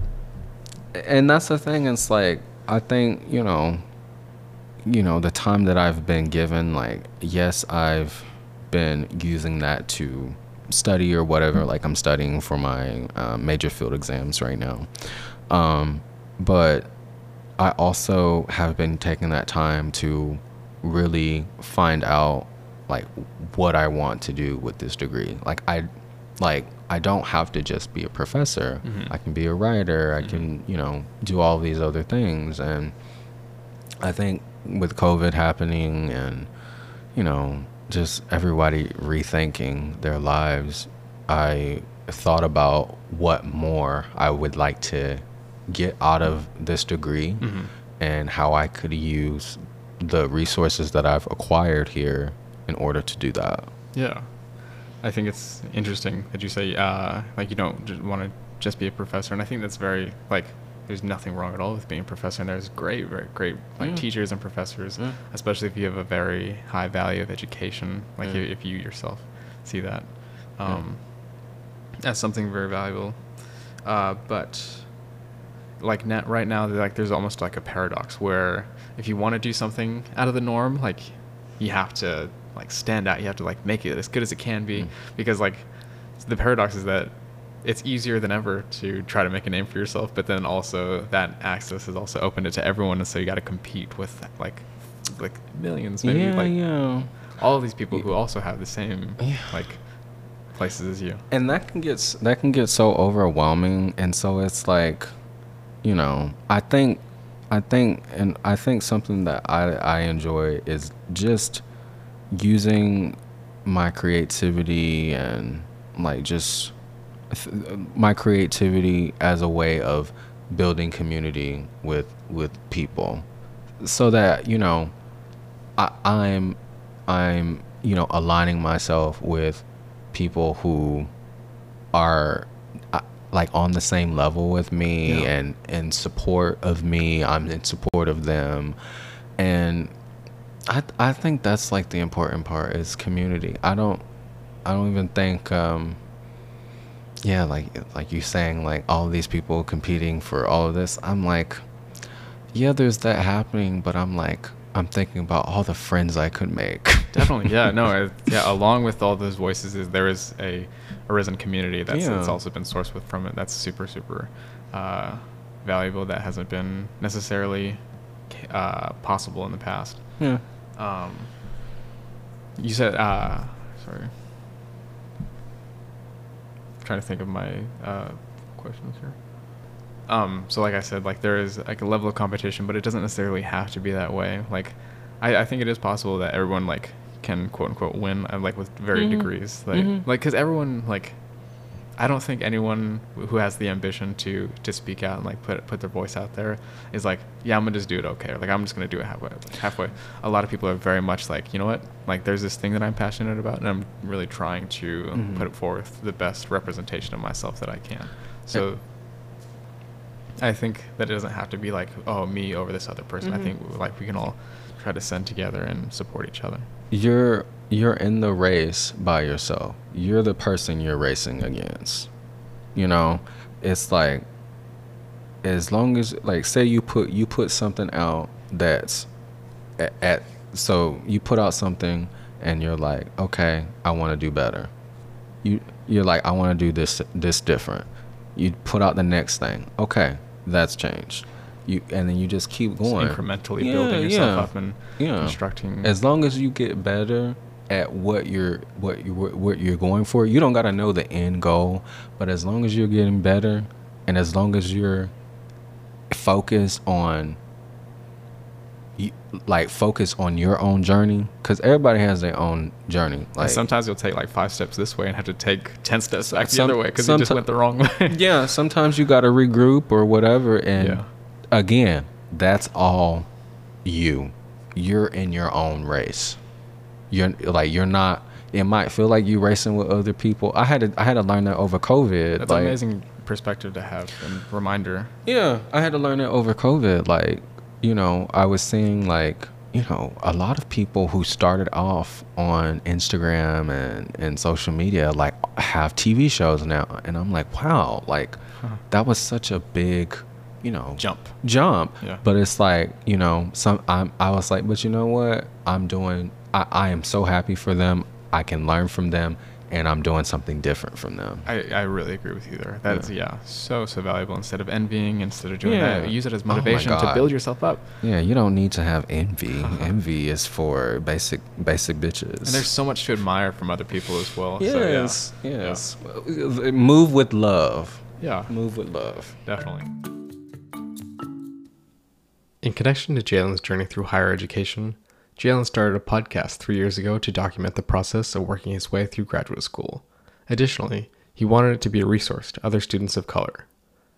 and 1.06 1.28
that's 1.28 1.48
the 1.48 1.58
thing. 1.58 1.86
It's 1.86 2.10
like 2.10 2.40
I 2.68 2.78
think 2.78 3.22
you 3.28 3.42
know, 3.42 3.78
you 4.86 5.02
know, 5.02 5.20
the 5.20 5.30
time 5.30 5.64
that 5.64 5.76
I've 5.76 6.06
been 6.06 6.26
given. 6.26 6.74
Like, 6.74 7.02
yes, 7.20 7.64
I've 7.68 8.24
been 8.70 9.08
using 9.22 9.58
that 9.58 9.88
to 9.88 10.34
study 10.70 11.14
or 11.14 11.24
whatever. 11.24 11.64
Like, 11.64 11.84
I'm 11.84 11.96
studying 11.96 12.40
for 12.40 12.56
my 12.56 13.06
uh, 13.16 13.36
major 13.36 13.68
field 13.70 13.92
exams 13.92 14.40
right 14.40 14.58
now. 14.58 14.86
Um, 15.50 16.00
but 16.38 16.84
I 17.60 17.70
also 17.72 18.46
have 18.48 18.76
been 18.76 18.96
taking 18.96 19.28
that 19.30 19.46
time 19.46 19.92
to 19.92 20.38
really 20.82 21.44
find 21.60 22.02
out 22.02 22.46
like 22.88 23.04
what 23.54 23.76
I 23.76 23.86
want 23.86 24.22
to 24.22 24.32
do 24.32 24.56
with 24.56 24.78
this 24.78 24.96
degree. 24.96 25.36
Like 25.44 25.62
I 25.68 25.84
like 26.40 26.66
I 26.88 26.98
don't 26.98 27.26
have 27.26 27.52
to 27.52 27.62
just 27.62 27.92
be 27.92 28.02
a 28.02 28.08
professor. 28.08 28.80
Mhm. 28.84 29.08
I 29.10 29.18
can 29.18 29.34
be 29.34 29.44
a 29.46 29.52
writer. 29.54 30.14
I 30.14 30.22
Mhm. 30.22 30.28
can, 30.30 30.64
you 30.66 30.76
know, 30.78 31.04
do 31.22 31.38
all 31.40 31.58
these 31.58 31.80
other 31.80 32.02
things 32.02 32.58
and 32.58 32.92
I 34.02 34.10
think 34.10 34.40
with 34.64 34.96
COVID 34.96 35.34
happening 35.34 36.10
and 36.10 36.46
you 37.14 37.22
know, 37.24 37.64
just 37.90 38.22
everybody 38.30 38.84
rethinking 38.98 40.00
their 40.00 40.18
lives, 40.18 40.88
I 41.28 41.82
thought 42.08 42.42
about 42.44 42.96
what 43.10 43.44
more 43.44 44.06
I 44.16 44.30
would 44.30 44.56
like 44.56 44.80
to 44.92 45.18
get 45.72 45.96
out 46.00 46.22
of 46.22 46.48
this 46.58 46.84
degree 46.84 47.36
Mhm. 47.40 47.64
and 48.00 48.30
how 48.30 48.54
I 48.54 48.66
could 48.68 48.92
use 48.94 49.58
the 49.98 50.28
resources 50.28 50.90
that 50.92 51.04
I've 51.06 51.26
acquired 51.30 51.90
here 51.90 52.32
in 52.68 52.74
order 52.76 53.02
to 53.02 53.16
do 53.18 53.32
that. 53.32 53.64
Yeah, 53.94 54.22
I 55.02 55.10
think 55.10 55.28
it's 55.28 55.62
interesting 55.74 56.24
that 56.32 56.42
you 56.42 56.48
say 56.48 56.74
uh, 56.76 57.22
like 57.36 57.50
you 57.50 57.56
don't 57.56 58.02
want 58.04 58.22
to 58.22 58.30
just 58.60 58.78
be 58.78 58.86
a 58.86 58.92
professor, 58.92 59.32
and 59.34 59.42
I 59.42 59.44
think 59.44 59.60
that's 59.60 59.76
very 59.76 60.12
like 60.30 60.44
there's 60.86 61.02
nothing 61.04 61.34
wrong 61.36 61.54
at 61.54 61.60
all 61.60 61.74
with 61.74 61.86
being 61.86 62.00
a 62.00 62.04
professor, 62.04 62.42
and 62.42 62.48
there's 62.48 62.68
great, 62.70 63.06
very 63.06 63.26
great 63.34 63.56
like 63.78 63.90
Yeah. 63.90 63.96
teachers 63.96 64.32
and 64.32 64.40
professors, 64.40 64.98
Yeah. 64.98 65.12
especially 65.32 65.68
if 65.68 65.76
you 65.76 65.84
have 65.84 65.96
a 65.96 66.02
very 66.02 66.56
high 66.68 66.88
value 66.88 67.22
of 67.22 67.30
education, 67.30 68.02
like 68.18 68.34
Yeah. 68.34 68.40
if, 68.40 68.58
if 68.58 68.64
you 68.64 68.76
yourself 68.76 69.20
see 69.64 69.80
that. 69.80 70.02
Um, 70.58 70.96
That's 72.00 72.18
something 72.18 72.50
very 72.50 72.68
valuable, 72.68 73.14
uh, 73.86 74.14
but 74.26 74.62
like 75.80 76.04
net 76.06 76.26
right 76.28 76.46
now 76.46 76.66
like 76.66 76.94
there's 76.94 77.10
almost 77.10 77.40
like 77.40 77.56
a 77.56 77.60
paradox 77.60 78.20
where 78.20 78.66
if 78.98 79.08
you 79.08 79.16
want 79.16 79.32
to 79.34 79.38
do 79.38 79.52
something 79.52 80.04
out 80.16 80.28
of 80.28 80.34
the 80.34 80.40
norm 80.40 80.80
like 80.80 81.00
you 81.58 81.70
have 81.70 81.92
to 81.94 82.28
like 82.56 82.70
stand 82.70 83.08
out 83.08 83.20
you 83.20 83.26
have 83.26 83.36
to 83.36 83.44
like 83.44 83.64
make 83.64 83.86
it 83.86 83.96
as 83.96 84.08
good 84.08 84.22
as 84.22 84.32
it 84.32 84.38
can 84.38 84.64
be 84.64 84.82
Mm. 84.82 84.88
because 85.16 85.40
like 85.40 85.54
the 86.28 86.36
paradox 86.36 86.74
is 86.74 86.84
that 86.84 87.08
it's 87.64 87.82
easier 87.84 88.18
than 88.20 88.30
ever 88.30 88.64
to 88.70 89.02
try 89.02 89.22
to 89.24 89.30
make 89.30 89.46
a 89.46 89.50
name 89.50 89.66
for 89.66 89.78
yourself 89.78 90.14
but 90.14 90.26
then 90.26 90.44
also 90.46 91.02
that 91.10 91.36
access 91.42 91.88
is 91.88 91.96
also 91.96 92.20
opened 92.20 92.46
it 92.46 92.52
to 92.52 92.64
everyone 92.64 92.98
and 92.98 93.06
so 93.08 93.18
you 93.18 93.26
got 93.26 93.34
to 93.36 93.40
compete 93.40 93.96
with 93.98 94.26
like 94.38 94.60
like 95.18 95.32
millions 95.60 96.04
maybe 96.04 96.20
yeah, 96.20 96.34
like 96.34 96.52
yeah. 96.52 97.02
all 97.40 97.56
of 97.56 97.62
these 97.62 97.74
people 97.74 97.98
who 98.00 98.12
also 98.12 98.40
have 98.40 98.58
the 98.60 98.66
same 98.66 99.14
Yeah. 99.20 99.36
like 99.52 99.66
places 100.54 100.86
as 100.88 101.02
you 101.02 101.16
And 101.30 101.48
that 101.50 101.68
can 101.68 101.80
get 101.80 102.16
that 102.22 102.40
can 102.40 102.52
get 102.52 102.68
so 102.68 102.92
overwhelming 102.94 103.94
and 103.96 104.14
so 104.14 104.40
it's 104.40 104.66
like 104.68 105.06
you 105.82 105.94
know, 105.94 106.32
I 106.48 106.60
think 106.60 107.00
I 107.50 107.60
think 107.60 108.04
and 108.14 108.38
I 108.44 108.56
think 108.56 108.82
something 108.82 109.24
that 109.24 109.42
I 109.48 109.72
I 109.74 110.00
enjoy 110.00 110.60
is 110.66 110.92
just 111.12 111.62
using 112.38 113.16
my 113.64 113.90
creativity 113.90 115.12
and 115.12 115.62
like 115.98 116.22
just 116.22 116.72
my 117.94 118.14
creativity 118.14 119.14
as 119.20 119.42
a 119.42 119.48
way 119.48 119.80
of 119.80 120.12
building 120.54 120.90
community 120.90 121.66
with 121.82 122.06
with 122.28 122.50
people. 122.70 123.22
So 123.84 124.10
that 124.10 124.48
you 124.48 124.58
know 124.58 124.90
I, 125.78 125.92
I'm 126.04 126.56
I'm, 127.10 127.62
you 127.82 127.96
know, 127.96 128.06
aligning 128.10 128.60
myself 128.60 129.20
with 129.20 129.64
people 130.12 130.54
who 130.54 131.06
are 131.92 132.46
like 133.32 133.48
on 133.54 133.72
the 133.72 133.80
same 133.80 134.16
level 134.16 134.50
with 134.50 134.72
me 134.72 135.22
Yeah. 135.22 135.30
and 135.38 135.54
in 135.68 135.92
support 135.92 136.58
of 136.62 136.82
me. 136.82 137.22
I'm 137.24 137.48
in 137.50 137.62
support 137.64 138.08
of 138.08 138.24
them, 138.24 138.74
and 139.38 139.88
I 140.68 140.82
I 140.98 141.12
think 141.12 141.42
that's 141.42 141.70
like 141.72 141.90
the 141.90 142.00
important 142.00 142.44
part 142.44 142.76
is 142.76 142.96
community. 142.96 143.56
I 143.62 143.74
don't 143.74 144.00
I 144.66 144.72
don't 144.72 144.90
even 144.90 145.08
think 145.08 145.50
um 145.52 145.96
yeah 147.22 147.44
like 147.44 147.66
like 147.94 148.12
you 148.12 148.20
saying 148.20 148.64
like 148.64 148.84
all 148.88 149.08
these 149.08 149.26
people 149.26 149.62
competing 149.64 150.20
for 150.20 150.46
all 150.46 150.66
of 150.68 150.74
this. 150.74 150.98
I'm 151.02 151.24
like 151.24 151.56
yeah, 152.52 152.72
there's 152.72 152.98
that 152.98 153.24
happening, 153.24 153.80
but 153.80 153.94
I'm 153.94 154.16
like 154.16 154.48
I'm 154.74 154.86
thinking 154.86 155.20
about 155.20 155.46
all 155.46 155.62
the 155.62 155.74
friends 155.74 156.16
I 156.16 156.28
could 156.30 156.50
make. 156.50 156.84
Definitely, 157.12 157.50
yeah. 157.52 157.70
No, 157.70 157.84
I, 157.96 158.10
yeah. 158.26 158.50
Along 158.50 158.82
with 158.84 159.02
all 159.02 159.16
those 159.16 159.36
voices, 159.36 159.74
is 159.74 159.88
there 159.90 160.08
is 160.08 160.34
a 160.40 160.66
arisen 161.10 161.36
community 161.36 161.82
that's, 161.82 162.06
that's 162.06 162.28
also 162.28 162.48
been 162.50 162.62
sourced 162.62 162.94
with 162.94 163.04
from 163.04 163.26
it. 163.26 163.34
That's 163.34 163.52
super, 163.52 163.86
super 163.86 164.28
uh, 164.72 165.16
valuable. 165.66 166.04
That 166.06 166.22
hasn't 166.22 166.48
been 166.48 166.88
necessarily 167.00 167.76
uh, 168.50 168.92
possible 169.02 169.44
in 169.46 169.52
the 169.52 169.58
past. 169.58 169.98
yeah. 170.20 170.38
Um, 170.78 171.16
you 172.62 172.72
said, 172.74 172.94
uh, 172.94 173.42
sorry. 173.84 174.06
trying 176.84 177.00
to 177.00 177.06
think 177.06 177.20
of 177.20 177.28
my 177.28 177.60
uh, 177.84 178.10
questions 178.56 178.96
here. 179.00 179.12
Um, 180.08 180.44
so 180.48 180.60
like 180.60 180.74
I 180.74 180.80
said, 180.80 181.04
like 181.04 181.20
there 181.20 181.38
is 181.38 181.58
like 181.58 181.82
a 181.82 181.86
level 181.86 182.08
of 182.08 182.14
competition, 182.14 182.66
but 182.66 182.76
it 182.76 182.82
doesn't 182.82 183.00
necessarily 183.00 183.42
have 183.42 183.70
to 183.72 183.80
be 183.80 183.92
that 183.92 184.12
way. 184.12 184.44
Like, 184.50 184.74
I, 185.20 185.36
I 185.36 185.44
think 185.44 185.62
it 185.62 185.68
is 185.68 185.78
possible 185.78 186.18
that 186.18 186.34
everyone 186.34 186.66
like 186.66 186.90
can 187.22 187.48
quote 187.50 187.70
unquote 187.70 187.94
win, 187.94 188.26
uh, 188.32 188.38
like 188.38 188.56
with 188.56 188.70
varied 188.78 189.08
Mhm. 189.08 189.18
degrees. 189.18 189.64
Like, 189.66 189.84
Mhm. 189.84 190.06
like 190.06 190.20
because 190.20 190.34
everyone 190.34 190.84
like, 190.86 191.12
I 191.98 192.06
don't 192.08 192.22
think 192.22 192.40
anyone 192.40 193.00
who 193.14 193.36
has 193.36 193.56
the 193.56 193.68
ambition 193.68 194.14
to 194.16 194.48
to 194.62 194.72
speak 194.72 195.02
out 195.02 195.18
and 195.18 195.26
like 195.26 195.42
put 195.42 195.66
put 195.66 195.80
their 195.80 195.90
voice 195.90 196.16
out 196.16 196.34
there 196.34 196.56
is 196.92 197.04
like, 197.04 197.20
yeah, 197.44 197.56
I'm 197.58 197.64
gonna 197.64 197.72
just 197.74 197.88
do 197.90 197.98
it 197.98 198.06
okay. 198.06 198.32
Or, 198.32 198.38
like 198.38 198.48
I'm 198.48 198.62
just 198.62 198.74
gonna 198.74 198.88
do 198.88 199.00
it 199.00 199.04
halfway. 199.04 199.28
Like, 199.28 199.56
halfway. 199.56 199.90
A 200.22 200.30
lot 200.30 200.42
of 200.44 200.48
people 200.50 200.68
are 200.68 200.74
very 200.74 201.02
much 201.02 201.28
like, 201.28 201.52
you 201.52 201.58
know 201.58 201.66
what? 201.66 201.82
Like 202.06 202.24
there's 202.24 202.40
this 202.40 202.56
thing 202.56 202.72
that 202.72 202.82
I'm 202.82 202.94
passionate 202.94 203.38
about, 203.38 203.58
and 203.58 203.68
I'm 203.68 203.84
really 204.02 204.26
trying 204.26 204.66
to 204.68 205.04
Mhm. 205.12 205.36
put 205.36 205.54
forth 205.54 206.00
the 206.02 206.12
best 206.12 206.50
representation 206.50 207.12
of 207.14 207.20
myself 207.20 207.60
that 207.60 207.68
I 207.68 207.76
can. 207.76 208.06
So. 208.46 208.78
I 210.42 210.54
think 210.54 210.84
that 210.96 211.10
it 211.10 211.12
doesn't 211.12 211.32
have 211.32 211.50
to 211.50 211.58
be 211.58 211.70
like, 211.70 211.90
oh, 212.06 212.24
me 212.24 212.54
over 212.54 212.72
this 212.72 212.88
other 212.88 213.02
person. 213.02 213.34
I 213.34 213.38
Mhm. 213.38 213.42
think 213.42 213.78
like 213.78 214.00
we 214.00 214.06
can 214.06 214.16
all 214.16 214.36
try 214.82 214.90
to 214.92 215.00
send 215.00 215.26
together 215.26 215.62
and 215.62 215.92
support 215.92 216.26
each 216.26 216.42
other. 216.42 216.60
You're 216.90 217.46
you're 217.70 217.94
in 217.94 218.20
the 218.20 218.32
race 218.32 218.90
by 218.92 219.22
yourself. 219.22 219.76
You're 219.94 220.22
the 220.22 220.34
person 220.34 220.80
you're 220.80 220.98
racing 220.98 221.42
against. 221.42 222.08
You 222.74 222.88
know, 222.88 223.20
it's 223.62 223.92
like 223.92 224.22
as 225.44 225.72
long 225.72 225.96
as 225.96 226.14
like 226.24 226.44
say 226.44 226.64
you 226.64 226.82
put 226.82 227.10
you 227.10 227.26
put 227.26 227.50
something 227.50 227.90
out 227.92 228.28
that's 228.52 229.06
at, 229.78 229.92
at 230.02 230.22
so 230.52 231.00
you 231.06 231.20
put 231.20 231.38
out 231.38 231.54
something 231.54 232.08
and 232.42 232.62
you're 232.62 232.76
like, 232.76 233.06
okay, 233.18 233.66
I 233.84 233.90
want 233.92 234.12
to 234.12 234.16
do 234.16 234.30
better. 234.30 234.68
You 235.42 235.60
you're 235.86 236.04
like, 236.04 236.24
I 236.24 236.32
want 236.32 236.58
to 236.58 236.64
do 236.64 236.72
this 236.72 237.00
this 237.14 237.40
different. 237.40 237.86
You 238.36 238.52
put 238.64 238.82
out 238.82 238.96
the 238.96 239.02
next 239.02 239.38
thing. 239.38 239.70
Okay, 239.78 240.18
that's 240.46 240.76
changed. 240.76 241.26
You 241.66 241.80
and 241.90 242.08
then 242.08 242.16
you 242.16 242.26
just 242.26 242.48
keep 242.50 242.70
Just 242.72 242.82
going 242.82 243.08
incrementally 243.08 243.64
Yeah, 243.64 243.72
building 243.72 244.02
yourself 244.04 244.36
yeah. 244.36 244.42
up 244.42 244.56
and 244.56 244.74
Yeah. 244.98 245.18
constructing. 245.18 245.84
as 245.84 246.02
long 246.02 246.24
as 246.24 246.38
you 246.38 246.50
get 246.50 246.82
better 246.82 247.36
at 247.68 247.92
what 247.92 248.26
you're 248.26 248.58
what 248.80 249.04
you 249.06 249.14
what 249.14 249.58
you're 249.60 249.76
going 249.76 250.04
for 250.04 250.26
you 250.26 250.40
don't 250.40 250.52
got 250.52 250.62
to 250.62 250.72
know 250.72 250.90
the 250.90 251.10
end 251.12 251.40
goal 251.40 251.84
but 252.18 252.28
as 252.28 252.44
long 252.44 252.64
as 252.64 252.74
you're 252.76 252.88
getting 252.88 253.20
better 253.22 253.64
and 254.08 254.18
as 254.18 254.34
long 254.34 254.56
as 254.56 254.74
you're 254.74 255.08
focused 256.12 256.80
on 256.86 257.36
like 259.46 259.70
focus 259.70 260.14
on 260.18 260.36
your 260.36 260.60
own 260.60 260.82
journey 260.82 261.26
because 261.40 261.60
everybody 261.60 262.00
has 262.00 262.20
their 262.20 262.36
own 262.36 262.72
journey 262.88 263.18
And 263.18 263.36
like 263.36 263.48
sometimes 263.50 263.86
you'll 263.86 263.94
take 263.94 264.14
like 264.14 264.28
five 264.28 264.52
steps 264.52 264.76
this 264.76 264.98
way 264.98 265.06
and 265.06 265.14
have 265.14 265.24
to 265.26 265.32
take 265.32 265.70
ten 265.84 266.00
steps 266.00 266.32
back 266.32 266.48
the 266.48 266.56
Some- 266.56 266.64
other 266.70 266.76
way 266.76 266.86
because 266.86 267.08
you 267.08 267.16
just 267.16 267.30
went 267.32 267.46
the 267.46 267.54
wrong 267.54 267.78
way. 268.00 268.14
yeah 268.18 268.46
sometimes 268.46 268.98
you 268.98 269.04
got 269.04 269.20
to 269.20 269.28
regroup 269.28 269.92
or 269.92 270.04
whatever 270.04 270.56
and 270.58 270.88
Yeah. 270.88 271.04
Again 271.50 272.04
that's 272.32 272.68
all 272.74 273.26
you. 273.84 274.30
You're 274.76 275.08
in 275.08 275.32
your 275.32 275.52
own 275.52 275.84
race. 275.84 276.36
You're 277.10 277.30
like 277.30 277.72
you're 277.72 277.86
not 277.86 278.22
it 278.52 278.64
might 278.64 278.90
feel 278.92 279.08
like 279.08 279.26
you 279.26 279.38
racing 279.40 279.76
with 279.76 279.88
other 279.88 280.12
people. 280.12 280.52
I 280.54 280.64
had 280.64 280.80
to 280.82 280.92
i 280.96 281.02
had 281.04 281.14
to 281.14 281.22
learn 281.22 281.44
that 281.44 281.56
over 281.56 281.78
covid 281.78 282.38
That's 282.38 282.50
like, 282.50 282.60
an 282.60 282.66
amazing 282.66 283.02
perspective 283.24 283.74
to 283.74 283.80
have 283.82 284.12
and 284.24 284.52
reminder. 284.52 285.06
yeah 285.26 285.60
i 285.72 285.80
had 285.80 285.92
to 285.92 285.98
learn 285.98 286.20
it 286.20 286.26
over 286.26 286.52
covid 286.52 287.06
like 287.06 287.40
you 287.80 287.94
know 287.94 288.26
i 288.34 288.44
was 288.44 288.60
seeing 288.60 289.06
like 289.06 289.46
you 289.72 289.82
know 289.88 290.12
a 290.24 290.32
lot 290.32 290.58
of 290.58 290.68
people 290.68 291.06
who 291.06 291.22
started 291.22 291.68
off 291.72 292.24
on 292.36 292.80
instagram 292.80 293.70
and 293.70 294.16
and 294.18 294.40
social 294.40 294.72
media 294.72 295.12
like 295.12 295.34
have 295.58 295.94
tv 295.94 296.28
shows 296.28 296.64
now. 296.66 296.86
And 297.04 297.16
i'm 297.16 297.30
like 297.30 297.52
wow 297.54 298.02
like 298.08 298.36
that 298.90 299.06
was 299.06 299.18
such 299.18 299.52
a 299.52 299.60
big 299.60 300.16
you 300.62 300.70
know 300.70 300.94
Jump. 300.98 301.20
jump 301.44 301.94
Yeah. 302.02 302.18
but 302.24 302.36
it's 302.36 302.60
like 302.60 302.90
you 303.06 303.16
know 303.16 303.50
some 303.52 303.82
i'm 303.88 304.12
i 304.20 304.30
was 304.30 304.50
like 304.50 304.66
but 304.66 304.82
you 304.84 304.90
know 304.90 305.06
what 305.06 305.46
i'm 305.66 305.86
doing 305.86 306.30
i 306.52 306.66
i 306.70 306.88
am 306.90 307.02
so 307.04 307.24
happy 307.24 307.54
for 307.54 307.74
them 307.74 308.04
i 308.32 308.42
can 308.42 308.66
learn 308.66 308.88
from 308.88 309.10
them 309.10 309.36
and 309.70 309.86
i'm 309.88 310.02
doing 310.02 310.24
something 310.24 310.60
different 310.60 310.98
from 310.98 311.16
them 311.16 311.40
I, 311.46 311.62
I 311.70 311.82
really 311.82 312.14
agree 312.14 312.32
with 312.34 312.50
you 312.50 312.58
there. 312.58 312.80
That's 312.82 313.08
yeah. 313.08 313.38
so 313.44 313.86
so 313.86 314.02
valuable. 314.02 314.34
Instead 314.34 314.60
of 314.60 314.68
envying, 314.68 315.20
instead 315.20 315.52
of 315.52 315.60
doing 315.60 315.78
Yeah. 315.78 316.00
that, 316.00 316.08
use 316.10 316.26
it 316.26 316.32
as 316.32 316.42
Oh 316.42 316.48
motivation 316.48 316.90
to 316.90 317.12
build 317.14 317.30
yourself 317.30 317.62
up. 317.62 317.78
yeah 318.02 318.18
you 318.18 318.34
don't 318.34 318.54
need 318.56 318.72
to 318.72 318.82
have 318.82 319.06
envy 319.08 319.62
envy 319.80 320.28
is 320.28 320.44
for 320.44 320.98
basic 321.00 321.40
basic 321.64 321.98
bitches 321.98 322.38
And 322.38 322.46
there's 322.48 322.66
so 322.80 322.84
much 322.84 323.04
to 323.06 323.12
admire 323.12 323.52
from 323.52 323.70
other 323.70 323.84
people 323.84 324.18
as 324.18 324.36
well. 324.36 324.58
yes 324.60 325.32
so, 325.40 325.48
yeah. 325.48 325.62
yes 325.68 325.96
move 326.72 327.12
with 327.12 327.32
love 327.32 328.00
Yeah, 328.20 328.42
yeah 328.44 328.52
move 328.52 328.76
with 328.76 328.88
love 328.88 329.36
definitely. 329.46 329.84
In 332.62 332.74
connection 332.74 333.14
to 333.14 333.22
Jalen's 333.22 333.62
journey 333.62 333.86
through 333.86 334.04
higher 334.04 334.30
education, 334.30 334.96
Jalen 335.38 335.64
started 335.64 335.96
a 335.96 336.00
podcast 336.00 336.58
three 336.58 336.76
years 336.76 336.98
ago 336.98 337.18
to 337.18 337.32
document 337.32 337.74
the 337.74 337.80
process 337.80 338.34
of 338.34 338.46
working 338.46 338.74
his 338.74 338.92
way 338.92 339.06
through 339.06 339.24
graduate 339.24 339.62
school. 339.62 340.04
Additionally, 340.50 341.10
he 341.32 341.46
wanted 341.46 341.72
it 341.72 341.80
to 341.80 341.88
be 341.88 342.02
a 342.02 342.06
resource 342.06 342.52
to 342.52 342.66
other 342.66 342.82
students 342.82 343.16
of 343.16 343.26
color. 343.26 343.66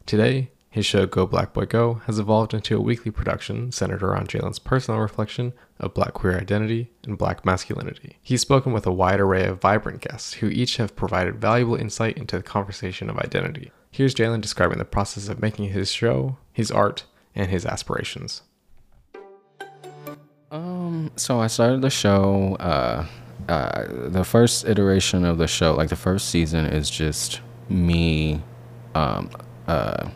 Today, 0.07 0.51
his 0.69 0.85
show 0.85 1.07
Go 1.07 1.25
Black 1.25 1.53
Boy 1.53 1.67
Go 1.67 2.03
has 2.07 2.19
evolved 2.19 2.53
into 2.53 2.77
a 2.77 2.81
weekly 2.81 3.13
production 3.13 3.71
centered 3.71 4.03
around 4.03 4.29
Jalen's 4.29 4.59
personal 4.59 4.99
reflection 4.99 5.53
of 5.79 5.95
black 5.95 6.15
queer 6.15 6.37
identity 6.37 6.91
and 7.05 7.17
black 7.17 7.47
masculinity. 7.47 8.19
He's 8.23 8.41
spoken 8.41 8.73
with 8.73 8.87
a 8.87 8.93
wide 8.93 9.21
array 9.21 9.47
of 9.47 9.61
vibrant 9.61 10.01
guests 10.01 10.35
who 10.35 10.49
each 10.49 10.79
have 10.79 10.97
provided 10.97 11.41
valuable 11.41 11.77
insight 11.77 12.19
into 12.19 12.39
the 12.39 12.43
conversation 12.43 13.09
of 13.09 13.19
identity. 13.19 13.71
Here's 13.93 14.17
Jalen 14.17 14.41
describing 14.41 14.79
the 14.79 14.85
process 14.85 15.29
of 15.29 15.41
making 15.41 15.69
his 15.69 15.93
show, 15.93 16.39
his 16.53 16.73
art, 16.73 17.05
and 17.35 17.51
his 17.51 17.65
aspirations. 17.67 18.43
Um, 20.51 21.11
so 21.17 21.41
I 21.41 21.47
started 21.47 21.81
the 21.81 21.91
show. 21.91 22.57
Uh, 22.61 23.07
uh, 23.49 23.87
the 24.09 24.25
first 24.25 24.67
iteration 24.67 25.25
of 25.25 25.39
the 25.39 25.49
show, 25.49 25.75
like 25.75 25.89
the 25.89 25.97
first 25.97 26.29
season, 26.29 26.67
is 26.67 26.91
just 26.91 27.41
me, 27.69 28.41
um, 28.95 29.31
uh, 29.67 30.09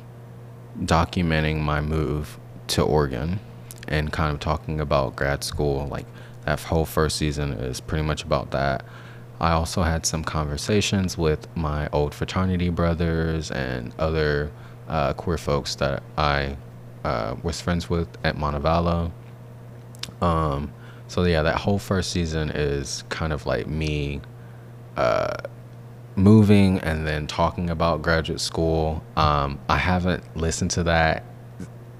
documenting 0.81 1.61
my 1.61 1.81
move 1.81 2.39
to 2.69 2.83
Oregon, 2.83 3.41
and 3.89 4.13
kind 4.13 4.33
of 4.33 4.41
talking 4.41 4.81
about 4.81 5.17
grad 5.17 5.43
school. 5.43 5.87
Like 5.87 6.07
that 6.45 6.61
whole 6.61 6.85
first 6.85 7.17
season 7.17 7.53
is 7.55 7.81
pretty 7.81 8.05
much 8.05 8.23
about 8.23 8.51
that. 8.51 8.85
I 9.41 9.53
also 9.53 9.83
had 9.83 10.07
some 10.07 10.25
conversations 10.25 11.19
with 11.19 11.47
my 11.57 11.89
old 11.93 12.15
fraternity 12.15 12.69
brothers 12.71 13.51
and 13.51 13.95
other 13.99 14.51
uh, 14.89 15.13
queer 15.15 15.37
folks 15.37 15.75
that 15.77 16.03
I 16.17 16.57
uh, 17.07 17.37
was 17.43 17.61
friends 17.61 17.89
with 17.89 18.09
at 18.25 18.37
Montevallo. 18.37 19.13
Um, 20.21 20.73
so 21.09 21.23
yeah, 21.25 21.43
that 21.43 21.57
whole 21.57 21.79
first 21.79 22.11
season 22.11 22.51
is 22.51 23.05
kind 23.09 23.33
of 23.33 23.47
like 23.47 23.67
me 23.67 24.21
uh, 24.97 25.35
moving 26.17 26.79
and 26.81 27.07
then 27.07 27.27
talking 27.27 27.71
about 27.71 28.03
graduate 28.03 28.41
school. 28.41 29.03
Um, 29.17 29.59
I 29.69 29.77
haven't 29.77 30.23
listened 30.37 30.71
to 30.73 30.83
that 30.85 31.23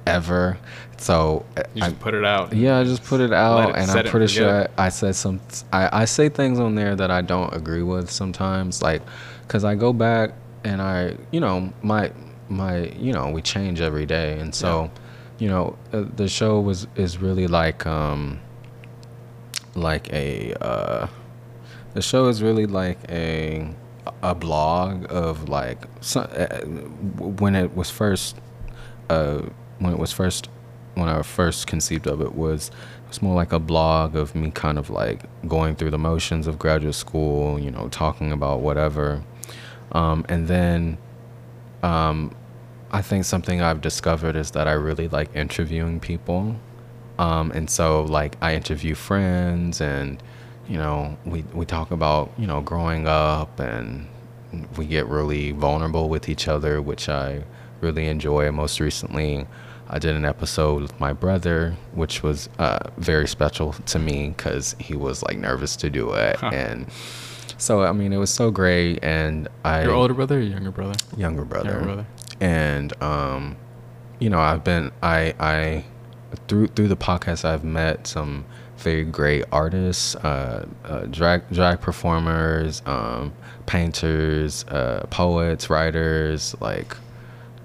ever, 0.07 0.57
so 0.99 1.45
You 1.75 1.83
I, 1.85 1.89
just 1.91 2.01
put 2.01 2.15
it 2.15 2.25
out. 2.25 2.53
yeah, 2.53 2.79
I 2.79 2.85
just 2.85 3.05
put 3.05 3.21
it 3.21 3.33
out, 3.33 3.71
it- 3.71 3.77
and 3.77 3.91
I'm 3.91 4.05
pretty 4.07 4.29
sure. 4.29 4.69
I, 4.79 4.87
I 4.87 4.89
said 4.89 5.15
some. 5.15 5.41
I, 5.73 6.03
I 6.03 6.05
say 6.05 6.29
things 6.29 6.59
on 6.59 6.75
there 6.75 6.97
that 6.97 7.11
I 7.11 7.23
don't 7.23 7.53
agree 7.55 7.83
with 7.83 8.11
sometimes, 8.11 8.83
like, 8.83 9.03
cause 9.49 9.65
I 9.65 9.75
go 9.75 9.93
back 9.93 10.31
and 10.65 10.81
I, 10.83 11.17
you 11.31 11.41
know, 11.41 11.73
my 11.83 12.11
my, 12.49 12.89
you 12.99 13.13
know, 13.13 13.31
we 13.31 13.43
change 13.43 13.81
every 13.81 14.07
day, 14.07 14.39
and 14.39 14.55
so, 14.55 14.91
you 15.39 15.49
know, 15.49 15.77
uh, 15.93 16.05
the 16.17 16.29
show 16.29 16.61
was 16.61 16.87
is 16.97 17.19
really 17.19 17.47
like, 17.47 17.87
um, 17.87 18.41
like 19.75 20.13
a 20.13 20.55
uh, 20.61 21.07
the 21.95 22.03
show 22.03 22.29
is 22.29 22.43
really 22.43 22.67
like 22.67 22.99
a 23.09 23.69
a 24.23 24.35
blog 24.35 25.07
of 25.11 25.49
like 25.49 25.85
so, 26.01 26.21
uh, 26.21 26.61
when 27.19 27.55
it 27.55 27.77
was 27.77 27.91
first 27.91 28.37
uh, 29.11 29.43
when 29.79 29.93
it 29.93 29.99
was 29.99 30.13
first 30.13 30.49
when 30.95 31.09
I 31.09 31.21
first 31.23 31.67
conceived 31.67 32.07
of 32.07 32.21
it 32.21 32.35
was 32.35 32.71
it's 33.09 33.23
more 33.23 33.35
like 33.35 33.53
a 33.53 33.59
blog 33.59 34.17
of 34.17 34.35
me 34.35 34.51
kind 34.51 34.79
of 34.79 34.91
like 34.91 35.25
going 35.47 35.77
through 35.77 35.91
the 35.91 35.99
motions 35.99 36.47
of 36.47 36.59
graduate 36.59 36.95
school, 36.95 37.59
you 37.59 37.71
know, 37.71 37.89
talking 37.89 38.33
about 38.33 38.61
whatever. 38.61 39.23
Um, 39.93 40.25
and 40.29 40.49
then 40.49 40.99
um, 41.87 42.35
I 42.93 43.03
think 43.03 43.25
something 43.25 43.61
I've 43.63 43.81
discovered 43.81 44.37
is 44.37 44.51
that 44.53 44.67
I 44.69 44.73
really 44.73 45.09
like 45.09 45.35
interviewing 45.35 46.01
people. 46.01 46.57
Um, 47.19 47.51
and 47.53 47.69
so 47.71 48.03
like 48.05 48.37
I 48.43 48.55
interview 48.55 48.95
friends 48.95 49.81
and 49.81 50.23
you 50.69 50.77
know 50.79 51.17
we 51.25 51.43
we 51.55 51.65
talk 51.65 51.91
about 51.91 52.31
you 52.39 52.47
know 52.47 52.61
growing 52.61 53.07
up 53.09 53.59
and 53.61 54.07
we 54.77 54.85
get 54.87 55.07
really 55.07 55.53
vulnerable 55.53 56.09
with 56.09 56.29
each 56.29 56.47
other 56.49 56.83
which 56.83 57.09
I 57.09 57.43
really 57.81 58.07
enjoy 58.09 58.51
most 58.53 58.81
recently 58.81 59.47
I 59.89 59.99
did 59.99 60.15
an 60.15 60.25
episode 60.25 60.83
with 60.83 60.99
my 61.01 61.13
brother 61.15 61.77
which 61.95 62.23
was 62.23 62.49
uh, 62.59 62.81
very 62.99 63.27
special 63.29 63.73
to 63.93 63.99
me 63.99 64.35
because 64.37 64.75
he 64.79 64.95
was 64.95 65.23
like 65.23 65.39
nervous 65.39 65.77
to 65.77 65.89
do 65.91 66.13
it 66.13 66.37
Huh. 66.37 66.51
and 66.53 66.87
so 67.59 67.83
I 67.83 67.93
mean 67.93 68.13
it 68.13 68.19
was 68.19 68.31
so 68.31 68.51
great 68.51 68.99
and 69.03 69.49
I 69.65 69.83
Your 69.85 69.93
older 69.95 70.15
brother 70.15 70.39
or 70.39 70.43
younger 70.43 70.71
brother? 70.71 70.95
younger 71.17 71.45
brother. 71.45 71.71
Younger 71.71 71.85
brother. 71.85 72.07
And 72.41 73.03
um, 73.03 73.57
you 74.19 74.31
know, 74.31 74.41
I've 74.41 74.65
been 74.65 74.93
I 75.03 75.35
I 75.39 75.85
through 76.49 76.69
through 76.69 76.89
the 76.89 76.97
podcast 76.97 77.45
I've 77.45 77.65
met 77.65 78.07
some 78.07 78.45
very 78.79 79.05
great 79.05 79.45
artists, 79.53 80.15
uh, 80.17 80.67
uh, 80.85 81.07
drag 81.07 81.49
drag 81.51 81.81
performers, 81.81 82.83
um, 82.85 83.33
painters, 83.65 84.65
uh, 84.69 85.07
poets, 85.11 85.71
writers, 85.71 86.55
like 86.61 86.97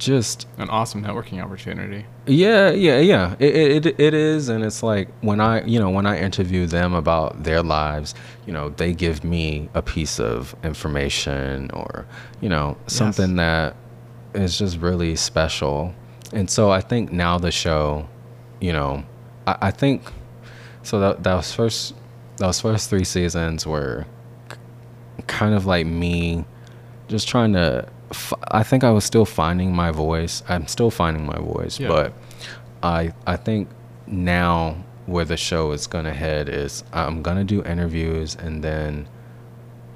just 0.01 0.47
An 0.57 0.67
awesome 0.69 1.03
networking 1.03 1.43
opportunity. 1.43 2.05
yeah, 2.25 2.71
yeah, 2.71 2.97
yeah. 2.99 3.35
It, 3.39 3.85
it 3.85 3.99
it 3.99 4.13
is, 4.15 4.49
and 4.49 4.63
it's 4.63 4.81
like 4.81 5.07
when 5.21 5.39
I 5.39 5.63
you 5.63 5.77
know 5.79 5.91
when 5.91 6.07
I 6.07 6.19
interview 6.19 6.65
them 6.65 6.93
about 6.95 7.43
their 7.43 7.61
lives, 7.61 8.15
you 8.47 8.51
know, 8.51 8.69
they 8.69 8.93
give 8.93 9.23
me 9.23 9.69
a 9.75 9.81
piece 9.83 10.19
of 10.19 10.55
information 10.63 11.69
or 11.71 12.05
you 12.41 12.49
know 12.49 12.77
something 12.87 13.35
that 13.35 13.75
is 14.33 14.57
just 14.57 14.77
really 14.79 15.15
special. 15.15 15.93
And 16.33 16.49
so 16.49 16.71
I 16.71 16.81
think 16.81 17.11
now 17.11 17.37
the 17.37 17.51
show, 17.51 18.07
you 18.59 18.73
know, 18.73 19.03
I, 19.45 19.57
I 19.67 19.71
think 19.71 20.01
so 20.81 20.99
that 20.99 21.23
that 21.23 21.35
was 21.35 21.53
first 21.53 21.93
those 22.37 22.59
first 22.59 22.89
three 22.89 23.03
seasons 23.03 23.67
were 23.67 24.07
kind 25.27 25.53
of 25.53 25.67
like 25.67 25.85
me 25.85 26.43
just 27.07 27.27
trying 27.27 27.53
to 27.53 27.87
i 28.51 28.63
think 28.63 28.83
i 28.83 28.91
was 28.91 29.03
still 29.05 29.25
finding 29.25 29.73
my 29.73 29.91
voice 29.91 30.43
i'm 30.49 30.67
still 30.67 30.91
finding 30.91 31.25
my 31.25 31.37
voice 31.37 31.79
Yeah. 31.79 31.87
but 31.89 32.13
i 32.83 33.13
i 33.27 33.35
think 33.37 33.67
now 34.07 34.75
where 35.05 35.25
the 35.25 35.37
show 35.37 35.71
is 35.71 35.87
gonna 35.87 36.13
head 36.13 36.49
is 36.49 36.83
i'm 36.93 37.21
gonna 37.21 37.43
do 37.43 37.63
interviews 37.63 38.35
and 38.35 38.63
then 38.63 39.07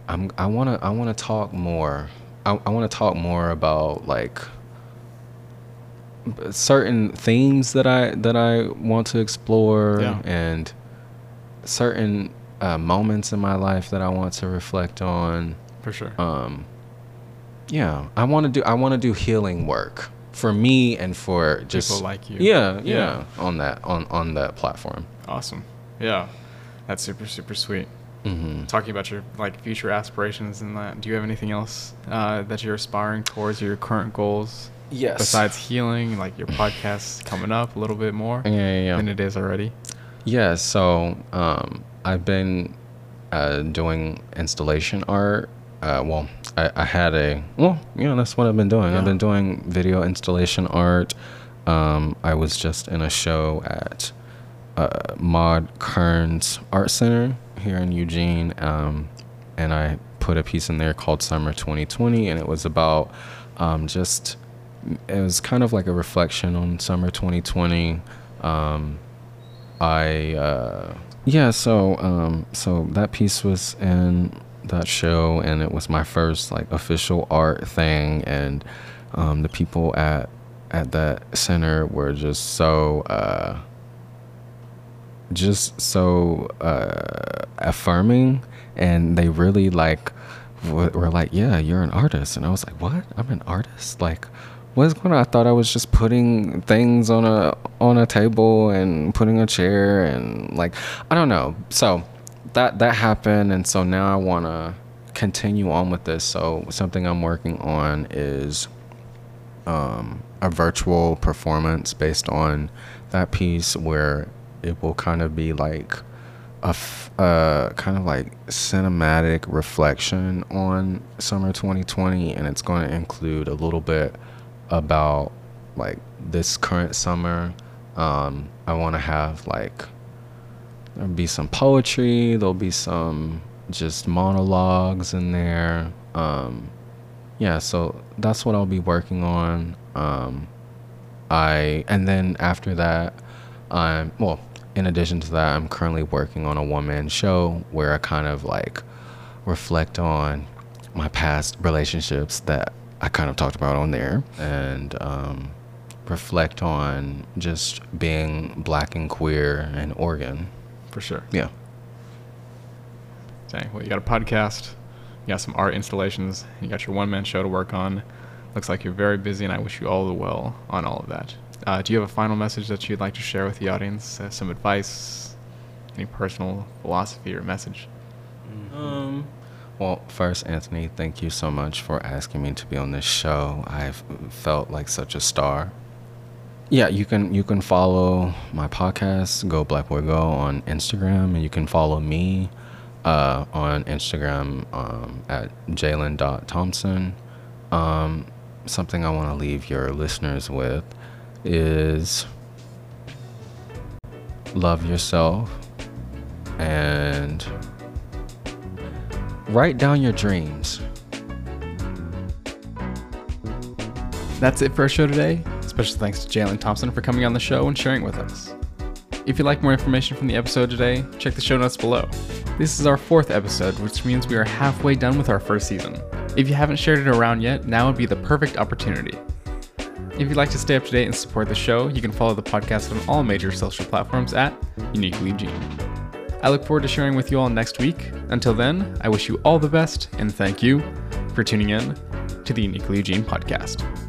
i'm 0.08 0.32
i 0.38 0.46
want 0.46 0.70
to 0.80 0.86
i 0.86 0.90
want 0.90 1.16
to 1.16 1.24
talk 1.24 1.52
more 1.54 2.10
i, 2.46 2.52
I 2.66 2.70
want 2.70 2.90
to 2.90 2.98
talk 2.98 3.16
more 3.16 3.50
about 3.52 4.08
like 4.08 4.40
certain 6.50 7.12
themes 7.12 7.74
that 7.74 7.86
i 7.86 8.12
that 8.16 8.36
i 8.36 8.68
want 8.68 9.08
to 9.08 9.20
explore 9.20 10.00
Yeah. 10.02 10.22
and 10.24 10.72
certain 11.66 12.32
uh, 12.62 12.78
moments 12.78 13.32
in 13.34 13.40
my 13.40 13.56
life 13.56 13.90
that 13.92 14.02
i 14.02 14.10
want 14.10 14.34
to 14.34 14.48
reflect 14.48 15.02
on 15.02 15.56
For 15.82 15.92
sure. 15.94 16.14
um 16.20 16.66
yeah 17.70 18.08
i 18.16 18.24
want 18.24 18.46
to 18.46 18.52
do 18.52 18.64
i 18.64 18.74
want 18.74 18.94
to 18.94 18.98
do 18.98 19.14
healing 19.14 19.66
work 19.68 20.10
for 20.32 20.52
me 20.52 20.98
and 20.98 21.16
for 21.16 21.64
just 21.68 21.90
People 21.90 22.04
like 22.04 22.30
you. 22.30 22.38
yeah, 22.40 22.82
Yeah. 22.84 23.24
yeah 23.38 23.44
on 23.44 23.58
that 23.60 23.80
on 23.84 24.06
on 24.12 24.34
that 24.36 24.56
platform 24.56 25.06
Awesome. 25.28 25.64
Yeah. 26.00 26.28
That's 26.88 27.02
super, 27.02 27.26
super 27.26 27.56
sweet. 27.56 27.88
hmm 28.24 28.66
Talking 28.66 28.92
about 28.92 29.10
your 29.10 29.24
like 29.40 29.60
future 29.62 29.90
aspirations 29.90 30.62
and 30.62 30.76
that, 30.78 31.00
do 31.02 31.10
you 31.10 31.16
have 31.16 31.24
anything 31.24 31.50
else 31.52 31.94
uh, 32.08 32.42
that 32.44 32.64
you're 32.64 32.76
aspiring 32.76 33.24
towards 33.24 33.62
your 33.62 33.76
current 33.78 34.14
goals? 34.14 34.70
yes 34.92 35.18
Besides 35.18 35.56
healing, 35.58 36.18
like 36.20 36.38
your 36.38 36.48
podcast 36.48 37.26
coming 37.26 37.52
up 37.52 37.76
a 37.76 37.80
little 37.80 37.96
bit 37.96 38.14
more 38.14 38.42
yeah 38.46 38.52
yeah, 38.52 38.82
yeah. 38.84 38.98
than 38.98 39.08
it 39.10 39.20
is 39.20 39.36
already. 39.38 39.72
Yeah, 40.26 40.56
so 40.56 41.18
um, 41.34 41.84
I've 42.04 42.26
been 42.26 42.76
uh, 43.32 43.62
doing 43.62 44.22
installation 44.36 45.04
art. 45.08 45.50
Uh, 45.86 46.02
well, 46.04 46.28
I, 46.58 46.72
I 46.76 46.84
had 46.84 47.14
a 47.14 47.44
well, 47.58 47.80
you 47.96 48.06
know, 48.06 48.16
that's 48.16 48.36
what 48.36 48.48
I've 48.48 48.58
been 48.58 48.70
doing. 48.70 48.92
Yeah. 48.92 48.98
I've 48.98 49.06
been 49.06 49.20
doing 49.20 49.64
video 49.70 50.02
installation 50.02 50.66
art. 50.66 51.14
Um, 51.68 52.16
I 52.24 52.34
was 52.34 52.58
just 52.58 52.88
in 52.88 53.04
a 53.04 53.10
show 53.10 53.62
at 53.66 54.12
uh, 54.78 55.14
Maude 55.18 55.68
Kerns 55.78 56.60
Art 56.72 56.90
Center 56.90 57.38
here 57.60 57.78
in 57.78 57.92
Eugene, 57.92 58.56
um, 58.58 59.10
and 59.58 59.72
I 59.76 60.00
put 60.20 60.38
a 60.38 60.44
piece 60.44 60.70
in 60.70 60.80
there 60.80 60.96
called 60.96 61.22
Summer 61.22 61.54
2020, 61.54 62.30
and 62.30 62.40
it 62.40 62.48
was 62.48 62.66
about 62.66 63.12
um, 63.58 63.86
just 63.86 64.38
it 65.08 65.20
was 65.20 65.40
kind 65.40 65.62
of 65.62 65.72
like 65.72 65.86
a 65.86 65.94
reflection 65.94 66.56
on 66.56 66.80
summer 66.80 67.12
2020. 67.12 68.02
Um, 68.42 68.98
I 69.80 70.34
uh, 70.34 70.98
yeah, 71.26 71.52
so 71.52 71.96
um, 71.98 72.48
so 72.54 72.88
that 72.94 73.12
piece 73.12 73.44
was 73.44 73.76
in 73.80 74.32
that 74.70 74.88
show, 74.88 75.40
and 75.42 75.62
it 75.62 75.72
was 75.72 75.90
my 75.90 76.04
first 76.04 76.52
like 76.52 76.72
official 76.72 77.28
art 77.30 77.68
thing, 77.68 78.24
and 78.24 78.64
um, 79.14 79.42
the 79.42 79.50
people 79.50 79.96
at 79.96 80.30
at 80.72 80.92
that 80.92 81.38
center 81.38 81.86
were 81.86 82.14
just 82.14 82.56
so 82.56 83.02
uh, 83.02 83.60
just 85.34 85.80
so 85.80 86.50
uh, 86.62 87.46
affirming, 87.60 88.44
and 88.76 89.18
they 89.18 89.30
really 89.30 89.70
like 89.70 90.12
were 90.70 91.10
like, 91.10 91.30
"Yeah, 91.32 91.58
you're 91.58 91.84
an 91.84 91.92
artist," 91.92 92.38
and 92.38 92.46
I 92.46 92.50
was 92.50 92.66
like, 92.66 92.80
"What? 92.82 93.06
I'm 93.18 93.30
an 93.30 93.44
artist? 93.48 94.02
Like." 94.02 94.28
What's 94.76 94.94
going 94.94 95.14
on? 95.14 95.22
I 95.22 95.24
thought 95.24 95.48
I 95.48 95.54
was 95.54 95.72
just 95.72 95.94
putting 95.94 96.62
things 96.64 97.10
on 97.10 97.24
a 97.24 97.56
on 97.80 97.98
a 97.98 98.06
table 98.06 98.72
and 98.72 99.16
putting 99.16 99.40
a 99.40 99.46
chair 99.46 100.04
and 100.04 100.54
like 100.58 100.74
I 101.10 101.16
don't 101.16 101.30
know. 101.30 101.56
So 101.70 102.04
that 102.54 102.80
that 102.80 102.96
happened, 102.96 103.52
and 103.52 103.66
so 103.66 103.84
now 103.84 104.12
I 104.12 104.16
want 104.16 104.46
to 104.46 104.76
continue 105.14 105.72
on 105.72 105.90
with 105.90 106.04
this. 106.04 106.24
So 106.24 106.66
something 106.70 107.06
I'm 107.06 107.22
working 107.22 107.60
on 107.60 108.08
is 108.10 108.68
um, 109.66 110.24
a 110.42 110.50
virtual 110.50 111.16
performance 111.16 111.94
based 111.94 112.30
on 112.30 112.70
that 113.12 113.32
piece 113.32 113.76
where 113.76 114.28
it 114.62 114.82
will 114.82 114.94
kind 114.94 115.22
of 115.22 115.36
be 115.36 115.54
like 115.54 115.98
a 116.64 116.70
f- 116.70 117.12
uh, 117.20 117.70
kind 117.76 117.98
of 117.98 118.06
like 118.06 118.34
cinematic 118.48 119.46
reflection 119.48 120.44
on 120.50 121.04
summer 121.20 121.54
2020 121.54 122.34
and 122.34 122.48
it's 122.48 122.62
going 122.62 122.88
to 122.88 122.94
include 122.94 123.48
a 123.48 123.54
little 123.54 123.82
bit 123.82 124.16
about 124.70 125.32
like 125.76 126.00
this 126.20 126.58
current 126.58 126.96
summer 126.96 127.54
um, 127.96 128.50
i 128.66 128.74
want 128.74 128.96
to 128.96 129.00
have 129.00 129.46
like 129.46 129.86
there'll 130.96 131.10
be 131.10 131.28
some 131.28 131.48
poetry 131.48 132.36
there'll 132.36 132.54
be 132.54 132.72
some 132.72 133.42
just 133.70 134.08
monologues 134.08 135.14
in 135.14 135.32
there 135.32 135.92
um, 136.14 136.70
yeah 137.40 137.60
so 137.60 138.00
that's 138.18 138.46
what 138.46 138.56
i'll 138.56 138.66
be 138.66 138.80
working 138.80 139.24
on 139.24 139.76
um, 139.96 140.48
i 141.30 141.84
and 141.88 142.08
then 142.08 142.36
after 142.40 142.76
that 142.76 143.14
i'm 143.72 144.12
well 144.20 144.40
in 144.76 144.88
addition 144.88 145.20
to 145.20 145.32
that 145.32 145.56
i'm 145.56 145.68
currently 145.68 146.04
working 146.04 146.46
on 146.46 146.58
a 146.58 146.64
one-man 146.64 147.08
show 147.10 147.64
where 147.72 147.94
i 147.94 147.98
kind 147.98 148.28
of 148.28 148.44
like 148.44 148.82
reflect 149.46 150.00
on 150.00 150.46
my 150.94 151.08
past 151.10 151.58
relationships 151.62 152.40
that 152.42 152.72
i 153.02 153.10
kind 153.10 153.30
of 153.30 153.36
talked 153.36 153.56
about 153.56 153.76
on 153.76 153.92
there 153.92 154.24
and 154.38 154.96
um, 155.02 155.52
reflect 156.08 156.62
on 156.62 157.26
just 157.38 157.82
being 157.98 158.62
black 158.62 158.96
and 158.96 159.10
queer 159.10 159.72
in 159.76 159.92
oregon 159.94 160.48
For 160.96 161.02
sure. 161.02 161.24
yeah 161.32 161.50
Dang. 163.50 163.70
Well, 163.74 163.84
you 163.84 163.90
got 163.90 163.98
a 163.98 164.02
podcast, 164.02 164.70
you 165.26 165.34
got 165.34 165.42
some 165.42 165.54
art 165.58 165.74
installations, 165.74 166.46
you 166.62 166.70
got 166.70 166.88
your 166.88 166.96
one 166.96 167.10
man 167.10 167.26
show 167.26 167.44
to 167.44 167.50
work 167.50 167.74
on. 167.74 168.02
Looks 168.56 168.70
like 168.70 168.86
you're 168.86 168.94
very 168.94 169.18
busy, 169.18 169.44
and 169.44 169.54
I 169.54 169.58
wish 169.58 169.82
you 169.82 169.90
all 169.90 170.08
the 170.08 170.14
well 170.14 170.56
on 170.70 170.86
all 170.86 171.00
of 171.00 171.08
that. 171.10 171.36
Uh, 171.68 171.82
do 171.82 171.92
you 171.92 172.00
have 172.00 172.10
a 172.10 172.14
final 172.14 172.38
message 172.38 172.70
that 172.70 172.88
you'd 172.88 173.02
like 173.02 173.14
to 173.16 173.22
share 173.22 173.44
with 173.44 173.60
the 173.60 173.68
audience? 173.68 174.22
Uh, 174.22 174.30
some 174.30 174.50
advice, 174.50 175.36
any 175.98 176.06
personal 176.06 176.66
philosophy 176.82 177.36
or 177.36 177.42
message? 177.42 177.90
Um, 178.74 179.28
well, 179.80 180.02
first, 180.08 180.48
Anthony, 180.48 180.90
thank 180.96 181.22
you 181.22 181.30
so 181.30 181.52
much 181.52 181.82
for 181.82 182.02
asking 182.06 182.42
me 182.42 182.54
to 182.54 182.66
be 182.68 182.78
on 182.78 182.92
this 182.92 183.04
show. 183.04 183.66
I've 183.68 184.02
felt 184.30 184.72
like 184.72 184.88
such 184.88 185.14
a 185.14 185.20
star. 185.20 185.74
Yeah, 186.70 186.88
you 186.88 187.06
can 187.06 187.34
you 187.34 187.44
can 187.44 187.62
follow 187.62 188.34
my 188.54 188.68
podcast, 188.68 189.48
Go 189.48 189.64
Black 189.64 189.88
Boy 189.90 190.02
Go, 190.02 190.18
on 190.18 190.62
Instagram, 190.64 191.36
and 191.36 191.44
you 191.44 191.50
can 191.50 191.68
follow 191.68 192.00
me 192.00 192.50
uh, 193.04 193.46
on 193.54 193.84
Instagram 193.84 194.66
um, 194.74 195.24
at 195.30 195.52
Jalen.Thompson. 195.70 197.14
Um, 197.72 198.26
something 198.66 199.06
I 199.06 199.12
want 199.12 199.30
to 199.30 199.36
leave 199.36 199.70
your 199.70 199.92
listeners 199.92 200.50
with 200.50 200.84
is 201.44 202.26
love 204.56 204.86
yourself 204.86 205.52
and 206.58 207.46
write 209.50 209.78
down 209.78 210.02
your 210.02 210.14
dreams. 210.14 210.82
That's 214.40 214.62
it 214.62 214.76
for 214.76 214.84
our 214.84 214.90
show 214.90 215.06
today. 215.06 215.44
Special 215.68 215.98
thanks 215.98 216.24
to 216.24 216.40
Jalen 216.40 216.60
Thompson 216.60 216.92
for 216.92 217.02
coming 217.02 217.26
on 217.26 217.34
the 217.34 217.40
show 217.40 217.68
and 217.68 217.78
sharing 217.78 218.04
with 218.04 218.18
us. 218.18 218.56
If 219.26 219.40
you'd 219.40 219.46
like 219.46 219.64
more 219.64 219.74
information 219.74 220.16
from 220.16 220.28
the 220.28 220.36
episode 220.36 220.70
today, 220.70 221.04
check 221.18 221.34
the 221.34 221.42
show 221.42 221.58
notes 221.58 221.76
below. 221.76 222.08
This 222.58 222.80
is 222.80 222.86
our 222.86 222.96
fourth 222.96 223.32
episode, 223.32 223.78
which 223.80 224.06
means 224.06 224.28
we 224.28 224.36
are 224.36 224.44
halfway 224.44 224.96
done 224.96 225.18
with 225.18 225.30
our 225.30 225.40
first 225.40 225.68
season. 225.68 226.00
If 226.38 226.48
you 226.48 226.54
haven't 226.54 226.78
shared 226.78 227.00
it 227.00 227.08
around 227.08 227.42
yet, 227.42 227.66
now 227.66 227.88
would 227.88 227.98
be 227.98 228.06
the 228.06 228.16
perfect 228.18 228.58
opportunity. 228.58 229.18
If 230.12 230.30
you'd 230.30 230.38
like 230.38 230.52
to 230.52 230.58
stay 230.58 230.76
up 230.76 230.86
to 230.86 230.92
date 230.92 231.06
and 231.06 231.16
support 231.16 231.50
the 231.50 231.56
show, 231.56 231.90
you 231.90 232.02
can 232.02 232.12
follow 232.12 232.34
the 232.34 232.44
podcast 232.44 232.92
on 232.92 233.10
all 233.10 233.24
major 233.24 233.52
social 233.52 233.84
platforms 233.86 234.34
at 234.34 234.54
Uniquely 234.94 235.34
Gene. 235.34 235.52
I 236.44 236.50
look 236.50 236.64
forward 236.64 236.84
to 236.84 236.88
sharing 236.88 237.16
with 237.16 237.32
you 237.32 237.40
all 237.40 237.50
next 237.50 237.80
week. 237.80 238.12
Until 238.30 238.54
then, 238.54 238.96
I 239.02 239.10
wish 239.10 239.28
you 239.28 239.42
all 239.44 239.58
the 239.58 239.68
best 239.68 240.10
and 240.20 240.34
thank 240.34 240.62
you 240.62 240.84
for 241.34 241.44
tuning 241.44 241.72
in 241.72 241.96
to 242.46 242.54
the 242.54 242.62
Uniquely 242.62 243.02
Gene 243.02 243.24
podcast. 243.24 244.05